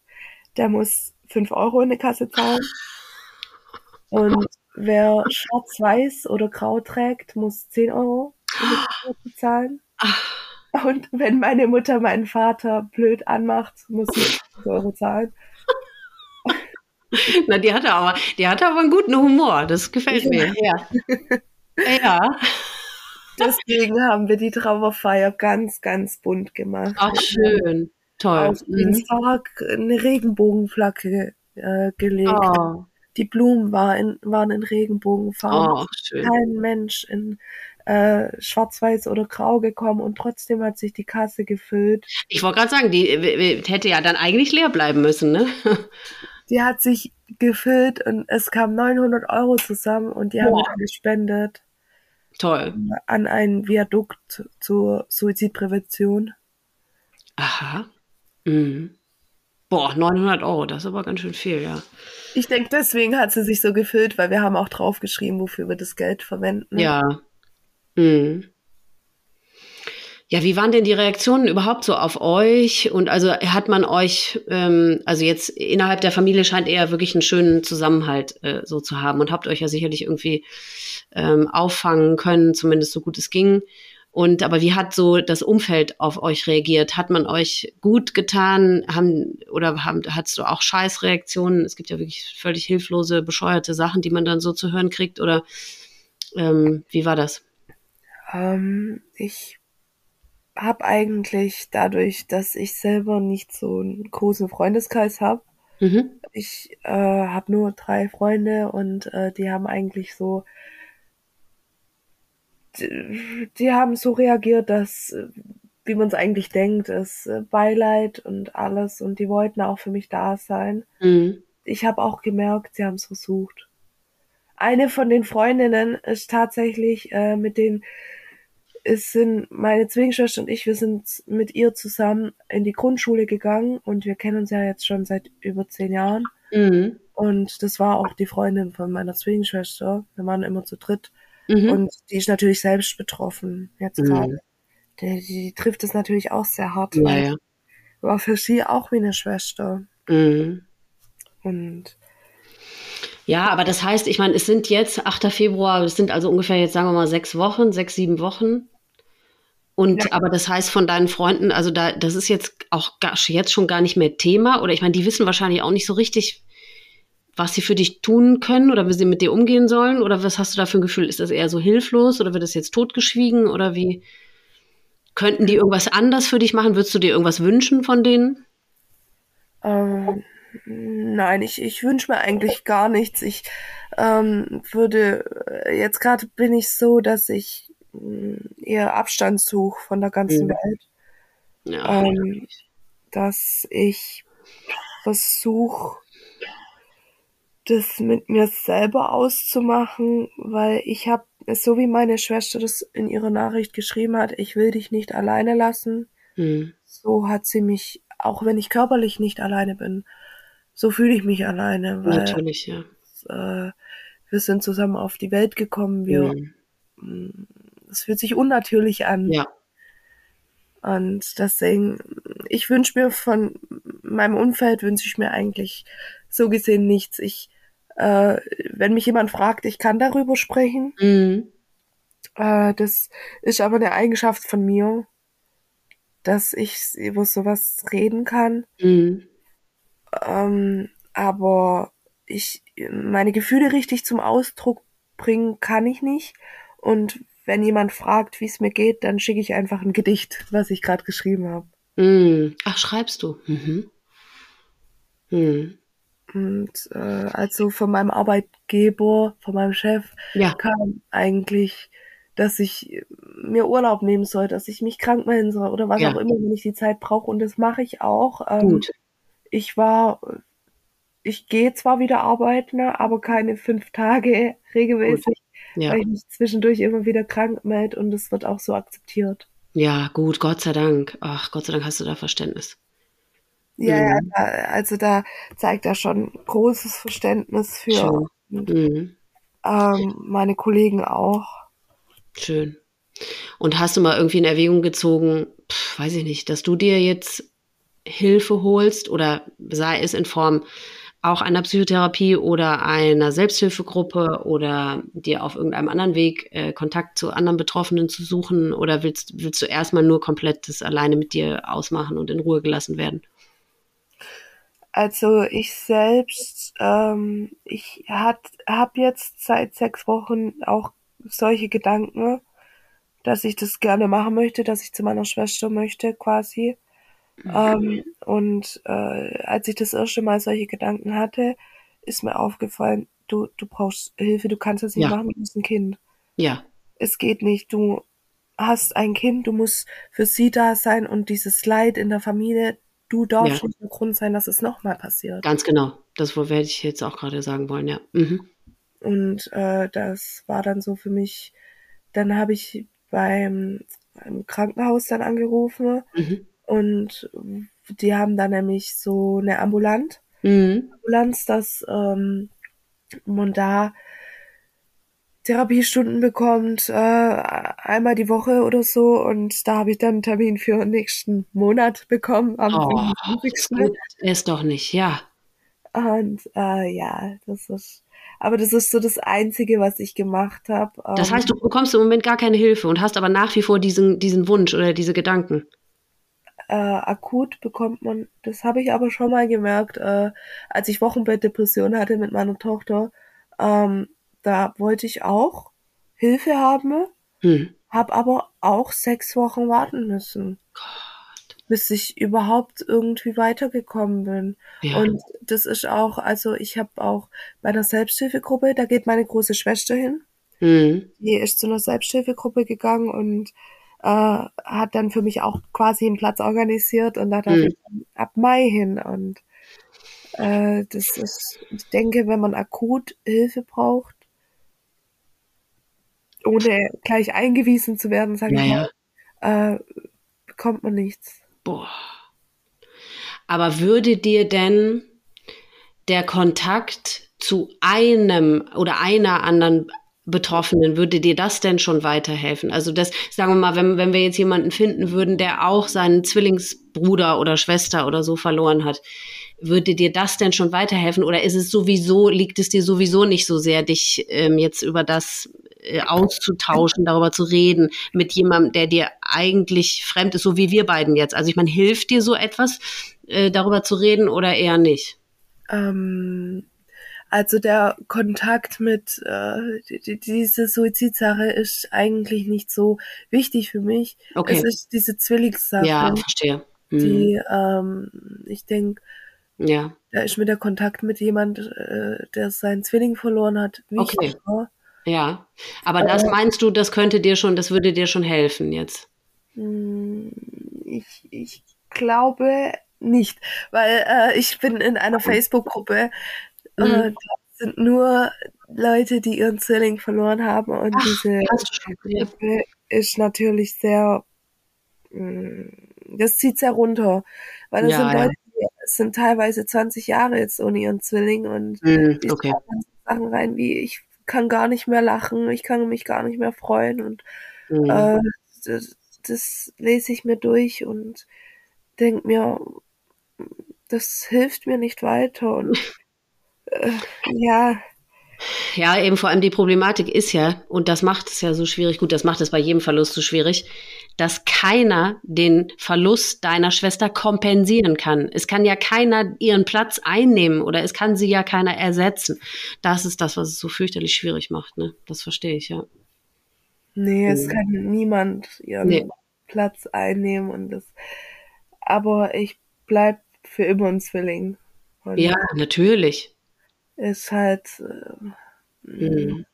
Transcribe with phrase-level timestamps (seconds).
[0.57, 2.65] der muss fünf Euro in die Kasse zahlen.
[4.09, 9.83] Und wer schwarz-weiß oder grau trägt, muss zehn Euro in die Kasse zahlen.
[9.99, 10.38] Ach,
[10.85, 15.33] Und wenn meine Mutter meinen Vater blöd anmacht, muss 50 Euro zahlen.
[17.47, 19.67] na, die hatte aber, die hatte aber einen guten Humor.
[19.67, 20.53] Das gefällt mir.
[20.63, 20.89] Ja.
[22.03, 22.19] Ja.
[23.39, 26.95] Deswegen haben wir die Trauerfeier ganz, ganz bunt gemacht.
[26.99, 27.91] Ach, schön.
[28.19, 28.49] Toll.
[28.49, 28.95] Auf den Mhm.
[28.95, 32.33] Sarg eine Regenbogenflagge äh, gelegt.
[32.59, 32.85] Oh,
[33.17, 35.85] Die Blumen war in, waren in Regenbogenfarben.
[35.85, 36.25] oh, schön.
[36.25, 37.39] Kein Mensch in
[37.89, 42.05] äh, schwarz-weiß oder grau gekommen und trotzdem hat sich die Kasse gefüllt.
[42.29, 43.07] Ich wollte gerade sagen, die
[43.67, 45.47] hätte ja dann eigentlich leer bleiben müssen, ne?
[46.51, 50.61] Die hat sich gefüllt und es kamen 900 Euro zusammen und die haben Boah.
[50.61, 51.63] wir dann gespendet
[52.39, 52.75] Toll.
[53.07, 56.33] an ein Viadukt zur Suizidprävention.
[57.37, 57.85] Aha.
[58.47, 58.95] Mhm.
[59.69, 61.83] Boah, 900 Euro, das ist aber ganz schön viel, ja.
[62.35, 65.77] Ich denke, deswegen hat sie sich so gefüllt, weil wir haben auch draufgeschrieben, wofür wir
[65.77, 66.79] das Geld verwenden.
[66.79, 67.21] Ja.
[67.99, 68.45] Mhm.
[70.31, 72.93] Ja, wie waren denn die Reaktionen überhaupt so auf euch?
[72.93, 77.23] Und also hat man euch, ähm, also jetzt innerhalb der Familie scheint eher wirklich einen
[77.23, 80.45] schönen Zusammenhalt äh, so zu haben und habt euch ja sicherlich irgendwie
[81.13, 83.63] ähm, auffangen können, zumindest so gut es ging.
[84.11, 86.97] Und aber wie hat so das Umfeld auf euch reagiert?
[86.97, 88.85] Hat man euch gut getan?
[88.93, 91.65] Haben oder haben, hattest du auch Scheißreaktionen?
[91.65, 95.21] Es gibt ja wirklich völlig hilflose, bescheuerte Sachen, die man dann so zu hören kriegt.
[95.21, 95.43] Oder
[96.37, 97.48] ähm, wie war das?
[98.33, 99.59] Ähm, ich
[100.57, 105.43] habe eigentlich dadurch, dass ich selber nicht so einen großen Freundeskreis habe,
[105.81, 106.21] Mhm.
[106.33, 110.45] ich äh, habe nur drei Freunde und äh, die haben eigentlich so
[112.79, 115.15] die, die haben so reagiert, dass,
[115.85, 119.91] wie man es eigentlich denkt, ist äh, Beileid und alles und die wollten auch für
[119.91, 120.85] mich da sein.
[121.01, 121.43] Mhm.
[121.65, 123.69] Ich habe auch gemerkt, sie haben es versucht.
[124.57, 127.85] Eine von den Freundinnen ist tatsächlich äh, mit den
[128.85, 133.79] es sind meine Zwillingsschwester und ich, wir sind mit ihr zusammen in die Grundschule gegangen
[133.79, 136.25] und wir kennen uns ja jetzt schon seit über zehn Jahren.
[136.53, 136.99] Mhm.
[137.13, 140.07] Und das war auch die Freundin von meiner Zwillingsschwester.
[140.15, 141.11] Wir waren immer zu dritt.
[141.49, 141.71] Mhm.
[141.71, 144.35] Und die ist natürlich selbst betroffen, jetzt gerade.
[144.35, 144.39] Mhm.
[145.01, 146.95] Die, die, trifft es natürlich auch sehr hart.
[146.95, 147.35] Ja, ja.
[148.01, 149.85] War für sie auch wie eine Schwester.
[150.09, 150.63] Mhm.
[151.43, 151.98] Und
[153.29, 155.31] ja, aber das heißt, ich meine, es sind jetzt 8.
[155.31, 158.71] Februar, es sind also ungefähr jetzt, sagen wir mal, sechs Wochen, sechs, sieben Wochen.
[159.75, 160.13] Und ja.
[160.13, 163.67] aber das heißt von deinen Freunden, also da, das ist jetzt auch gar, jetzt schon
[163.67, 164.63] gar nicht mehr Thema.
[164.63, 166.43] Oder ich meine, die wissen wahrscheinlich auch nicht so richtig,
[167.37, 170.01] was sie für dich tun können oder wie sie mit dir umgehen sollen.
[170.01, 171.05] Oder was hast du da für ein Gefühl?
[171.07, 174.03] Ist das eher so hilflos oder wird das jetzt totgeschwiegen oder wie?
[175.15, 176.77] Könnten die irgendwas anders für dich machen?
[176.77, 178.47] Würdest du dir irgendwas wünschen von denen?
[179.63, 180.25] Ähm,
[180.65, 183.23] nein, ich, ich wünsche mir eigentlich gar nichts.
[183.23, 183.45] Ich
[183.97, 185.25] ähm, würde,
[185.65, 187.73] äh, jetzt gerade bin ich so, dass ich
[188.57, 190.51] eher Abstand suche von der ganzen mhm.
[190.51, 190.89] Welt.
[191.65, 192.05] Ja.
[192.05, 192.47] Ähm,
[193.11, 194.25] dass ich
[195.03, 195.97] versuche,
[197.65, 203.31] das mit mir selber auszumachen, weil ich habe, so wie meine Schwester das in ihrer
[203.31, 206.09] Nachricht geschrieben hat, ich will dich nicht alleine lassen.
[206.37, 206.73] Mhm.
[206.85, 210.05] So hat sie mich, auch wenn ich körperlich nicht alleine bin,
[210.79, 212.05] so fühle ich mich alleine.
[212.05, 212.85] Weil, Natürlich, ja.
[213.29, 213.73] Äh,
[214.31, 217.47] wir sind zusammen auf die Welt gekommen, wir mhm
[217.91, 219.31] es fühlt sich unnatürlich an.
[219.31, 219.47] Ja.
[220.83, 221.99] Und deswegen,
[222.49, 223.59] ich wünsche mir von
[224.03, 225.85] meinem Umfeld, wünsche ich mir eigentlich
[226.29, 227.19] so gesehen nichts.
[227.19, 227.51] Ich,
[227.97, 228.39] äh,
[228.71, 230.95] wenn mich jemand fragt, ich kann darüber sprechen.
[231.01, 231.53] Mhm.
[232.37, 233.11] Äh, das
[233.43, 235.07] ist aber eine Eigenschaft von mir,
[236.23, 238.65] dass ich über sowas reden kann.
[238.81, 239.27] Mhm.
[240.23, 241.93] Ähm, aber
[242.27, 244.83] ich, meine Gefühle richtig zum Ausdruck
[245.17, 246.35] bringen kann ich nicht.
[246.79, 250.71] Und wenn jemand fragt, wie es mir geht, dann schicke ich einfach ein Gedicht, was
[250.71, 251.67] ich gerade geschrieben habe.
[251.97, 252.55] Mm.
[252.65, 253.41] Ach, schreibst du?
[253.47, 253.91] Mhm.
[255.31, 255.79] Mm.
[256.35, 260.05] Und äh, also von meinem Arbeitgeber, von meinem Chef,
[260.35, 260.55] ja.
[260.55, 261.91] kam eigentlich,
[262.35, 263.03] dass ich
[263.43, 266.13] mir Urlaub nehmen soll, dass ich mich krank melden soll oder was ja.
[266.13, 267.27] auch immer, wenn ich die Zeit brauche.
[267.31, 268.43] Und das mache ich auch.
[268.49, 268.91] Ähm, Gut.
[269.51, 270.21] Ich war,
[271.23, 275.39] ich gehe zwar wieder arbeiten, aber keine fünf Tage regelmäßig.
[275.77, 275.93] Ja.
[275.93, 279.49] weil ich mich zwischendurch immer wieder krank melde und es wird auch so akzeptiert.
[279.75, 281.17] Ja, gut, Gott sei Dank.
[281.21, 282.79] Ach, Gott sei Dank hast du da Verständnis.
[283.77, 284.33] Ja, mhm.
[284.35, 285.23] also da
[285.57, 289.17] zeigt er schon großes Verständnis für und, mhm.
[289.65, 291.47] ähm, meine Kollegen auch.
[292.37, 292.77] Schön.
[293.61, 297.01] Und hast du mal irgendwie in Erwägung gezogen, pf, weiß ich nicht, dass du dir
[297.01, 297.53] jetzt
[298.09, 300.65] Hilfe holst oder sei es in Form
[301.21, 307.31] auch einer Psychotherapie oder einer Selbsthilfegruppe oder dir auf irgendeinem anderen Weg äh, Kontakt zu
[307.31, 311.63] anderen Betroffenen zu suchen oder willst, willst du erstmal nur komplett das alleine mit dir
[311.69, 313.23] ausmachen und in Ruhe gelassen werden?
[314.93, 318.41] Also ich selbst, ähm, ich habe
[318.95, 320.93] jetzt seit sechs Wochen auch
[321.25, 322.41] solche Gedanken,
[323.23, 326.79] dass ich das gerne machen möchte, dass ich zu meiner Schwester möchte quasi.
[327.45, 331.57] Ähm, und äh, als ich das erste Mal solche Gedanken hatte,
[332.03, 335.17] ist mir aufgefallen, du, du brauchst Hilfe, du kannst das nicht ja.
[335.17, 335.99] machen, du bist ein Kind.
[336.37, 336.65] Ja.
[336.97, 338.03] Es geht nicht, du
[338.57, 342.79] hast ein Kind, du musst für sie da sein und dieses Leid in der Familie,
[343.09, 343.69] du darfst ja.
[343.69, 345.43] nicht der Grund sein, dass es nochmal passiert.
[345.43, 345.99] Ganz genau.
[346.17, 348.01] Das werde ich jetzt auch gerade sagen wollen, ja.
[348.13, 348.49] Mhm.
[349.01, 351.53] Und äh, das war dann so für mich,
[352.13, 353.81] dann habe ich beim,
[354.15, 356.47] beim Krankenhaus dann angerufen mhm.
[356.69, 357.31] Und
[357.89, 360.91] die haben da nämlich so eine Ambulant, mhm.
[360.93, 362.51] Ambulanz, dass ähm,
[363.25, 363.95] man da
[365.45, 369.19] Therapiestunden bekommt, äh, einmal die Woche oder so.
[369.25, 372.59] Und da habe ich dann einen Termin für nächsten Monat bekommen.
[372.59, 373.97] Am oh, 25.
[374.19, 375.23] Ist doch nicht, ja.
[375.95, 378.05] Und äh, ja, das ist.
[378.41, 380.93] Aber das ist so das Einzige, was ich gemacht habe.
[381.17, 383.79] das heißt, du bekommst im Moment gar keine Hilfe und hast aber nach wie vor
[383.79, 385.67] diesen, diesen Wunsch oder diese Gedanken
[386.69, 390.31] äh, akut bekommt man, das habe ich aber schon mal gemerkt, äh,
[390.69, 393.11] als ich Wochenbettdepression hatte mit meiner Tochter,
[393.59, 394.09] ähm,
[394.43, 395.73] da wollte ich auch
[396.15, 397.07] Hilfe haben,
[397.41, 397.75] hm.
[397.89, 400.59] habe aber auch sechs Wochen warten müssen.
[400.75, 401.57] Gott.
[401.69, 404.57] Bis ich überhaupt irgendwie weitergekommen bin.
[404.83, 404.99] Ja.
[404.99, 407.29] Und das ist auch, also ich habe auch
[407.61, 410.23] bei einer Selbsthilfegruppe, da geht meine große Schwester hin.
[410.61, 411.13] Mhm.
[411.19, 413.53] Die ist zu einer Selbsthilfegruppe gegangen und
[414.03, 417.67] äh, hat dann für mich auch quasi einen Platz organisiert und da darf mhm.
[417.69, 417.77] ich
[418.15, 419.41] ab Mai hin und
[420.35, 424.15] äh, das ist, ich denke, wenn man akut Hilfe braucht,
[426.45, 428.71] ohne gleich eingewiesen zu werden, sage ja, ich
[429.41, 429.79] mal, äh,
[430.47, 431.43] bekommt man nichts.
[431.65, 431.89] Boah.
[433.47, 435.03] Aber würde dir denn
[436.09, 439.91] der Kontakt zu einem oder einer anderen
[440.31, 442.71] Betroffenen, würde dir das denn schon weiterhelfen?
[442.71, 446.23] Also das, sagen wir mal, wenn, wenn wir jetzt jemanden finden würden, der auch seinen
[446.23, 449.01] Zwillingsbruder oder Schwester oder so verloren hat,
[449.61, 451.25] würde dir das denn schon weiterhelfen?
[451.25, 455.03] Oder ist es sowieso, liegt es dir sowieso nicht so sehr, dich ähm, jetzt über
[455.03, 455.49] das
[455.81, 460.85] äh, auszutauschen, darüber zu reden mit jemandem, der dir eigentlich fremd ist, so wie wir
[460.85, 461.35] beiden jetzt?
[461.35, 462.79] Also ich meine, hilft dir so etwas,
[463.27, 465.17] äh, darüber zu reden oder eher nicht?
[465.71, 466.65] Ähm,
[467.31, 472.99] also der Kontakt mit äh, die, diese Suizidsache ist eigentlich nicht so
[473.31, 474.17] wichtig für mich.
[474.35, 474.57] Okay.
[474.57, 475.87] Es ist diese Zwillingssache.
[475.87, 476.63] Ja, verstehe.
[476.91, 476.99] Mhm.
[476.99, 478.11] Die, ähm,
[478.47, 479.03] ich denke,
[479.59, 479.93] ja.
[480.13, 484.37] da ist mir der Kontakt mit jemand, äh, der seinen Zwilling verloren hat, wichtig.
[484.47, 484.67] Okay.
[485.05, 485.47] Ja,
[485.85, 489.09] aber das äh, meinst du, das könnte dir schon, das würde dir schon helfen jetzt?
[489.55, 490.33] Hm,
[490.85, 493.39] ich, ich glaube nicht,
[493.71, 496.11] weil äh, ich bin in einer Facebook-Gruppe,
[496.79, 496.85] mhm.
[496.85, 498.31] äh, da sind nur
[498.69, 501.43] Leute, die ihren Zwilling verloren haben und Ach, diese
[502.03, 504.25] Gruppe ist natürlich sehr,
[505.11, 507.25] mh, hm, das zieht sehr runter,
[507.71, 511.83] weil das ja, sind Leute, die sind teilweise 20 Jahre jetzt ohne ihren Zwilling und
[511.83, 512.53] mhm, die okay.
[513.05, 516.53] Sachen rein wie ich kann gar nicht mehr lachen, ich kann mich gar nicht mehr
[516.53, 517.25] freuen und
[517.69, 517.91] mhm.
[517.91, 518.21] äh,
[518.65, 521.27] das, das lese ich mir durch und
[521.99, 522.61] denke mir,
[523.89, 525.77] das hilft mir nicht weiter und
[526.71, 526.91] äh,
[527.35, 527.79] ja.
[528.77, 531.99] Ja, eben vor allem die Problematik ist ja, und das macht es ja so schwierig,
[531.99, 533.69] gut, das macht es bei jedem Verlust so schwierig,
[534.17, 538.29] dass keiner den Verlust deiner Schwester kompensieren kann.
[538.33, 542.41] Es kann ja keiner ihren Platz einnehmen oder es kann sie ja keiner ersetzen.
[542.81, 544.95] Das ist das, was es so fürchterlich schwierig macht, ne?
[545.07, 545.85] Das verstehe ich, ja.
[546.95, 549.09] Nee, es kann niemand ihren nee.
[549.47, 550.85] Platz einnehmen und das,
[551.81, 554.57] aber ich bleib für immer ein Zwilling.
[555.05, 556.35] Und ja, natürlich.
[556.99, 558.25] Ist halt, äh,
[558.83, 559.47] mhm.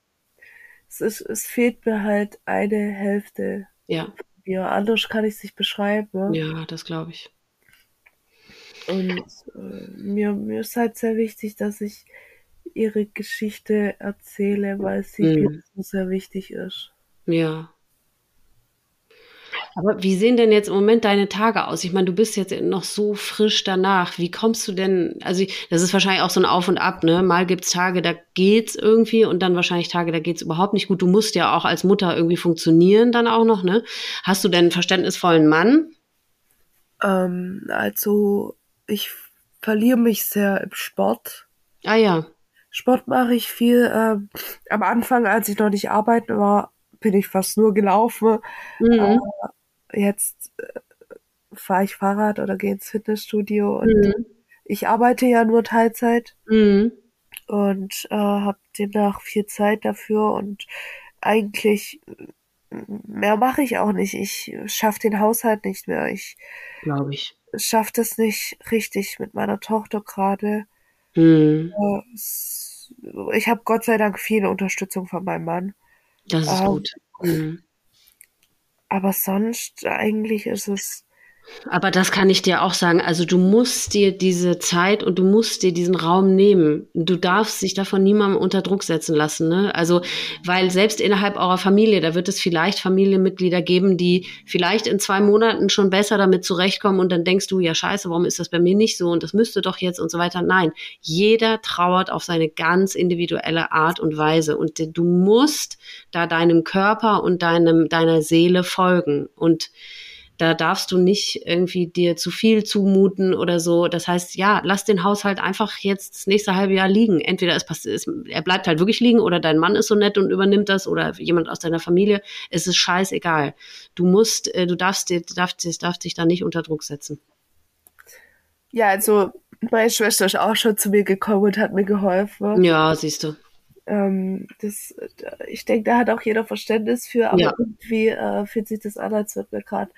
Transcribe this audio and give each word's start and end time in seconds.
es 0.88 1.00
ist, 1.02 1.20
es 1.20 1.46
fehlt 1.46 1.84
mir 1.84 2.02
halt 2.02 2.40
eine 2.46 2.90
Hälfte. 2.90 3.68
Ja. 3.86 4.12
Ja, 4.46 4.70
anders 4.70 5.08
kann 5.08 5.24
ich 5.24 5.34
es 5.36 5.42
nicht 5.42 5.54
beschreiben. 5.54 6.08
Ne? 6.12 6.38
Ja, 6.38 6.64
das 6.66 6.84
glaube 6.84 7.10
ich. 7.10 7.30
Und 8.88 9.22
äh, 9.54 9.88
mir, 9.96 10.32
mir 10.32 10.60
ist 10.60 10.76
halt 10.76 10.96
sehr 10.96 11.16
wichtig, 11.16 11.56
dass 11.56 11.80
ich 11.82 12.06
ihre 12.72 13.04
Geschichte 13.04 14.00
erzähle, 14.00 14.78
weil 14.78 15.04
sie 15.04 15.38
mhm. 15.38 15.62
so 15.74 15.82
sehr 15.82 16.08
wichtig 16.08 16.50
ist. 16.50 16.92
Ja. 17.26 17.73
Aber 19.76 20.02
wie 20.02 20.16
sehen 20.16 20.36
denn 20.36 20.52
jetzt 20.52 20.68
im 20.68 20.74
Moment 20.74 21.04
deine 21.04 21.28
Tage 21.28 21.66
aus? 21.66 21.82
Ich 21.82 21.92
meine, 21.92 22.06
du 22.06 22.12
bist 22.12 22.36
jetzt 22.36 22.52
noch 22.62 22.84
so 22.84 23.14
frisch 23.14 23.64
danach. 23.64 24.18
Wie 24.18 24.30
kommst 24.30 24.66
du 24.68 24.72
denn, 24.72 25.18
also 25.22 25.44
das 25.70 25.82
ist 25.82 25.92
wahrscheinlich 25.92 26.22
auch 26.22 26.30
so 26.30 26.40
ein 26.40 26.46
Auf 26.46 26.68
und 26.68 26.78
Ab, 26.78 27.02
ne? 27.02 27.22
Mal 27.22 27.44
gibt's 27.44 27.70
Tage, 27.70 28.00
da 28.00 28.14
geht's 28.34 28.76
irgendwie 28.76 29.24
und 29.24 29.40
dann 29.42 29.56
wahrscheinlich 29.56 29.88
Tage, 29.88 30.12
da 30.12 30.20
geht's 30.20 30.42
überhaupt 30.42 30.74
nicht 30.74 30.86
gut. 30.86 31.02
Du 31.02 31.08
musst 31.08 31.34
ja 31.34 31.56
auch 31.56 31.64
als 31.64 31.82
Mutter 31.82 32.16
irgendwie 32.16 32.36
funktionieren 32.36 33.10
dann 33.10 33.26
auch 33.26 33.44
noch, 33.44 33.64
ne? 33.64 33.82
Hast 34.22 34.44
du 34.44 34.48
denn 34.48 34.60
einen 34.60 34.70
verständnisvollen 34.70 35.48
Mann? 35.48 35.88
Ähm, 37.02 37.66
also 37.68 38.56
ich 38.86 39.10
verliere 39.60 39.98
mich 39.98 40.24
sehr 40.24 40.60
im 40.60 40.70
Sport. 40.72 41.48
Ah 41.84 41.96
ja. 41.96 42.26
Sport 42.70 43.08
mache 43.08 43.34
ich 43.34 43.48
viel. 43.48 43.90
Ähm, 43.92 44.28
am 44.70 44.82
Anfang, 44.82 45.26
als 45.26 45.48
ich 45.48 45.58
noch 45.58 45.70
nicht 45.70 45.90
arbeiten 45.90 46.36
war, 46.38 46.72
bin 47.00 47.14
ich 47.14 47.28
fast 47.28 47.56
nur 47.56 47.74
gelaufen. 47.74 48.38
Mhm. 48.78 48.92
Äh, 48.92 49.18
jetzt 49.94 50.52
äh, 50.58 50.80
fahre 51.52 51.84
ich 51.84 51.96
Fahrrad 51.96 52.38
oder 52.38 52.56
gehe 52.56 52.72
ins 52.72 52.88
Fitnessstudio 52.88 53.80
und 53.80 53.88
mhm. 53.88 54.26
ich 54.64 54.88
arbeite 54.88 55.26
ja 55.26 55.44
nur 55.44 55.62
Teilzeit 55.62 56.36
mhm. 56.46 56.92
und 57.46 58.06
äh, 58.10 58.16
habe 58.16 58.58
demnach 58.78 59.20
viel 59.20 59.46
Zeit 59.46 59.84
dafür 59.84 60.32
und 60.32 60.66
eigentlich 61.20 62.00
mehr 63.06 63.36
mache 63.36 63.62
ich 63.62 63.78
auch 63.78 63.92
nicht. 63.92 64.14
Ich 64.14 64.54
schaffe 64.66 64.98
den 64.98 65.20
Haushalt 65.20 65.64
nicht 65.64 65.86
mehr. 65.86 66.08
Ich 66.08 66.36
glaube 66.82 67.14
ich 67.14 67.36
schaffe 67.56 67.92
das 67.94 68.18
nicht 68.18 68.58
richtig 68.70 69.18
mit 69.18 69.34
meiner 69.34 69.60
Tochter 69.60 70.00
gerade. 70.00 70.66
Mhm. 71.14 71.72
Äh, 71.78 73.36
ich 73.36 73.48
habe 73.48 73.62
Gott 73.64 73.84
sei 73.84 73.96
Dank 73.96 74.18
viel 74.18 74.46
Unterstützung 74.46 75.06
von 75.06 75.24
meinem 75.24 75.44
Mann. 75.44 75.74
Das 76.26 76.42
ist 76.42 76.60
ähm, 76.60 76.66
gut. 76.66 76.90
Mhm. 77.20 77.62
Aber 78.88 79.12
sonst 79.12 79.84
eigentlich 79.86 80.46
ist 80.46 80.68
es 80.68 81.04
aber 81.70 81.90
das 81.90 82.10
kann 82.10 82.30
ich 82.30 82.42
dir 82.42 82.62
auch 82.62 82.74
sagen. 82.74 83.00
Also 83.00 83.24
du 83.24 83.38
musst 83.38 83.94
dir 83.94 84.12
diese 84.12 84.58
Zeit 84.58 85.02
und 85.02 85.18
du 85.18 85.24
musst 85.24 85.62
dir 85.62 85.72
diesen 85.72 85.94
Raum 85.94 86.34
nehmen. 86.34 86.88
Du 86.94 87.16
darfst 87.16 87.62
dich 87.62 87.74
davon 87.74 88.02
niemandem 88.02 88.40
unter 88.40 88.62
Druck 88.62 88.82
setzen 88.82 89.14
lassen. 89.14 89.48
Ne? 89.48 89.74
Also, 89.74 90.02
weil 90.44 90.70
selbst 90.70 91.00
innerhalb 91.00 91.36
eurer 91.36 91.58
Familie, 91.58 92.00
da 92.00 92.14
wird 92.14 92.28
es 92.28 92.40
vielleicht 92.40 92.80
Familienmitglieder 92.80 93.62
geben, 93.62 93.96
die 93.96 94.26
vielleicht 94.46 94.86
in 94.86 94.98
zwei 94.98 95.20
Monaten 95.20 95.68
schon 95.68 95.90
besser 95.90 96.18
damit 96.18 96.44
zurechtkommen 96.44 97.00
und 97.00 97.10
dann 97.10 97.24
denkst 97.24 97.46
du, 97.46 97.60
ja 97.60 97.74
scheiße, 97.74 98.08
warum 98.10 98.24
ist 98.24 98.38
das 98.38 98.48
bei 98.48 98.58
mir 98.58 98.74
nicht 98.74 98.98
so 98.98 99.10
und 99.10 99.22
das 99.22 99.32
müsste 99.32 99.62
doch 99.62 99.78
jetzt 99.78 100.00
und 100.00 100.10
so 100.10 100.18
weiter. 100.18 100.42
Nein, 100.42 100.72
jeder 101.00 101.62
trauert 101.62 102.10
auf 102.10 102.24
seine 102.24 102.48
ganz 102.48 102.94
individuelle 102.94 103.72
Art 103.72 104.00
und 104.00 104.16
Weise 104.16 104.56
und 104.56 104.72
du 104.78 105.04
musst 105.04 105.78
da 106.10 106.26
deinem 106.26 106.64
Körper 106.64 107.22
und 107.22 107.42
deinem, 107.42 107.88
deiner 107.88 108.22
Seele 108.22 108.64
folgen 108.64 109.28
und 109.34 109.70
da 110.38 110.54
darfst 110.54 110.90
du 110.90 110.98
nicht 110.98 111.42
irgendwie 111.46 111.86
dir 111.86 112.16
zu 112.16 112.30
viel 112.30 112.64
zumuten 112.64 113.34
oder 113.34 113.60
so. 113.60 113.86
Das 113.86 114.08
heißt, 114.08 114.34
ja, 114.34 114.60
lass 114.64 114.84
den 114.84 115.04
Haushalt 115.04 115.38
einfach 115.38 115.78
jetzt 115.78 116.14
das 116.14 116.26
nächste 116.26 116.56
halbe 116.56 116.74
Jahr 116.74 116.88
liegen. 116.88 117.20
Entweder 117.20 117.54
es 117.54 117.64
passiert, 117.64 118.04
er 118.28 118.42
bleibt 118.42 118.66
halt 118.66 118.80
wirklich 118.80 119.00
liegen 119.00 119.20
oder 119.20 119.38
dein 119.38 119.58
Mann 119.58 119.76
ist 119.76 119.86
so 119.86 119.94
nett 119.94 120.18
und 120.18 120.30
übernimmt 120.30 120.68
das 120.68 120.88
oder 120.88 121.12
jemand 121.18 121.48
aus 121.48 121.60
deiner 121.60 121.78
Familie. 121.78 122.20
Es 122.50 122.66
ist 122.66 122.76
scheißegal. 122.76 123.54
Du 123.94 124.06
musst, 124.06 124.52
äh, 124.54 124.66
du 124.66 124.76
darfst, 124.76 125.12
darfst, 125.36 125.82
darfst 125.82 126.04
dich 126.04 126.14
da 126.14 126.24
nicht 126.24 126.42
unter 126.42 126.62
Druck 126.62 126.82
setzen. 126.82 127.20
Ja, 128.72 128.88
also 128.88 129.30
meine 129.70 129.90
Schwester 129.90 130.26
ist 130.26 130.36
auch 130.36 130.56
schon 130.56 130.76
zu 130.76 130.90
mir 130.90 131.04
gekommen 131.04 131.44
und 131.44 131.58
hat 131.58 131.72
mir 131.72 131.84
geholfen. 131.84 132.64
Ja, 132.64 132.94
siehst 132.96 133.22
du. 133.22 133.36
Ähm, 133.86 134.46
das, 134.60 134.94
ich 135.46 135.64
denke, 135.64 135.90
da 135.90 135.98
hat 135.98 136.10
auch 136.10 136.22
jeder 136.22 136.44
Verständnis 136.44 137.06
für, 137.06 137.30
aber 137.30 137.40
ja. 137.40 137.54
irgendwie 137.58 138.08
äh, 138.08 138.46
fühlt 138.46 138.68
sich 138.68 138.80
das 138.80 138.96
an, 138.96 139.14
als 139.14 139.36
wird 139.36 139.52
mir 139.52 139.62
gerade 139.62 139.90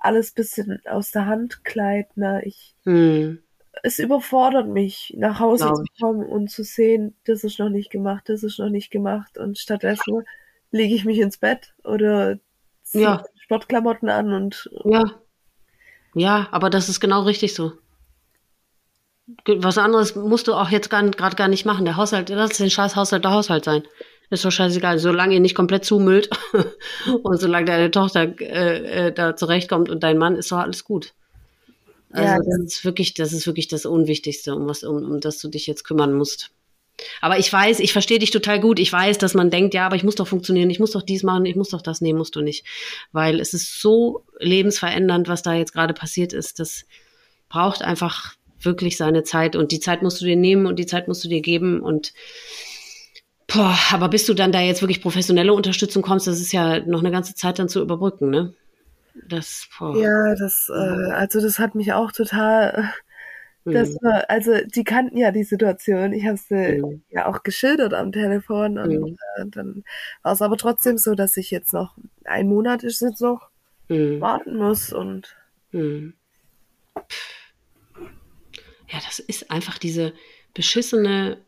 alles 0.00 0.32
bisschen 0.32 0.80
aus 0.86 1.10
der 1.10 1.26
Hand 1.26 1.64
gleiten. 1.64 2.20
Ne? 2.20 2.42
Ich, 2.44 2.74
hm. 2.84 3.38
Es 3.82 3.98
überfordert 3.98 4.68
mich, 4.68 5.14
nach 5.16 5.38
Hause 5.38 5.64
Glaube 5.64 5.84
zu 5.84 6.02
kommen 6.02 6.26
und 6.26 6.50
zu 6.50 6.64
sehen, 6.64 7.14
das 7.24 7.44
ist 7.44 7.58
noch 7.58 7.68
nicht 7.68 7.90
gemacht, 7.90 8.28
das 8.28 8.42
ist 8.42 8.58
noch 8.58 8.68
nicht 8.68 8.90
gemacht 8.90 9.38
und 9.38 9.58
stattdessen 9.58 10.24
lege 10.70 10.94
ich 10.94 11.04
mich 11.04 11.18
ins 11.18 11.38
Bett 11.38 11.74
oder 11.84 12.38
ziehe 12.82 13.04
Ja. 13.04 13.24
Sportklamotten 13.38 14.08
an 14.08 14.32
und 14.32 14.70
Ja. 14.84 15.20
Ja, 16.14 16.48
aber 16.50 16.70
das 16.70 16.88
ist 16.88 17.00
genau 17.00 17.22
richtig 17.22 17.54
so. 17.54 17.72
Was 19.46 19.78
anderes 19.78 20.14
musst 20.14 20.48
du 20.48 20.54
auch 20.54 20.70
jetzt 20.70 20.90
gerade 20.90 21.36
gar 21.36 21.48
nicht 21.48 21.66
machen. 21.66 21.84
Der 21.84 21.96
Haushalt, 21.96 22.28
lass 22.28 22.56
den 22.56 22.70
scheiß 22.70 22.96
Haushalt 22.96 23.24
der 23.24 23.32
Haushalt 23.32 23.64
sein. 23.64 23.82
Ist 24.30 24.44
doch 24.44 24.52
scheißegal. 24.52 24.98
Solange 24.98 25.34
ihr 25.34 25.40
nicht 25.40 25.56
komplett 25.56 25.84
zumüllt 25.84 26.30
und 27.22 27.40
solange 27.40 27.66
deine 27.66 27.90
Tochter 27.90 28.40
äh, 28.40 29.06
äh, 29.08 29.12
da 29.12 29.34
zurechtkommt 29.36 29.90
und 29.90 30.02
dein 30.02 30.18
Mann, 30.18 30.36
ist 30.36 30.52
doch 30.52 30.58
alles 30.58 30.84
gut. 30.84 31.12
Also 32.12 32.26
Ja, 32.26 32.38
das 32.38 32.74
ist 32.74 32.84
wirklich, 32.84 33.14
das 33.14 33.32
ist 33.32 33.46
wirklich 33.46 33.68
das 33.68 33.86
Unwichtigste, 33.86 34.54
um 34.54 34.68
was, 34.68 34.84
um, 34.84 34.96
um 34.96 35.20
das 35.20 35.40
du 35.40 35.48
dich 35.48 35.66
jetzt 35.66 35.84
kümmern 35.84 36.14
musst. 36.14 36.50
Aber 37.20 37.38
ich 37.38 37.52
weiß, 37.52 37.80
ich 37.80 37.92
verstehe 37.92 38.18
dich 38.18 38.30
total 38.30 38.60
gut. 38.60 38.78
Ich 38.78 38.92
weiß, 38.92 39.18
dass 39.18 39.34
man 39.34 39.50
denkt, 39.50 39.74
ja, 39.74 39.86
aber 39.86 39.96
ich 39.96 40.04
muss 40.04 40.16
doch 40.16 40.28
funktionieren, 40.28 40.70
ich 40.70 40.80
muss 40.80 40.92
doch 40.92 41.02
dies 41.02 41.22
machen, 41.22 41.46
ich 41.46 41.56
muss 41.56 41.70
doch 41.70 41.82
das. 41.82 42.00
Nee, 42.00 42.12
musst 42.12 42.36
du 42.36 42.40
nicht. 42.40 42.64
Weil 43.12 43.40
es 43.40 43.54
ist 43.54 43.80
so 43.80 44.24
lebensverändernd, 44.38 45.28
was 45.28 45.42
da 45.42 45.54
jetzt 45.54 45.72
gerade 45.72 45.94
passiert 45.94 46.32
ist. 46.32 46.60
Das 46.60 46.84
braucht 47.48 47.82
einfach 47.82 48.34
wirklich 48.62 48.96
seine 48.96 49.22
Zeit. 49.22 49.56
Und 49.56 49.72
die 49.72 49.80
Zeit 49.80 50.02
musst 50.02 50.20
du 50.20 50.24
dir 50.24 50.36
nehmen 50.36 50.66
und 50.66 50.78
die 50.78 50.86
Zeit 50.86 51.08
musst 51.08 51.24
du 51.24 51.28
dir 51.28 51.40
geben. 51.40 51.80
Und 51.80 52.12
boah, 53.46 53.76
aber 53.92 54.08
bis 54.08 54.26
du 54.26 54.34
dann 54.34 54.52
da 54.52 54.60
jetzt 54.60 54.82
wirklich 54.82 55.02
professionelle 55.02 55.52
Unterstützung 55.52 56.02
kommst, 56.02 56.26
das 56.26 56.40
ist 56.40 56.52
ja 56.52 56.80
noch 56.80 57.00
eine 57.00 57.10
ganze 57.10 57.34
Zeit 57.34 57.58
dann 57.58 57.68
zu 57.68 57.80
überbrücken, 57.80 58.30
ne? 58.30 58.54
Das, 59.28 59.68
boah. 59.78 59.96
ja, 59.96 60.34
das, 60.34 60.70
äh, 60.70 61.10
also 61.12 61.40
das 61.40 61.58
hat 61.58 61.74
mich 61.74 61.92
auch 61.92 62.12
total, 62.12 62.92
das 63.64 63.90
Mhm. 63.90 63.98
war, 64.02 64.30
also 64.30 64.52
die 64.64 64.84
kannten 64.84 65.16
ja 65.16 65.30
die 65.30 65.44
Situation. 65.44 66.12
Ich 66.12 66.26
habe 66.26 66.36
sie 66.38 66.80
Mhm. 66.80 67.02
ja 67.10 67.26
auch 67.26 67.42
geschildert 67.42 67.92
am 67.94 68.12
Telefon 68.12 68.78
und 68.78 69.00
Mhm. 69.00 69.18
äh, 69.36 69.44
dann 69.46 69.84
war 70.22 70.32
es 70.32 70.42
aber 70.42 70.56
trotzdem 70.56 70.96
so, 70.98 71.14
dass 71.14 71.36
ich 71.36 71.50
jetzt 71.50 71.72
noch 71.72 71.96
ein 72.24 72.48
Monat 72.48 72.82
ist 72.84 73.00
jetzt 73.00 73.20
noch 73.20 73.50
Mhm. 73.88 74.20
warten 74.20 74.56
muss 74.56 74.92
und 74.92 75.36
Hm. 75.72 76.14
Ja, 78.92 78.98
das 79.04 79.18
ist 79.18 79.50
einfach 79.50 79.78
diese 79.78 80.12
beschissene 80.54 81.38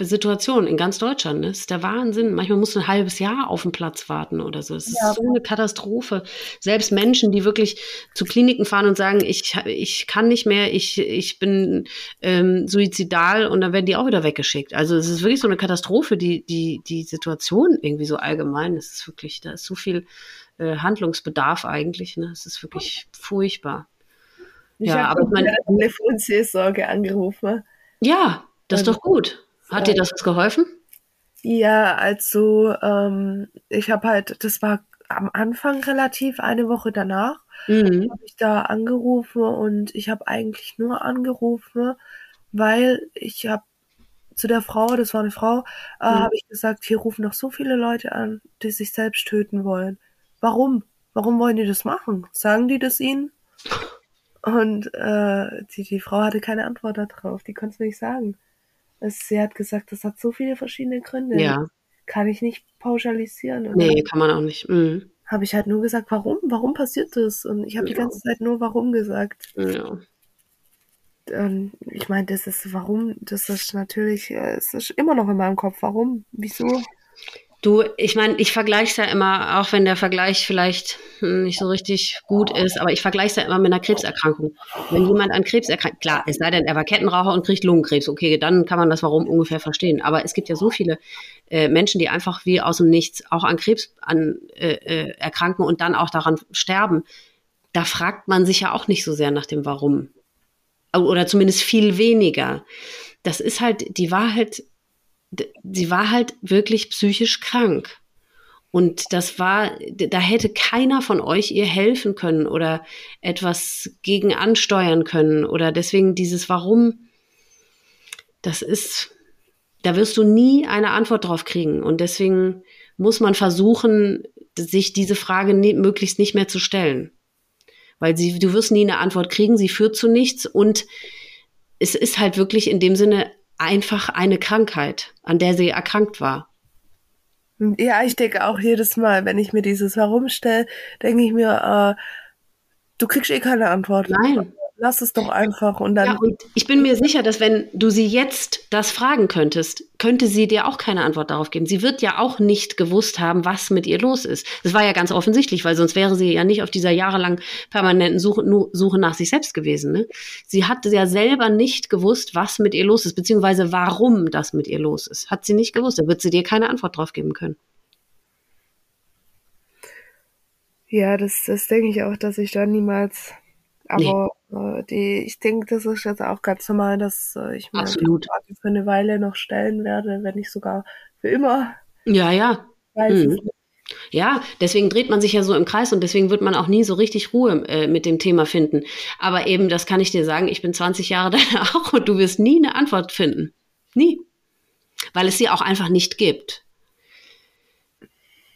Situation 0.00 0.66
in 0.66 0.76
ganz 0.76 0.98
Deutschland. 0.98 1.40
Ne? 1.40 1.48
Das 1.48 1.60
ist 1.60 1.70
der 1.70 1.82
Wahnsinn. 1.84 2.34
Manchmal 2.34 2.58
musst 2.58 2.74
du 2.74 2.80
ein 2.80 2.88
halbes 2.88 3.20
Jahr 3.20 3.48
auf 3.48 3.62
den 3.62 3.70
Platz 3.70 4.08
warten 4.08 4.40
oder 4.40 4.62
so. 4.62 4.74
Es 4.74 4.88
ist 4.88 4.98
Ja. 5.00 5.14
so 5.14 5.22
eine 5.22 5.40
Katastrophe. 5.40 6.24
Selbst 6.60 6.90
Menschen, 6.90 7.30
die 7.30 7.44
wirklich 7.44 7.80
zu 8.14 8.24
Kliniken 8.24 8.64
fahren 8.64 8.86
und 8.86 8.96
sagen, 8.96 9.24
ich, 9.24 9.54
ich 9.64 10.06
kann 10.08 10.26
nicht 10.28 10.46
mehr, 10.46 10.74
ich, 10.74 10.98
ich 10.98 11.38
bin 11.38 11.86
ähm, 12.20 12.66
suizidal 12.66 13.46
und 13.46 13.60
dann 13.60 13.72
werden 13.72 13.86
die 13.86 13.94
auch 13.96 14.06
wieder 14.06 14.24
weggeschickt. 14.24 14.74
Also 14.74 14.96
es 14.96 15.08
ist 15.08 15.22
wirklich 15.22 15.40
so 15.40 15.48
eine 15.48 15.56
Katastrophe, 15.56 16.16
die, 16.16 16.44
die, 16.44 16.82
die 16.86 17.04
Situation 17.04 17.78
irgendwie 17.80 18.06
so 18.06 18.16
allgemein. 18.16 18.76
Es 18.76 18.92
ist 18.92 19.06
wirklich, 19.06 19.40
da 19.40 19.52
ist 19.52 19.64
so 19.64 19.76
viel 19.76 20.06
äh, 20.58 20.76
Handlungsbedarf 20.76 21.64
eigentlich. 21.64 22.16
Ne? 22.16 22.30
Es 22.32 22.46
ist 22.46 22.62
wirklich 22.64 23.06
furchtbar. 23.12 23.88
Ich 24.82 24.88
Ja, 24.90 25.08
habe 25.08 25.20
aber 25.22 25.22
ich 25.22 25.28
meine- 25.44 25.56
Telefonseelsorge 25.66 26.88
angerufen. 26.88 27.64
Ja, 28.00 28.44
das 28.68 28.80
ist 28.80 28.86
doch 28.88 29.00
gut. 29.00 29.44
Hat 29.70 29.86
dir 29.86 29.94
das 29.94 30.12
was 30.12 30.22
geholfen? 30.22 30.66
Ja, 31.42 31.94
also 31.96 32.74
ähm, 32.82 33.48
ich 33.68 33.90
habe 33.90 34.08
halt, 34.08 34.42
das 34.44 34.62
war 34.62 34.84
am 35.08 35.30
Anfang 35.32 35.82
relativ, 35.84 36.40
eine 36.40 36.68
Woche 36.68 36.92
danach 36.92 37.40
Mhm. 37.68 38.10
habe 38.10 38.24
ich 38.24 38.34
da 38.36 38.62
angerufen 38.62 39.42
und 39.42 39.94
ich 39.94 40.08
habe 40.08 40.26
eigentlich 40.26 40.78
nur 40.78 41.02
angerufen, 41.02 41.94
weil 42.50 43.08
ich 43.14 43.46
habe 43.46 43.62
zu 44.34 44.48
der 44.48 44.62
Frau, 44.62 44.96
das 44.96 45.14
war 45.14 45.20
eine 45.20 45.30
Frau, 45.30 45.64
äh, 46.00 46.10
Mhm. 46.10 46.18
habe 46.22 46.34
ich 46.34 46.48
gesagt, 46.48 46.84
hier 46.84 46.98
rufen 46.98 47.22
doch 47.22 47.34
so 47.34 47.50
viele 47.50 47.76
Leute 47.76 48.12
an, 48.12 48.40
die 48.62 48.70
sich 48.72 48.92
selbst 48.92 49.26
töten 49.28 49.64
wollen. 49.64 49.98
Warum? 50.40 50.82
Warum 51.14 51.38
wollen 51.38 51.56
die 51.56 51.66
das 51.66 51.84
machen? 51.84 52.26
Sagen 52.32 52.66
die 52.68 52.78
das 52.78 52.98
ihnen? 52.98 53.30
Und 54.44 54.92
äh, 54.94 55.62
die, 55.76 55.84
die 55.84 56.00
Frau 56.00 56.18
hatte 56.22 56.40
keine 56.40 56.64
Antwort 56.66 56.98
darauf, 56.98 57.42
die 57.42 57.54
konnte 57.54 57.74
es 57.74 57.80
nicht 57.80 57.98
sagen. 57.98 58.36
Es, 59.00 59.28
sie 59.28 59.40
hat 59.40 59.54
gesagt, 59.54 59.92
das 59.92 60.04
hat 60.04 60.18
so 60.18 60.32
viele 60.32 60.56
verschiedene 60.56 61.00
Gründe. 61.00 61.40
Ja, 61.40 61.66
Kann 62.06 62.26
ich 62.28 62.42
nicht 62.42 62.64
pauschalisieren. 62.78 63.66
Und 63.68 63.76
nee, 63.76 64.02
kann 64.02 64.18
man 64.18 64.30
auch 64.30 64.40
nicht. 64.40 64.68
Mhm. 64.68 65.10
habe 65.26 65.44
ich 65.44 65.54
halt 65.54 65.66
nur 65.66 65.80
gesagt, 65.80 66.10
warum? 66.10 66.38
Warum 66.42 66.74
passiert 66.74 67.16
das? 67.16 67.44
Und 67.44 67.64
ich 67.64 67.76
habe 67.76 67.86
die 67.86 67.92
Ja. 67.92 67.98
ganze 67.98 68.20
Zeit 68.20 68.40
nur 68.40 68.60
warum 68.60 68.92
gesagt. 68.92 69.52
Ja. 69.56 69.98
Ähm, 71.28 71.72
ich 71.80 72.08
meine, 72.08 72.26
das 72.26 72.46
ist 72.46 72.72
warum, 72.72 73.14
das 73.20 73.48
ist 73.48 73.74
natürlich, 73.74 74.30
äh, 74.30 74.56
es 74.56 74.74
ist 74.74 74.90
immer 74.90 75.14
noch 75.14 75.28
in 75.28 75.36
meinem 75.36 75.56
Kopf. 75.56 75.78
Warum? 75.80 76.24
Wieso? 76.32 76.82
Du, 77.62 77.84
ich 77.96 78.16
meine, 78.16 78.34
ich 78.38 78.50
vergleiche 78.50 78.90
es 78.90 78.96
ja 78.96 79.04
immer, 79.04 79.60
auch 79.60 79.70
wenn 79.70 79.84
der 79.84 79.94
Vergleich 79.94 80.44
vielleicht 80.48 80.98
hm, 81.20 81.44
nicht 81.44 81.60
so 81.60 81.68
richtig 81.68 82.18
gut 82.26 82.50
ist, 82.56 82.80
aber 82.80 82.90
ich 82.90 83.00
vergleiche 83.00 83.28
es 83.28 83.36
ja 83.36 83.44
immer 83.44 83.60
mit 83.60 83.72
einer 83.72 83.80
Krebserkrankung. 83.80 84.56
Wenn 84.90 85.06
jemand 85.06 85.30
an 85.30 85.44
Krebs 85.44 85.68
erkrankt, 85.68 86.00
klar, 86.00 86.24
es 86.26 86.38
sei 86.38 86.50
denn, 86.50 86.64
er 86.64 86.74
war 86.74 86.82
Kettenraucher 86.82 87.32
und 87.32 87.46
kriegt 87.46 87.62
Lungenkrebs, 87.62 88.08
okay, 88.08 88.36
dann 88.36 88.64
kann 88.66 88.80
man 88.80 88.90
das 88.90 89.04
Warum 89.04 89.28
ungefähr 89.28 89.60
verstehen. 89.60 90.02
Aber 90.02 90.24
es 90.24 90.34
gibt 90.34 90.48
ja 90.48 90.56
so 90.56 90.70
viele 90.70 90.98
äh, 91.50 91.68
Menschen, 91.68 92.00
die 92.00 92.08
einfach 92.08 92.44
wie 92.44 92.60
aus 92.60 92.78
dem 92.78 92.90
Nichts 92.90 93.22
auch 93.30 93.44
an 93.44 93.56
Krebs 93.58 93.94
an, 94.00 94.38
äh, 94.56 94.72
äh, 94.72 95.10
erkranken 95.18 95.64
und 95.64 95.80
dann 95.80 95.94
auch 95.94 96.10
daran 96.10 96.40
sterben. 96.50 97.04
Da 97.72 97.84
fragt 97.84 98.26
man 98.26 98.44
sich 98.44 98.58
ja 98.58 98.72
auch 98.72 98.88
nicht 98.88 99.04
so 99.04 99.12
sehr 99.12 99.30
nach 99.30 99.46
dem 99.46 99.64
Warum. 99.64 100.08
Oder 100.94 101.28
zumindest 101.28 101.62
viel 101.62 101.96
weniger. 101.96 102.64
Das 103.22 103.40
ist 103.40 103.60
halt, 103.60 103.96
die 103.98 104.10
war 104.10 104.34
d- 104.34 104.64
sie 105.62 105.90
war 105.90 106.10
halt 106.10 106.34
wirklich 106.42 106.90
psychisch 106.90 107.40
krank. 107.40 107.96
Und 108.70 109.12
das 109.12 109.38
war, 109.38 109.78
da 109.90 110.18
hätte 110.18 110.48
keiner 110.48 111.02
von 111.02 111.20
euch 111.20 111.50
ihr 111.50 111.66
helfen 111.66 112.14
können 112.14 112.46
oder 112.46 112.84
etwas 113.20 113.90
gegen 114.02 114.32
ansteuern 114.32 115.04
können. 115.04 115.44
Oder 115.44 115.72
deswegen 115.72 116.14
dieses 116.14 116.48
Warum, 116.48 117.08
das 118.40 118.62
ist, 118.62 119.14
da 119.82 119.94
wirst 119.94 120.16
du 120.16 120.24
nie 120.24 120.66
eine 120.66 120.90
Antwort 120.90 121.26
drauf 121.26 121.44
kriegen. 121.44 121.82
Und 121.82 122.00
deswegen 122.00 122.62
muss 122.96 123.20
man 123.20 123.34
versuchen, 123.34 124.22
sich 124.56 124.94
diese 124.94 125.16
Frage 125.16 125.52
nie, 125.52 125.74
möglichst 125.74 126.18
nicht 126.18 126.34
mehr 126.34 126.48
zu 126.48 126.58
stellen. 126.58 127.12
Weil 127.98 128.16
sie, 128.16 128.38
du 128.38 128.54
wirst 128.54 128.72
nie 128.72 128.82
eine 128.82 128.98
Antwort 128.98 129.30
kriegen, 129.30 129.58
sie 129.58 129.68
führt 129.68 129.96
zu 129.96 130.08
nichts 130.08 130.46
und 130.46 130.86
es 131.78 131.94
ist 131.94 132.18
halt 132.18 132.36
wirklich 132.36 132.70
in 132.70 132.80
dem 132.80 132.96
Sinne 132.96 133.31
einfach 133.62 134.08
eine 134.08 134.38
Krankheit, 134.38 135.14
an 135.22 135.38
der 135.38 135.54
sie 135.54 135.70
erkrankt 135.70 136.20
war. 136.20 136.48
Ja, 137.78 138.02
ich 138.02 138.16
denke 138.16 138.44
auch 138.44 138.58
jedes 138.58 138.96
Mal, 138.96 139.24
wenn 139.24 139.38
ich 139.38 139.52
mir 139.52 139.62
dieses 139.62 139.96
Warum 139.96 140.28
stelle, 140.28 140.66
denke 141.00 141.22
ich 141.22 141.32
mir, 141.32 141.96
äh, 141.96 142.02
du 142.98 143.06
kriegst 143.06 143.30
eh 143.30 143.40
keine 143.40 143.70
Antwort. 143.70 144.08
Nein. 144.08 144.52
Lass 144.84 145.00
es 145.00 145.12
doch 145.12 145.28
einfach 145.28 145.78
und 145.78 145.94
dann. 145.94 146.06
Ja, 146.06 146.16
und 146.20 146.42
ich 146.56 146.66
bin 146.66 146.82
mir 146.82 146.96
sicher, 146.96 147.22
dass 147.22 147.38
wenn 147.38 147.68
du 147.72 147.88
sie 147.88 148.04
jetzt 148.04 148.66
das 148.70 148.90
fragen 148.90 149.28
könntest, 149.28 149.84
könnte 149.98 150.26
sie 150.26 150.48
dir 150.48 150.66
auch 150.66 150.76
keine 150.76 151.04
Antwort 151.04 151.30
darauf 151.30 151.50
geben. 151.50 151.66
Sie 151.66 151.82
wird 151.82 152.02
ja 152.02 152.18
auch 152.18 152.40
nicht 152.40 152.76
gewusst 152.76 153.20
haben, 153.20 153.44
was 153.44 153.70
mit 153.70 153.86
ihr 153.86 154.00
los 154.00 154.24
ist. 154.24 154.44
Das 154.64 154.74
war 154.74 154.84
ja 154.84 154.92
ganz 154.92 155.12
offensichtlich, 155.12 155.64
weil 155.64 155.76
sonst 155.76 155.94
wäre 155.94 156.16
sie 156.16 156.32
ja 156.32 156.42
nicht 156.42 156.64
auf 156.64 156.70
dieser 156.72 156.90
jahrelang 156.90 157.40
permanenten 157.70 158.18
Suche, 158.18 158.42
Suche 158.72 158.98
nach 158.98 159.14
sich 159.14 159.30
selbst 159.30 159.54
gewesen. 159.54 159.92
Ne? 159.92 160.08
Sie 160.48 160.64
hat 160.64 160.84
ja 160.84 161.06
selber 161.06 161.48
nicht 161.48 161.88
gewusst, 161.88 162.34
was 162.34 162.58
mit 162.58 162.74
ihr 162.74 162.84
los 162.84 163.06
ist, 163.06 163.14
beziehungsweise 163.14 163.70
warum 163.70 164.32
das 164.32 164.52
mit 164.52 164.66
ihr 164.66 164.80
los 164.80 165.06
ist. 165.06 165.30
Hat 165.30 165.44
sie 165.44 165.54
nicht 165.54 165.74
gewusst. 165.74 166.00
Da 166.00 166.08
wird 166.08 166.20
sie 166.20 166.30
dir 166.30 166.42
keine 166.42 166.68
Antwort 166.68 166.96
drauf 166.96 167.12
geben 167.12 167.34
können. 167.34 167.54
Ja, 170.88 171.16
das, 171.16 171.44
das 171.46 171.68
denke 171.68 171.88
ich 171.88 172.02
auch, 172.02 172.16
dass 172.16 172.36
ich 172.36 172.50
da 172.50 172.66
niemals. 172.66 173.32
Aber 173.92 174.30
äh, 174.50 174.82
die, 174.84 175.24
ich 175.26 175.38
denke, 175.38 175.74
das 175.74 175.86
ist 175.86 176.04
jetzt 176.04 176.22
auch 176.22 176.42
ganz 176.42 176.68
normal, 176.68 176.98
dass 176.98 177.34
äh, 177.36 177.56
ich 177.56 177.68
Absolut. 177.72 178.26
Frage 178.26 178.54
für 178.60 178.68
eine 178.68 178.86
Weile 178.86 179.18
noch 179.18 179.34
stellen 179.36 179.84
werde, 179.84 180.20
wenn 180.22 180.34
nicht 180.34 180.50
sogar 180.50 180.84
für 181.20 181.28
immer. 181.28 181.74
Ja, 182.04 182.30
ja. 182.30 182.66
Nicht. 182.94 183.40
Ja, 184.10 184.42
deswegen 184.60 184.88
dreht 184.88 185.10
man 185.10 185.20
sich 185.20 185.32
ja 185.34 185.42
so 185.42 185.54
im 185.54 185.64
Kreis 185.64 185.92
und 185.92 186.00
deswegen 186.02 186.30
wird 186.30 186.40
man 186.40 186.54
auch 186.54 186.66
nie 186.66 186.84
so 186.84 186.94
richtig 186.94 187.32
Ruhe 187.34 187.64
äh, 187.68 187.86
mit 187.86 188.06
dem 188.06 188.18
Thema 188.18 188.46
finden. 188.46 188.84
Aber 189.18 189.46
eben, 189.46 189.68
das 189.68 189.86
kann 189.86 190.00
ich 190.00 190.10
dir 190.10 190.24
sagen, 190.24 190.48
ich 190.48 190.62
bin 190.62 190.72
20 190.72 191.08
Jahre 191.10 191.30
danach 191.52 191.92
und 191.92 192.08
du 192.08 192.16
wirst 192.18 192.38
nie 192.38 192.56
eine 192.56 192.74
Antwort 192.74 193.12
finden. 193.12 193.52
Nie. 193.94 194.18
Weil 195.12 195.28
es 195.28 195.36
sie 195.38 195.48
auch 195.48 195.60
einfach 195.60 195.88
nicht 195.88 196.16
gibt. 196.16 196.64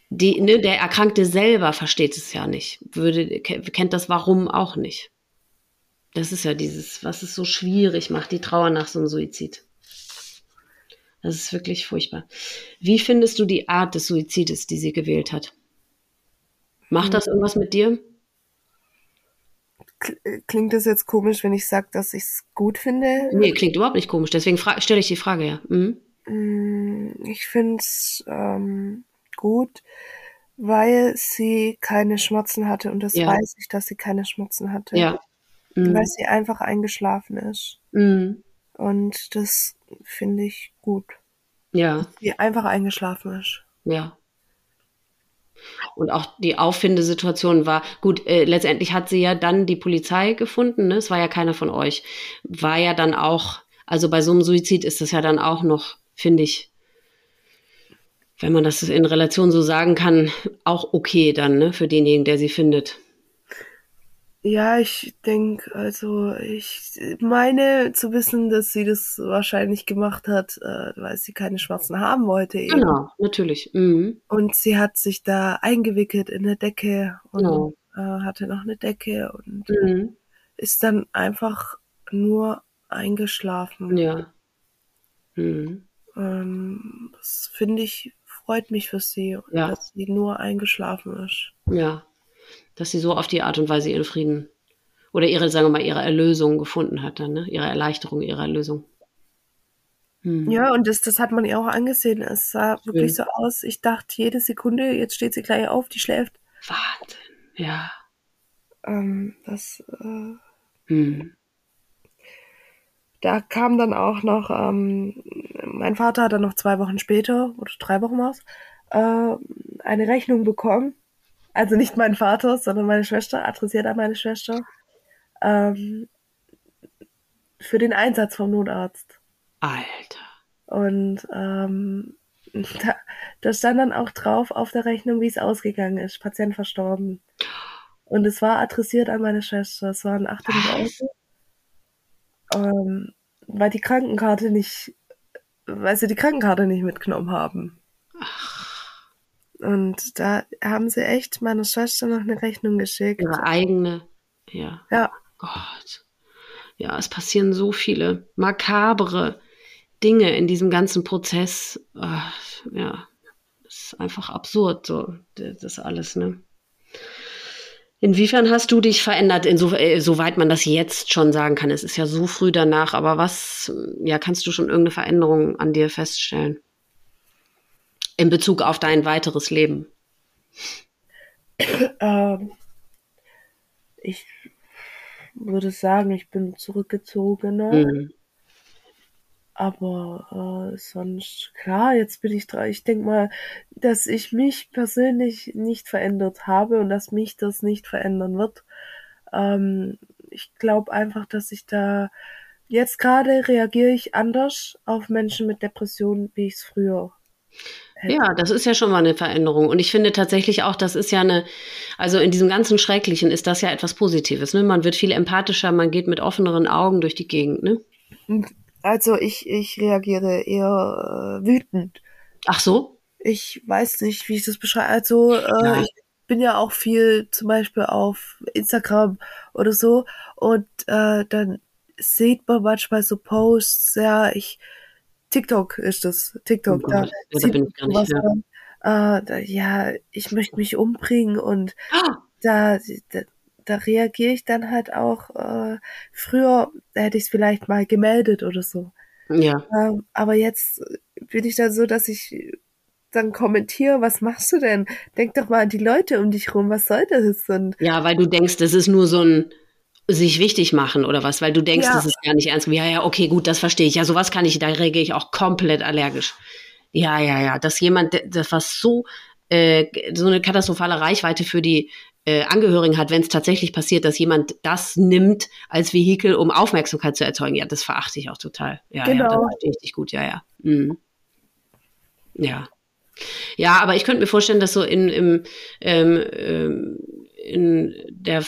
Die, 0.08 0.40
ne, 0.40 0.60
der 0.60 0.78
Erkrankte 0.78 1.26
selber 1.26 1.72
versteht 1.72 2.16
es 2.16 2.32
ja 2.32 2.46
nicht, 2.46 2.78
würde, 2.92 3.40
ke- 3.40 3.60
kennt 3.60 3.92
das 3.92 4.08
Warum 4.08 4.48
auch 4.48 4.76
nicht. 4.76 5.10
Das 6.16 6.32
ist 6.32 6.44
ja 6.44 6.54
dieses, 6.54 7.04
was 7.04 7.22
es 7.22 7.34
so 7.34 7.44
schwierig 7.44 8.08
macht, 8.08 8.32
die 8.32 8.40
Trauer 8.40 8.70
nach 8.70 8.88
so 8.88 8.98
einem 8.98 9.08
Suizid. 9.08 9.64
Das 11.22 11.34
ist 11.34 11.52
wirklich 11.52 11.86
furchtbar. 11.86 12.26
Wie 12.80 12.98
findest 12.98 13.38
du 13.38 13.44
die 13.44 13.68
Art 13.68 13.94
des 13.94 14.06
Suizides, 14.06 14.66
die 14.66 14.78
sie 14.78 14.94
gewählt 14.94 15.32
hat? 15.32 15.52
Macht 16.88 17.12
das 17.12 17.26
irgendwas 17.26 17.56
mit 17.56 17.74
dir? 17.74 17.98
Kl- 20.00 20.42
Klingt 20.46 20.72
das 20.72 20.86
jetzt 20.86 21.04
komisch, 21.04 21.44
wenn 21.44 21.52
ich 21.52 21.66
sage, 21.66 21.88
dass 21.92 22.14
ich 22.14 22.22
es 22.22 22.44
gut 22.54 22.78
finde? 22.78 23.28
Nee, 23.32 23.52
klingt 23.52 23.76
überhaupt 23.76 23.96
nicht 23.96 24.08
komisch. 24.08 24.30
Deswegen 24.30 24.56
stelle 24.56 25.00
ich 25.00 25.08
die 25.08 25.16
Frage 25.16 25.44
ja. 25.44 25.60
Mhm. 25.68 25.98
Mm, 26.26 27.26
Ich 27.26 27.46
finde 27.46 27.76
es 27.80 28.24
ähm, 28.26 29.04
gut, 29.36 29.82
weil 30.56 31.14
sie 31.16 31.76
keine 31.82 32.16
Schmerzen 32.16 32.68
hatte 32.68 32.90
und 32.90 33.00
das 33.00 33.14
ja. 33.14 33.26
weiß 33.26 33.56
ich, 33.58 33.68
dass 33.68 33.86
sie 33.86 33.96
keine 33.96 34.24
Schmerzen 34.24 34.72
hatte. 34.72 34.96
Ja. 34.96 35.20
Mhm. 35.76 35.94
Weil 35.94 36.06
sie 36.06 36.24
einfach 36.24 36.60
eingeschlafen 36.60 37.36
ist. 37.36 37.78
Mhm. 37.92 38.42
Und 38.72 39.34
das 39.34 39.76
finde 40.02 40.44
ich 40.44 40.72
gut. 40.82 41.04
Ja. 41.72 42.06
Sie 42.20 42.38
einfach 42.38 42.64
eingeschlafen 42.64 43.40
ist. 43.40 43.62
Ja. 43.84 44.16
Und 45.94 46.10
auch 46.10 46.34
die 46.38 46.58
Auffindesituation 46.58 47.66
war, 47.66 47.82
gut, 48.00 48.26
äh, 48.26 48.44
letztendlich 48.44 48.92
hat 48.92 49.08
sie 49.08 49.20
ja 49.20 49.34
dann 49.34 49.66
die 49.66 49.76
Polizei 49.76 50.34
gefunden, 50.34 50.88
ne? 50.88 50.96
es 50.96 51.10
war 51.10 51.18
ja 51.18 51.28
keiner 51.28 51.54
von 51.54 51.70
euch. 51.70 52.02
War 52.44 52.76
ja 52.76 52.94
dann 52.94 53.14
auch, 53.14 53.60
also 53.86 54.10
bei 54.10 54.20
so 54.20 54.32
einem 54.32 54.42
Suizid 54.42 54.84
ist 54.84 55.00
das 55.00 55.12
ja 55.12 55.20
dann 55.20 55.38
auch 55.38 55.62
noch, 55.62 55.96
finde 56.14 56.42
ich, 56.42 56.70
wenn 58.38 58.52
man 58.52 58.64
das 58.64 58.82
in 58.82 59.06
Relation 59.06 59.50
so 59.50 59.62
sagen 59.62 59.94
kann, 59.94 60.30
auch 60.64 60.92
okay 60.92 61.32
dann, 61.32 61.58
ne, 61.58 61.72
für 61.72 61.88
denjenigen, 61.88 62.24
der 62.24 62.36
sie 62.36 62.50
findet. 62.50 62.98
Ja, 64.46 64.78
ich 64.78 65.16
denke, 65.26 65.74
also 65.74 66.32
ich 66.36 67.00
meine 67.18 67.90
zu 67.92 68.12
wissen, 68.12 68.48
dass 68.48 68.72
sie 68.72 68.84
das 68.84 69.18
wahrscheinlich 69.18 69.86
gemacht 69.86 70.28
hat, 70.28 70.56
äh, 70.62 70.92
weil 70.94 71.16
sie 71.16 71.32
keine 71.32 71.58
Schwarzen 71.58 71.98
haben 71.98 72.28
wollte. 72.28 72.58
Eben. 72.60 72.78
Genau, 72.78 73.08
natürlich. 73.18 73.70
Mhm. 73.72 74.20
Und 74.28 74.54
sie 74.54 74.78
hat 74.78 74.98
sich 74.98 75.24
da 75.24 75.58
eingewickelt 75.62 76.30
in 76.30 76.46
eine 76.46 76.56
Decke 76.56 77.18
und 77.32 77.42
genau. 77.42 77.74
äh, 77.96 78.22
hatte 78.22 78.46
noch 78.46 78.62
eine 78.62 78.76
Decke 78.76 79.32
und 79.32 79.68
mhm. 79.68 80.16
ist 80.56 80.84
dann 80.84 81.06
einfach 81.12 81.74
nur 82.12 82.62
eingeschlafen. 82.88 83.96
Ja. 83.96 84.32
Mhm. 85.34 85.88
Ähm, 86.14 87.10
das 87.18 87.50
finde 87.52 87.82
ich, 87.82 88.14
freut 88.24 88.70
mich 88.70 88.90
für 88.90 89.00
sie, 89.00 89.38
ja. 89.50 89.70
dass 89.70 89.88
sie 89.88 90.06
nur 90.06 90.38
eingeschlafen 90.38 91.16
ist. 91.24 91.52
Ja 91.68 92.06
dass 92.74 92.90
sie 92.90 92.98
so 92.98 93.14
auf 93.14 93.26
die 93.26 93.42
Art 93.42 93.58
und 93.58 93.68
Weise 93.68 93.90
ihren 93.90 94.04
Frieden 94.04 94.48
oder 95.12 95.26
ihre, 95.26 95.48
sagen 95.48 95.66
wir 95.66 95.70
mal, 95.70 95.82
ihre 95.82 96.02
Erlösung 96.02 96.58
gefunden 96.58 97.02
hat 97.02 97.20
dann, 97.20 97.32
ne? 97.32 97.46
Ihre 97.48 97.66
Erleichterung, 97.66 98.22
ihre 98.22 98.42
Erlösung. 98.42 98.84
Hm. 100.20 100.50
Ja, 100.50 100.72
und 100.72 100.86
das, 100.86 101.00
das 101.00 101.18
hat 101.18 101.32
man 101.32 101.44
ihr 101.44 101.58
auch 101.58 101.66
angesehen. 101.66 102.20
Es 102.20 102.50
sah 102.50 102.78
Schön. 102.78 102.94
wirklich 102.94 103.14
so 103.14 103.22
aus. 103.22 103.62
Ich 103.62 103.80
dachte 103.80 104.14
jede 104.16 104.40
Sekunde, 104.40 104.92
jetzt 104.92 105.14
steht 105.14 105.34
sie 105.34 105.42
gleich 105.42 105.68
auf, 105.68 105.88
die 105.88 106.00
schläft. 106.00 106.38
Wahnsinn, 106.66 107.18
ja. 107.54 107.90
Ähm, 108.84 109.36
das, 109.46 109.82
äh, 110.00 110.34
hm. 110.86 111.32
Da 113.20 113.40
kam 113.40 113.78
dann 113.78 113.94
auch 113.94 114.22
noch, 114.22 114.50
ähm, 114.50 115.22
mein 115.64 115.96
Vater 115.96 116.24
hat 116.24 116.32
dann 116.32 116.42
noch 116.42 116.54
zwei 116.54 116.78
Wochen 116.78 116.98
später, 116.98 117.54
oder 117.56 117.72
drei 117.78 118.02
Wochen 118.02 118.18
war 118.18 118.34
äh, 118.90 119.36
eine 119.82 120.08
Rechnung 120.08 120.44
bekommen 120.44 120.94
also 121.56 121.76
nicht 121.76 121.96
mein 121.96 122.14
Vater, 122.14 122.58
sondern 122.58 122.86
meine 122.86 123.04
Schwester, 123.04 123.46
adressiert 123.46 123.86
an 123.86 123.96
meine 123.96 124.14
Schwester, 124.14 124.60
ähm, 125.42 126.08
für 127.58 127.78
den 127.78 127.92
Einsatz 127.92 128.36
vom 128.36 128.50
Notarzt. 128.50 129.18
Alter. 129.60 130.20
Und 130.66 131.26
ähm, 131.32 132.16
da, 132.52 132.96
da 133.40 133.52
stand 133.52 133.78
dann 133.78 133.92
auch 133.92 134.10
drauf 134.10 134.50
auf 134.50 134.70
der 134.70 134.84
Rechnung, 134.84 135.20
wie 135.20 135.26
es 135.26 135.38
ausgegangen 135.38 135.98
ist. 135.98 136.20
Patient 136.20 136.54
verstorben. 136.54 137.22
Und 138.04 138.26
es 138.26 138.42
war 138.42 138.58
adressiert 138.58 139.08
an 139.08 139.22
meine 139.22 139.42
Schwester. 139.42 139.90
Es 139.90 140.04
waren 140.04 140.26
800 140.26 140.74
Euro. 140.74 141.14
Ähm, 142.54 143.14
weil 143.48 143.70
die 143.70 143.80
Krankenkarte 143.80 144.50
nicht, 144.50 144.94
weil 145.66 145.96
sie 145.96 146.06
die 146.06 146.14
Krankenkarte 146.14 146.66
nicht 146.66 146.82
mitgenommen 146.82 147.30
haben. 147.30 147.80
Ach. 148.20 148.55
Und 149.60 150.18
da 150.18 150.44
haben 150.62 150.90
sie 150.90 151.04
echt 151.04 151.42
meiner 151.42 151.64
Schwester 151.64 152.06
noch 152.06 152.20
eine 152.20 152.40
Rechnung 152.42 152.78
geschickt. 152.78 153.22
Ihre 153.22 153.42
eigene, 153.42 154.06
ja. 154.50 154.82
Ja. 154.90 155.10
Gott. 155.38 156.04
Ja, 156.76 156.98
es 156.98 157.08
passieren 157.08 157.52
so 157.52 157.72
viele 157.72 158.28
makabere 158.36 159.40
Dinge 160.02 160.36
in 160.36 160.46
diesem 160.46 160.70
ganzen 160.70 161.04
Prozess. 161.04 161.80
Ach, 161.94 162.32
ja, 162.70 163.08
das 163.64 163.74
ist 163.74 164.00
einfach 164.00 164.28
absurd, 164.30 164.86
so, 164.86 165.14
das 165.34 165.78
alles, 165.78 166.16
ne? 166.16 166.42
Inwiefern 167.98 168.50
hast 168.50 168.70
du 168.72 168.82
dich 168.82 169.02
verändert, 169.02 169.46
insoweit 169.46 170.34
äh, 170.34 170.38
man 170.38 170.50
das 170.50 170.66
jetzt 170.66 171.12
schon 171.12 171.32
sagen 171.32 171.54
kann? 171.54 171.70
Es 171.70 171.82
ist 171.82 171.96
ja 171.96 172.06
so 172.06 172.26
früh 172.26 172.52
danach, 172.52 172.92
aber 172.92 173.16
was, 173.16 173.72
ja, 174.04 174.18
kannst 174.18 174.46
du 174.46 174.52
schon 174.52 174.66
irgendeine 174.66 174.90
Veränderung 174.90 175.58
an 175.58 175.72
dir 175.72 175.88
feststellen? 175.88 176.58
In 178.16 178.30
Bezug 178.30 178.62
auf 178.62 178.78
dein 178.78 179.04
weiteres 179.04 179.50
Leben? 179.50 179.86
Ähm, 182.00 182.52
ich 183.96 184.26
würde 185.34 185.70
sagen, 185.70 186.10
ich 186.10 186.30
bin 186.30 186.56
zurückgezogener. 186.56 187.72
Mhm. 187.72 188.12
Aber 189.54 190.72
äh, 190.74 190.76
sonst, 190.76 191.52
klar, 191.54 191.94
jetzt 191.94 192.20
bin 192.20 192.32
ich 192.32 192.46
dran. 192.46 192.68
Ich 192.68 192.84
denke 192.84 193.06
mal, 193.06 193.30
dass 193.70 194.06
ich 194.06 194.32
mich 194.32 194.70
persönlich 194.70 195.52
nicht 195.54 195.88
verändert 195.88 196.46
habe 196.46 196.78
und 196.78 196.90
dass 196.90 197.10
mich 197.10 197.38
das 197.38 197.62
nicht 197.62 197.86
verändern 197.86 198.36
wird. 198.36 198.64
Ähm, 199.32 199.98
ich 200.30 200.54
glaube 200.56 200.92
einfach, 200.92 201.24
dass 201.24 201.52
ich 201.52 201.64
da 201.64 202.10
jetzt 202.68 202.98
gerade 202.98 203.48
reagiere 203.48 203.90
ich 203.90 204.14
anders 204.14 204.78
auf 204.84 205.08
Menschen 205.08 205.46
mit 205.46 205.62
Depressionen, 205.62 206.30
wie 206.34 206.48
ich 206.48 206.54
es 206.54 206.62
früher 206.62 207.12
ja, 208.02 208.34
das 208.34 208.50
ist 208.50 208.66
ja 208.66 208.74
schon 208.74 208.90
mal 208.90 208.98
eine 208.98 209.14
Veränderung. 209.14 209.68
Und 209.68 209.78
ich 209.78 209.90
finde 209.90 210.12
tatsächlich 210.12 210.62
auch, 210.62 210.76
das 210.76 210.96
ist 210.96 211.10
ja 211.10 211.20
eine, 211.20 211.44
also 211.96 212.18
in 212.18 212.30
diesem 212.30 212.48
ganzen 212.48 212.78
Schrecklichen 212.78 213.30
ist 213.30 213.46
das 213.46 213.62
ja 213.62 213.70
etwas 213.70 213.94
Positives. 213.94 214.52
Ne? 214.54 214.62
Man 214.62 214.84
wird 214.84 214.96
viel 214.96 215.12
empathischer, 215.12 215.72
man 215.72 215.90
geht 215.90 216.06
mit 216.06 216.20
offeneren 216.20 216.66
Augen 216.66 217.00
durch 217.00 217.14
die 217.14 217.26
Gegend. 217.26 217.62
Ne? 217.62 217.80
Also 218.82 219.16
ich, 219.16 219.48
ich 219.48 219.80
reagiere 219.80 220.42
eher 220.42 221.40
äh, 221.42 221.46
wütend. 221.46 222.02
Ach 222.46 222.60
so? 222.60 223.00
Ich 223.18 223.62
weiß 223.66 224.02
nicht, 224.02 224.28
wie 224.28 224.36
ich 224.36 224.44
das 224.44 224.58
beschreibe. 224.58 224.88
Also 224.88 225.34
äh, 225.34 225.80
ich 225.80 225.94
bin 226.26 226.40
ja 226.40 226.58
auch 226.58 226.72
viel 226.72 227.28
zum 227.30 227.48
Beispiel 227.48 227.84
auf 227.84 228.38
Instagram 228.52 229.18
oder 229.54 229.72
so 229.72 230.04
und 230.34 230.66
äh, 230.86 231.24
dann 231.28 231.60
sieht 231.98 232.46
man 232.46 232.62
manchmal 232.62 233.02
so 233.02 233.16
Posts, 233.16 233.94
ja, 233.94 234.30
ich 234.32 234.58
TikTok 235.36 235.78
ist 235.78 236.04
das. 236.06 236.38
TikTok. 236.44 236.82
Oh 236.84 236.88
da, 236.88 237.04
ja, 237.04 237.10
da 237.30 237.48
nicht, 237.48 238.10
ja. 238.10 239.18
Äh, 239.18 239.22
da, 239.22 239.38
ja, 239.38 239.92
ich 240.10 240.32
möchte 240.32 240.56
mich 240.56 240.76
umbringen 240.76 241.38
und 241.38 241.74
ah. 241.90 242.16
da, 242.40 242.78
da, 243.10 243.20
da 243.66 243.76
reagiere 243.76 244.32
ich 244.32 244.44
dann 244.44 244.70
halt 244.70 244.94
auch. 244.94 245.28
Äh, 245.34 245.76
früher 246.12 246.70
hätte 246.94 247.18
ich 247.18 247.24
es 247.24 247.28
vielleicht 247.28 247.68
mal 247.68 247.84
gemeldet 247.84 248.42
oder 248.42 248.62
so. 248.62 248.92
Ja. 249.28 249.66
Ähm, 249.78 250.06
aber 250.14 250.34
jetzt 250.34 250.80
bin 251.30 251.44
ich 251.44 251.56
dann 251.56 251.72
so, 251.72 251.84
dass 251.84 252.08
ich 252.08 252.56
dann 253.10 253.32
kommentiere, 253.32 254.00
was 254.00 254.22
machst 254.22 254.52
du 254.52 254.58
denn? 254.58 254.86
Denk 255.18 255.34
doch 255.34 255.50
mal 255.50 255.62
an 255.62 255.68
die 255.68 255.78
Leute 255.78 256.20
um 256.20 256.30
dich 256.30 256.54
rum, 256.54 256.70
was 256.70 256.86
soll 256.86 257.04
das? 257.10 257.46
Und 257.48 257.76
ja, 257.78 258.02
weil 258.04 258.16
du 258.16 258.26
denkst, 258.26 258.56
das 258.56 258.72
ist 258.72 258.88
nur 258.88 259.06
so 259.06 259.22
ein 259.22 259.50
sich 260.08 260.38
wichtig 260.38 260.72
machen 260.72 261.04
oder 261.04 261.22
was, 261.22 261.42
weil 261.42 261.52
du 261.52 261.62
denkst, 261.62 261.86
ja. 261.86 261.94
das 261.94 262.06
ist 262.06 262.16
gar 262.22 262.34
nicht 262.34 262.48
ernst. 262.48 262.68
Ja, 262.68 262.86
ja, 262.86 263.04
okay, 263.04 263.28
gut, 263.28 263.46
das 263.46 263.58
verstehe 263.58 263.86
ich. 263.86 263.96
Ja, 263.96 264.04
sowas 264.04 264.30
kann 264.30 264.44
ich, 264.44 264.58
da 264.58 264.68
reagiere 264.68 265.02
ich 265.02 265.12
auch 265.12 265.30
komplett 265.30 265.82
allergisch. 265.82 266.34
Ja, 266.92 267.18
ja, 267.18 267.40
ja, 267.40 267.58
dass 267.58 267.80
jemand, 267.80 268.20
das 268.28 268.52
was 268.52 268.80
so 268.80 269.04
äh, 269.48 269.86
so 270.14 270.26
eine 270.26 270.40
katastrophale 270.40 271.00
Reichweite 271.00 271.44
für 271.44 271.62
die 271.62 271.90
äh, 272.24 272.42
Angehörigen 272.44 272.98
hat, 272.98 273.10
wenn 273.10 273.22
es 273.22 273.28
tatsächlich 273.28 273.72
passiert, 273.72 274.04
dass 274.04 274.18
jemand 274.18 274.56
das 274.62 274.96
nimmt 274.96 275.48
als 275.68 275.92
Vehikel, 275.92 276.34
um 276.34 276.50
Aufmerksamkeit 276.50 277.16
zu 277.16 277.24
erzeugen. 277.24 277.54
Ja, 277.54 277.64
das 277.64 277.84
verachte 277.84 278.18
ich 278.18 278.30
auch 278.30 278.38
total. 278.38 278.80
Ja, 278.90 279.04
genau. 279.04 279.24
ja, 279.24 279.28
das 279.28 279.40
verstehe 279.50 279.70
ich 279.70 279.78
dich 279.78 279.92
gut. 279.92 280.10
Ja, 280.12 280.22
ja. 280.22 280.42
Mhm. 280.58 280.98
Ja. 282.34 282.68
Ja, 283.56 283.80
aber 283.80 283.94
ich 283.94 284.04
könnte 284.04 284.20
mir 284.20 284.26
vorstellen, 284.26 284.60
dass 284.60 284.72
so 284.72 284.82
in, 284.82 285.08
im, 285.08 285.42
ähm, 285.80 286.22
ähm, 286.32 286.98
in 287.46 287.94
der 288.10 288.44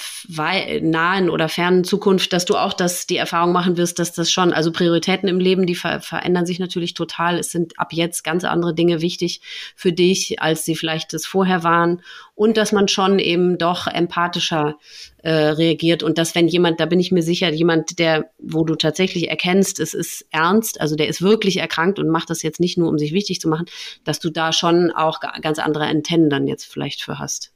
nahen 0.81 1.31
oder 1.31 1.49
fernen 1.49 1.85
Zukunft, 1.85 2.33
dass 2.33 2.45
du 2.45 2.57
auch 2.57 2.73
das, 2.73 3.07
die 3.07 3.17
Erfahrung 3.17 3.53
machen 3.53 3.77
wirst, 3.77 3.99
dass 3.99 4.13
das 4.13 4.31
schon, 4.31 4.53
also 4.53 4.73
Prioritäten 4.73 5.29
im 5.29 5.39
Leben, 5.39 5.67
die 5.67 5.75
ver 5.75 6.01
verändern 6.01 6.47
sich 6.47 6.59
natürlich 6.59 6.95
total. 6.95 7.39
Es 7.39 7.51
sind 7.51 7.79
ab 7.79 7.93
jetzt 7.93 8.25
ganz 8.25 8.45
andere 8.45 8.75
Dinge 8.75 9.01
wichtig 9.01 9.41
für 9.77 9.93
dich, 9.93 10.43
als 10.43 10.65
sie 10.65 10.75
vielleicht 10.75 11.13
das 11.13 11.27
vorher 11.27 11.63
waren. 11.63 12.03
Und 12.35 12.57
dass 12.57 12.73
man 12.73 12.89
schon 12.89 13.19
eben 13.19 13.59
doch 13.59 13.87
empathischer 13.87 14.77
äh, 15.23 15.31
reagiert 15.31 16.03
und 16.03 16.19
dass 16.19 16.35
wenn 16.35 16.49
jemand, 16.49 16.81
da 16.81 16.87
bin 16.87 17.01
ich 17.01 17.11
mir 17.11 17.23
sicher, 17.23 17.51
jemand, 17.51 17.99
der, 17.99 18.31
wo 18.39 18.65
du 18.65 18.77
tatsächlich 18.77 19.29
erkennst, 19.29 19.81
es 19.81 19.95
ist 19.95 20.27
ernst, 20.31 20.81
also 20.81 20.95
der 20.95 21.09
ist 21.09 21.23
wirklich 21.23 21.57
erkrankt 21.57 21.99
und 21.99 22.09
macht 22.09 22.31
das 22.31 22.43
jetzt 22.43 22.61
nicht 22.61 22.79
nur, 22.79 22.89
um 22.89 22.99
sich 22.99 23.13
wichtig 23.13 23.41
zu 23.41 23.49
machen, 23.49 23.67
dass 24.05 24.21
du 24.21 24.31
da 24.31 24.53
schon 24.53 24.93
auch 24.93 25.21
ganz 25.43 25.59
andere 25.59 25.87
Antennen 25.87 26.31
dann 26.31 26.47
jetzt 26.47 26.65
vielleicht 26.65 27.03
für 27.03 27.19
hast. 27.19 27.53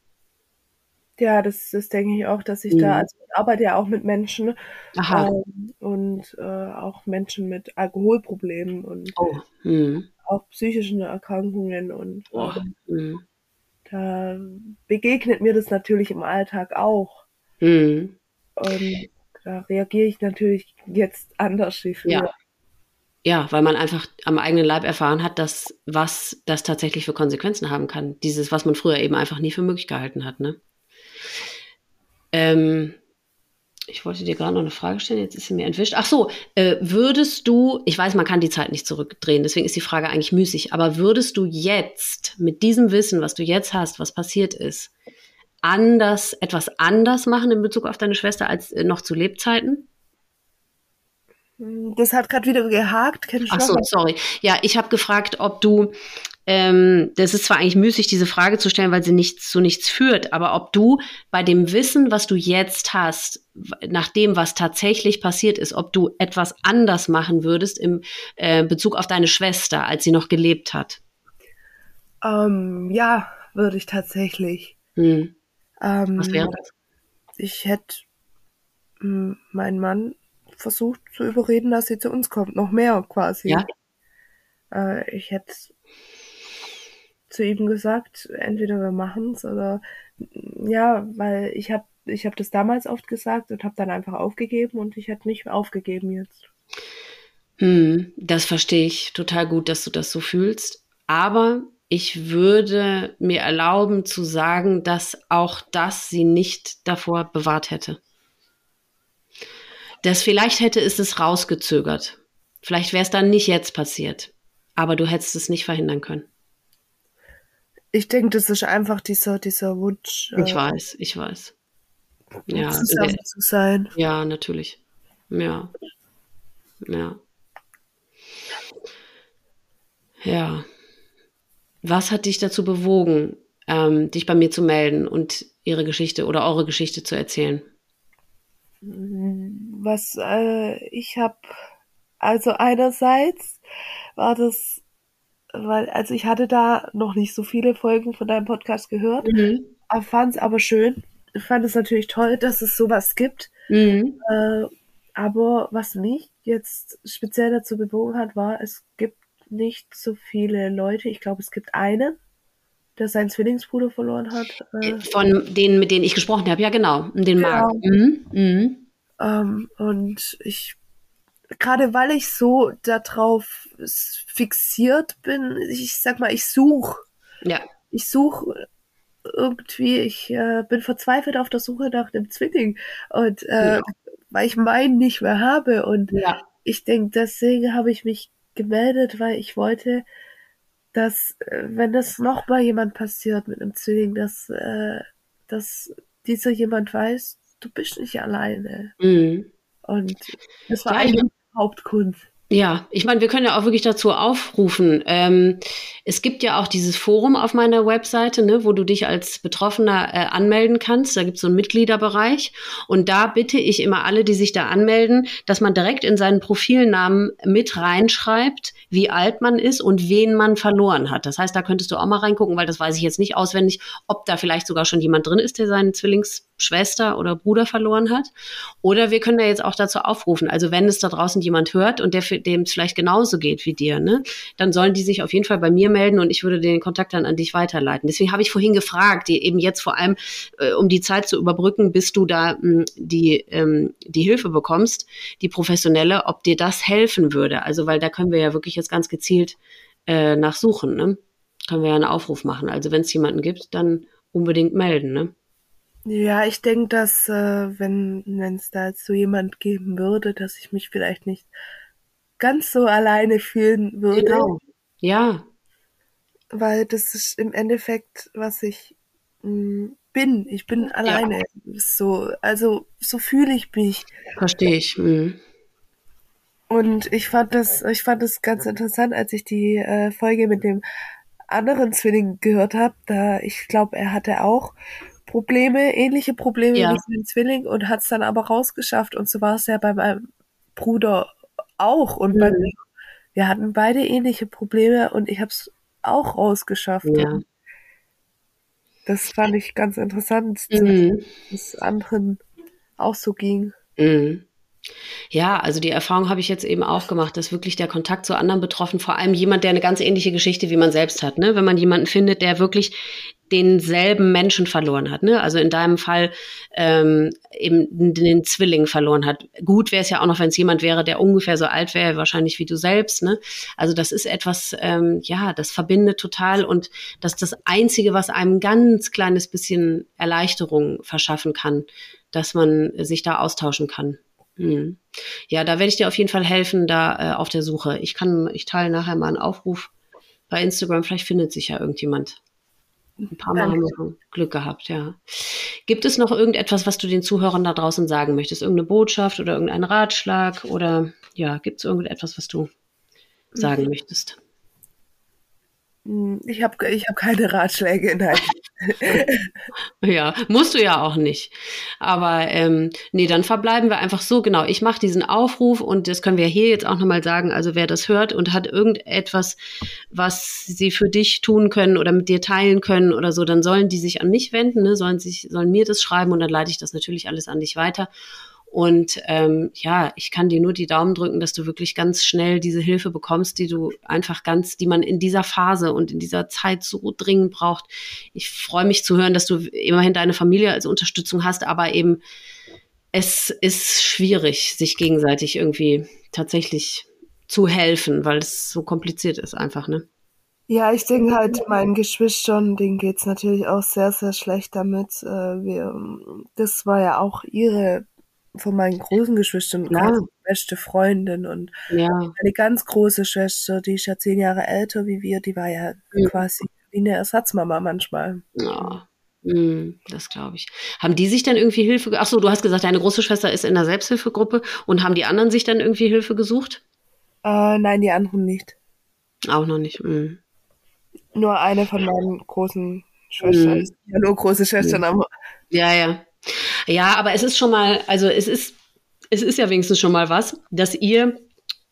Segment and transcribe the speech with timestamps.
[1.19, 2.79] Ja, das, das denke ich auch, dass ich mhm.
[2.79, 4.55] da, also ich arbeite ja auch mit Menschen
[4.97, 9.37] ähm, und äh, auch Menschen mit Alkoholproblemen und oh.
[9.63, 10.09] mhm.
[10.25, 12.51] auch psychischen Erkrankungen und oh.
[12.89, 13.21] ähm,
[13.91, 14.39] da
[14.89, 17.27] begegnet mir das natürlich im Alltag auch.
[17.61, 18.17] Mhm.
[18.55, 19.11] Und
[19.45, 22.13] da reagiere ich natürlich jetzt anders wie früher.
[22.13, 22.31] Ja.
[23.23, 27.71] ja, weil man einfach am eigenen Leib erfahren hat, dass was das tatsächlich für Konsequenzen
[27.71, 28.19] haben kann.
[28.21, 30.41] Dieses, was man früher eben einfach nie für möglich gehalten hat.
[30.41, 30.61] Ne?
[32.33, 32.95] Ähm,
[33.87, 35.95] ich wollte dir gerade noch eine Frage stellen, jetzt ist sie mir entwischt.
[35.97, 39.77] Ach so, äh, würdest du, ich weiß, man kann die Zeit nicht zurückdrehen, deswegen ist
[39.77, 43.99] die Frage eigentlich müßig, aber würdest du jetzt mit diesem Wissen, was du jetzt hast,
[43.99, 44.93] was passiert ist,
[45.63, 49.89] anders, etwas anders machen in Bezug auf deine Schwester als äh, noch zu Lebzeiten?
[51.59, 53.29] Das hat gerade wieder gehakt.
[53.51, 54.17] Ach so, sorry.
[54.41, 55.93] Ja, ich habe gefragt, ob du
[56.47, 59.89] ähm, das ist zwar eigentlich müßig, diese Frage zu stellen, weil sie nichts zu nichts
[59.89, 60.99] führt, aber ob du
[61.31, 63.47] bei dem Wissen, was du jetzt hast,
[63.87, 68.03] nach dem, was tatsächlich passiert ist, ob du etwas anders machen würdest im
[68.37, 71.01] äh, Bezug auf deine Schwester, als sie noch gelebt hat.
[72.25, 74.77] Ähm, ja, würde ich tatsächlich.
[74.95, 75.37] Hm.
[75.81, 76.71] Ähm, was wäre das?
[77.37, 77.97] Ich hätte
[79.01, 80.15] hm, meinen Mann
[80.57, 83.51] versucht zu überreden, dass sie zu uns kommt, noch mehr quasi.
[83.51, 83.65] Ja.
[84.73, 85.53] Äh, ich hätte
[87.33, 89.81] zu ihm gesagt, entweder wir machen es oder
[90.19, 94.79] ja, weil ich habe ich hab das damals oft gesagt und habe dann einfach aufgegeben
[94.79, 96.49] und ich hätte nicht aufgegeben jetzt.
[97.59, 100.85] Hm, das verstehe ich total gut, dass du das so fühlst.
[101.07, 108.01] Aber ich würde mir erlauben zu sagen, dass auch das sie nicht davor bewahrt hätte.
[110.03, 112.19] Das vielleicht hätte es es rausgezögert.
[112.63, 114.33] Vielleicht wäre es dann nicht jetzt passiert.
[114.75, 116.32] Aber du hättest es nicht verhindern können.
[117.93, 120.33] Ich denke, das ist einfach dieser, dieser Wunsch.
[120.37, 121.55] Äh, ich weiß, ich weiß.
[122.47, 123.89] Ja, zusammen zu sein.
[123.97, 124.83] Ja, natürlich.
[125.29, 125.71] Ja.
[126.89, 127.21] Ja.
[130.23, 130.65] Ja.
[131.83, 133.37] Was hat dich dazu bewogen,
[133.67, 137.63] ähm, dich bei mir zu melden und ihre Geschichte oder eure Geschichte zu erzählen?
[138.81, 141.37] Was äh, ich habe,
[142.19, 143.61] also einerseits
[144.15, 144.82] war das
[145.53, 149.65] weil, also ich hatte da noch nicht so viele Folgen von deinem Podcast gehört, mhm.
[150.03, 151.05] fand es aber schön.
[151.35, 153.51] Ich fand es natürlich toll, dass es sowas gibt.
[153.69, 154.21] Mhm.
[154.31, 154.65] Äh,
[155.15, 159.19] aber was mich jetzt speziell dazu bewogen hat, war, es gibt
[159.51, 161.09] nicht so viele Leute.
[161.09, 162.17] Ich glaube, es gibt einen,
[162.99, 164.47] der seinen Zwillingsbruder verloren hat.
[164.83, 167.49] Äh, Von denen, mit denen ich gesprochen habe, ja genau, den genau.
[167.49, 167.75] Marc.
[167.83, 168.27] Mhm.
[168.33, 168.77] Mhm.
[169.21, 170.77] Ähm, und ich
[171.59, 173.69] gerade weil ich so darauf
[174.27, 176.99] fixiert bin, ich sag mal, ich suche.
[177.43, 177.61] Ja.
[177.91, 178.69] Ich suche
[179.25, 182.79] irgendwie, ich äh, bin verzweifelt auf der Suche nach dem Zwilling
[183.11, 183.83] und äh, ja.
[184.31, 186.43] weil ich meinen nicht mehr habe und ja.
[186.65, 190.05] ich denke, deswegen habe ich mich gemeldet, weil ich wollte,
[190.93, 195.01] dass äh, wenn das noch mal jemand passiert mit einem Zwilling, dass äh,
[195.47, 195.95] dass
[196.27, 198.95] dieser jemand weiß, du bist nicht alleine.
[198.99, 199.53] Mhm.
[199.83, 200.15] Und
[200.69, 202.32] das war ja, eigentlich Hauptgrund.
[202.53, 205.03] Ja, ich meine, wir können ja auch wirklich dazu aufrufen.
[205.07, 205.59] Ähm,
[206.05, 210.11] es gibt ja auch dieses Forum auf meiner Webseite, ne, wo du dich als Betroffener
[210.13, 211.17] äh, anmelden kannst.
[211.17, 212.53] Da gibt es so einen Mitgliederbereich.
[212.89, 216.41] Und da bitte ich immer alle, die sich da anmelden, dass man direkt in seinen
[216.41, 221.25] Profilnamen mit reinschreibt, wie alt man ist und wen man verloren hat.
[221.25, 223.81] Das heißt, da könntest du auch mal reingucken, weil das weiß ich jetzt nicht auswendig,
[224.09, 228.27] ob da vielleicht sogar schon jemand drin ist, der seinen Zwillingsschwester oder Bruder verloren hat.
[228.83, 230.51] Oder wir können ja jetzt auch dazu aufrufen.
[230.51, 233.65] Also wenn es da draußen jemand hört und der für dem es vielleicht genauso geht
[233.67, 234.23] wie dir, ne,
[234.57, 237.13] dann sollen die sich auf jeden Fall bei mir melden und ich würde den Kontakt
[237.13, 238.07] dann an dich weiterleiten.
[238.07, 240.17] Deswegen habe ich vorhin gefragt, die eben jetzt vor allem,
[240.59, 244.51] äh, um die Zeit zu überbrücken, bis du da mh, hm, die, ähm, die Hilfe
[244.51, 245.07] bekommst,
[245.41, 247.65] die professionelle, ob dir das helfen würde.
[247.65, 249.57] Also, weil da können wir ja wirklich jetzt ganz gezielt
[250.07, 251.19] äh, nachsuchen, ne?
[251.69, 252.69] Können wir ja einen Aufruf machen.
[252.69, 255.35] Also, wenn es jemanden gibt, dann unbedingt melden, ne?
[256.05, 258.25] Ja, ich denke, dass äh, wenn
[258.57, 261.47] es da jetzt so jemand geben würde, dass ich mich vielleicht nicht
[262.43, 264.25] ganz so alleine fühlen würde.
[264.25, 264.59] Genau.
[264.99, 265.45] Ja.
[266.51, 268.97] Weil das ist im Endeffekt, was ich
[269.43, 270.47] mh, mm, bin.
[270.49, 271.39] Ich bin alleine.
[271.39, 271.75] Ja.
[271.77, 274.05] So, also so fühle ich mich.
[274.39, 274.99] Verstehe ich.
[274.99, 275.39] Mhm.
[276.67, 280.65] Und ich fand das, ich fand das ganz interessant, als ich die äh, Folge mit
[280.65, 280.83] dem
[281.47, 282.95] anderen Zwilling gehört habe.
[283.07, 284.75] Da ich glaube, er hatte auch
[285.27, 286.93] Probleme, ähnliche Probleme ja.
[286.93, 289.15] wie sein Zwilling und hat es dann aber rausgeschafft.
[289.15, 290.33] Und so war es ja bei meinem
[290.75, 291.31] Bruder
[291.83, 292.17] auch.
[292.17, 292.41] Und mhm.
[292.41, 292.73] bei mir,
[293.35, 295.71] wir hatten beide ähnliche Probleme und ich habe es
[296.03, 297.17] auch rausgeschafft.
[297.17, 297.41] Ja.
[299.07, 301.19] Das fand ich ganz interessant, mhm.
[301.51, 302.39] dass es anderen
[302.97, 303.73] auch so ging.
[303.97, 304.45] Mhm.
[305.31, 308.37] Ja, also die Erfahrung habe ich jetzt eben auch gemacht, dass wirklich der Kontakt zu
[308.37, 311.55] anderen Betroffenen, vor allem jemand, der eine ganz ähnliche Geschichte wie man selbst hat, ne?
[311.55, 312.93] wenn man jemanden findet, der wirklich
[313.53, 315.23] denselben Menschen verloren hat.
[315.23, 315.41] Ne?
[315.41, 316.33] Also in deinem Fall
[316.75, 319.47] ähm, eben den Zwilling verloren hat.
[319.65, 322.17] Gut wäre es ja auch noch, wenn es jemand wäre, der ungefähr so alt wäre,
[322.17, 323.23] wahrscheinlich wie du selbst.
[323.23, 323.39] Ne?
[323.77, 326.91] Also das ist etwas, ähm, ja, das verbindet total und
[327.21, 331.85] das ist das Einzige, was einem ganz kleines bisschen Erleichterung verschaffen kann,
[332.31, 334.19] dass man sich da austauschen kann.
[334.57, 334.99] Hm.
[335.49, 337.99] Ja, da werde ich dir auf jeden Fall helfen, da äh, auf der Suche.
[337.99, 339.91] Ich kann, ich teile nachher mal einen Aufruf
[340.49, 342.43] bei Instagram, vielleicht findet sich ja irgendjemand.
[343.19, 345.15] Ein paar Mal haben wir Glück gehabt, ja.
[345.87, 348.63] Gibt es noch irgendetwas, was du den Zuhörern da draußen sagen möchtest?
[348.63, 350.65] Irgendeine Botschaft oder irgendein Ratschlag?
[350.65, 352.69] Oder ja, gibt es irgendetwas, was du
[353.53, 353.89] sagen mhm.
[353.91, 354.39] möchtest?
[356.05, 358.37] Hm, ich habe ich hab keine Ratschläge, nein.
[360.05, 361.53] ja, musst du ja auch nicht.
[361.99, 364.65] Aber ähm, nee, dann verbleiben wir einfach so, genau.
[364.65, 367.53] Ich mache diesen Aufruf und das können wir hier jetzt auch nochmal sagen.
[367.53, 369.57] Also wer das hört und hat irgendetwas,
[370.11, 373.89] was sie für dich tun können oder mit dir teilen können oder so, dann sollen
[373.89, 374.97] die sich an mich wenden, ne?
[374.97, 377.77] sollen, sich, sollen mir das schreiben und dann leite ich das natürlich alles an dich
[377.77, 378.09] weiter.
[378.73, 382.59] Und ähm, ja, ich kann dir nur die Daumen drücken, dass du wirklich ganz schnell
[382.59, 386.49] diese Hilfe bekommst, die du einfach ganz, die man in dieser Phase und in dieser
[386.49, 387.85] Zeit so dringend braucht.
[388.33, 392.23] Ich freue mich zu hören, dass du immerhin deine Familie als Unterstützung hast, aber eben
[393.13, 397.05] es ist schwierig, sich gegenseitig irgendwie tatsächlich
[397.49, 400.09] zu helfen, weil es so kompliziert ist einfach, ne?
[400.67, 405.23] Ja, ich denke halt, meinen Geschwistern, denen geht's natürlich auch sehr, sehr schlecht damit.
[405.23, 405.93] Äh, wir,
[406.55, 408.07] das war ja auch ihre
[408.57, 410.19] von meinen großen Geschwistern ja.
[410.45, 412.09] beste Freundin und ja.
[412.09, 415.95] eine ganz große Schwester, die ist ja zehn Jahre älter wie wir, die war ja
[416.13, 416.27] mhm.
[416.27, 418.43] quasi wie eine Ersatzmama manchmal.
[418.55, 419.09] Ja.
[419.43, 420.67] Mhm, das glaube ich.
[421.01, 422.13] Haben die sich dann irgendwie Hilfe?
[422.17, 425.25] Ach so, du hast gesagt, deine große Schwester ist in der Selbsthilfegruppe und haben die
[425.25, 426.85] anderen sich dann irgendwie Hilfe gesucht?
[427.43, 428.77] Äh, nein, die anderen nicht.
[429.49, 430.05] Auch noch nicht.
[430.05, 430.39] Mhm.
[431.35, 433.79] Nur eine von meinen großen Schwestern.
[433.79, 433.87] Mhm.
[434.07, 435.27] Ja, nur große Schwestern, aber.
[435.71, 436.25] Ja, ja.
[436.87, 438.75] Ja, aber es ist schon mal, also es ist,
[439.31, 441.39] es ist ja wenigstens schon mal was, dass ihr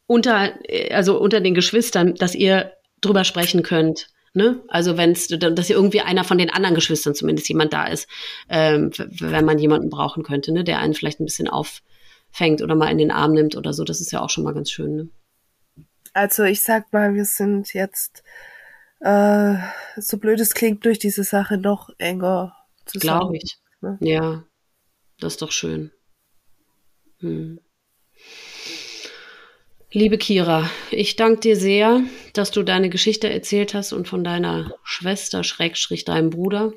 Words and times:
unter, 0.07 0.53
also 0.91 1.21
unter 1.21 1.41
den 1.41 1.55
Geschwistern, 1.55 2.15
dass 2.15 2.35
ihr 2.35 2.73
drüber 3.01 3.25
sprechen 3.25 3.63
könnt. 3.63 4.09
Ne? 4.33 4.61
Also 4.69 4.97
wenn 4.97 5.13
es, 5.13 5.29
dass 5.29 5.71
ihr 5.71 5.77
irgendwie 5.77 6.01
einer 6.01 6.25
von 6.25 6.39
den 6.39 6.51
anderen 6.51 6.75
Geschwistern 6.75 7.15
zumindest 7.15 7.49
jemand 7.49 7.73
da 7.73 7.87
ist, 7.87 8.09
ähm, 8.49 8.91
wenn 8.97 9.45
man 9.45 9.59
jemanden 9.59 9.91
brauchen 9.91 10.23
könnte, 10.23 10.53
ne? 10.53 10.65
der 10.65 10.79
einen 10.79 10.95
vielleicht 10.95 11.21
ein 11.21 11.25
bisschen 11.25 11.49
auffängt 11.49 12.63
oder 12.63 12.75
mal 12.75 12.91
in 12.91 12.99
den 12.99 13.11
Arm 13.11 13.33
nimmt 13.33 13.57
oder 13.57 13.73
so. 13.73 13.85
Das 13.85 14.01
ist 14.01 14.13
ja 14.13 14.21
auch 14.21 14.31
schon 14.31 14.45
mal 14.45 14.55
ganz 14.55 14.71
schön. 14.71 14.97
Ne? 14.97 15.09
Also 16.13 16.45
ich 16.45 16.63
sag 16.63 16.93
mal, 16.93 17.15
wir 17.15 17.25
sind 17.25 17.73
jetzt, 17.73 18.23
äh, 19.01 19.55
so 19.97 20.19
blöd 20.19 20.41
es 20.41 20.55
klingt, 20.55 20.85
durch 20.85 20.99
diese 20.99 21.25
Sache 21.25 21.57
noch 21.57 21.91
enger 21.99 22.55
zusammen. 22.85 23.21
Glaube 23.21 23.37
ich. 23.37 23.59
Ne? 23.81 23.99
Ja, 24.01 24.45
das 25.21 25.35
ist 25.35 25.43
doch 25.43 25.53
schön. 25.53 25.91
Hm. 27.21 27.61
Liebe 29.93 30.19
Kira, 30.19 30.71
ich 30.93 31.17
danke 31.17 31.41
dir 31.41 31.57
sehr, 31.57 32.03
dass 32.33 32.53
du 32.53 32.63
deine 32.63 32.91
Geschichte 32.91 33.29
erzählt 33.29 33.75
hast 33.75 33.93
und 33.93 34.07
von 34.07 34.23
deiner 34.23 34.75
Schwester, 34.85 35.43
Schrägstrich 35.43 36.05
deinem 36.05 36.31
Bruder. 36.31 36.73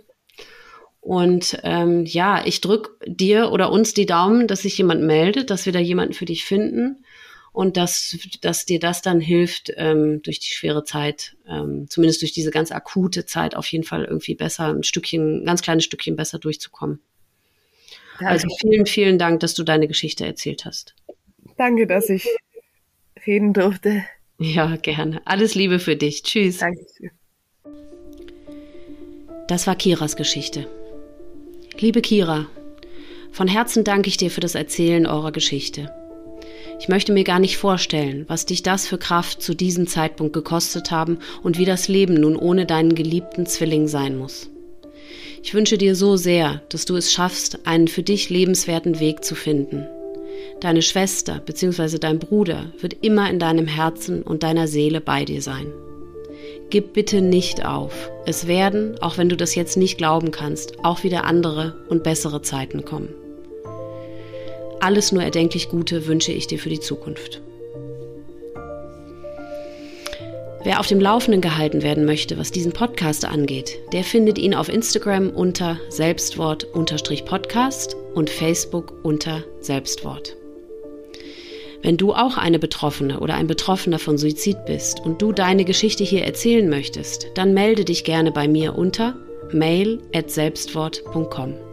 Und 1.00 1.60
ähm, 1.64 2.06
ja, 2.06 2.44
ich 2.46 2.62
drücke 2.62 2.92
dir 3.06 3.52
oder 3.52 3.72
uns 3.72 3.94
die 3.94 4.06
Daumen, 4.06 4.48
dass 4.48 4.64
sich 4.64 4.78
jemand 4.78 5.04
meldet, 5.04 5.50
dass 5.50 5.66
wir 5.66 5.74
da 5.74 5.80
jemanden 5.80 6.14
für 6.14 6.26
dich 6.26 6.44
finden 6.44 7.04
und 7.52 7.78
dass, 7.78 8.18
dass 8.42 8.66
dir 8.66 8.80
das 8.80 9.04
dann 9.04 9.20
hilft, 9.20 9.72
ähm, 9.76 10.22
durch 10.24 10.40
die 10.40 10.50
schwere 10.50 10.84
Zeit, 10.84 11.36
ähm, 11.48 11.86
zumindest 11.90 12.22
durch 12.22 12.32
diese 12.32 12.50
ganz 12.50 12.72
akute 12.72 13.26
Zeit 13.28 13.56
auf 13.56 13.68
jeden 13.68 13.84
Fall 13.84 14.06
irgendwie 14.06 14.34
besser, 14.34 14.74
ein 14.74 14.84
Stückchen, 14.84 15.44
ein 15.44 15.46
ganz 15.46 15.62
kleines 15.62 15.84
Stückchen 15.84 16.16
besser 16.16 16.40
durchzukommen. 16.40 17.00
Also 18.28 18.48
vielen, 18.60 18.86
vielen 18.86 19.18
Dank, 19.18 19.40
dass 19.40 19.54
du 19.54 19.64
deine 19.64 19.88
Geschichte 19.88 20.26
erzählt 20.26 20.66
hast. 20.66 20.96
Danke, 21.58 21.88
dass 21.88 22.10
ich 22.10 22.28
reden 23.26 23.54
durfte. 23.54 24.04
Ja, 24.40 24.76
gerne. 24.78 25.22
Alles 25.26 25.56
Liebe 25.56 25.80
für 25.80 25.96
dich. 25.96 26.24
Tschüss. 26.24 26.58
Danke. 26.58 26.86
Das 29.48 29.68
war 29.68 29.76
Kiras 29.76 30.16
Geschichte. 30.16 30.68
Liebe 31.78 32.02
Kira, 32.02 32.48
von 33.32 33.48
Herzen 33.48 33.84
danke 33.84 34.08
ich 34.08 34.18
dir 34.18 34.32
für 34.32 34.42
das 34.42 34.56
Erzählen 34.56 35.06
eurer 35.06 35.32
Geschichte. 35.32 35.92
Ich 36.80 36.88
möchte 36.88 37.14
mir 37.14 37.24
gar 37.24 37.40
nicht 37.40 37.58
vorstellen, 37.58 38.26
was 38.28 38.46
dich 38.46 38.64
das 38.64 38.88
für 38.88 38.98
Kraft 38.98 39.42
zu 39.42 39.54
diesem 39.54 39.88
Zeitpunkt 39.88 40.34
gekostet 40.34 40.92
haben 40.92 41.20
und 41.42 41.58
wie 41.58 41.66
das 41.66 41.88
Leben 41.88 42.16
nun 42.16 42.36
ohne 42.36 42.66
deinen 42.66 42.96
geliebten 42.96 43.46
Zwilling 43.46 43.88
sein 43.88 44.18
muss. 44.18 44.50
Ich 45.46 45.54
wünsche 45.54 45.78
dir 45.78 45.94
so 45.94 46.16
sehr, 46.16 46.62
dass 46.70 46.86
du 46.86 46.96
es 46.96 47.12
schaffst, 47.12 47.60
einen 47.66 47.90
für 47.90 48.02
dich 48.02 48.30
lebenswerten 48.30 49.02
Weg 49.02 49.26
zu 49.26 49.36
finden. 49.36 49.86
Deine 50.62 50.82
Schwester 50.82 51.42
bzw. 51.46 51.98
dein 52.00 52.18
Bruder 52.18 52.72
wird 52.80 52.96
immer 53.02 53.30
in 53.30 53.40
deinem 53.40 53.68
Herzen 53.68 54.24
und 54.24 54.42
deiner 54.42 54.70
Seele 54.70 55.02
bei 55.02 55.26
dir 55.26 55.42
sein. 55.42 55.68
Gib 56.70 56.94
bitte 56.94 57.22
nicht 57.22 57.66
auf. 57.66 58.10
Es 58.26 58.48
werden, 58.48 58.98
auch 59.02 59.18
wenn 59.18 59.28
du 59.28 59.36
das 59.36 59.54
jetzt 59.54 59.76
nicht 59.76 59.98
glauben 59.98 60.32
kannst, 60.32 60.84
auch 60.86 61.04
wieder 61.04 61.26
andere 61.26 61.76
und 61.90 62.04
bessere 62.04 62.42
Zeiten 62.42 62.86
kommen. 62.86 63.10
Alles 64.80 65.12
nur 65.12 65.24
erdenklich 65.24 65.68
Gute 65.68 66.08
wünsche 66.08 66.32
ich 66.32 66.48
dir 66.48 66.58
für 66.58 66.70
die 66.70 66.80
Zukunft. 66.80 67.42
Wer 70.64 70.80
auf 70.80 70.88
dem 70.88 71.02
Laufenden 71.02 71.42
gehalten 71.42 71.84
werden 71.84 72.06
möchte, 72.06 72.38
was 72.38 72.52
diesen 72.52 72.72
Podcast 72.72 73.26
angeht, 73.26 73.78
der 73.92 74.06
findet 74.06 74.38
ihn 74.38 74.56
auf 74.56 74.70
Instagram 74.70 75.30
unter 75.30 75.78
Selbstwort-Podcast 75.90 77.98
und 78.16 78.30
Facebook 78.30 78.94
unter 79.04 79.44
Selbstwort. 79.60 80.38
Wenn 81.82 81.98
du 81.98 82.14
auch 82.14 82.38
eine 82.38 82.60
Betroffene 82.60 83.20
oder 83.20 83.34
ein 83.34 83.48
Betroffener 83.48 84.00
von 84.00 84.18
Suizid 84.18 84.64
bist 84.66 85.02
und 85.02 85.22
du 85.22 85.34
deine 85.34 85.66
Geschichte 85.66 86.06
hier 86.06 86.24
erzählen 86.24 86.70
möchtest, 86.70 87.28
dann 87.36 87.54
melde 87.54 87.84
dich 87.84 88.06
gerne 88.06 88.32
bei 88.32 88.48
mir 88.48 88.78
unter 88.78 89.18
mail@selbstwort.com. 89.52 91.73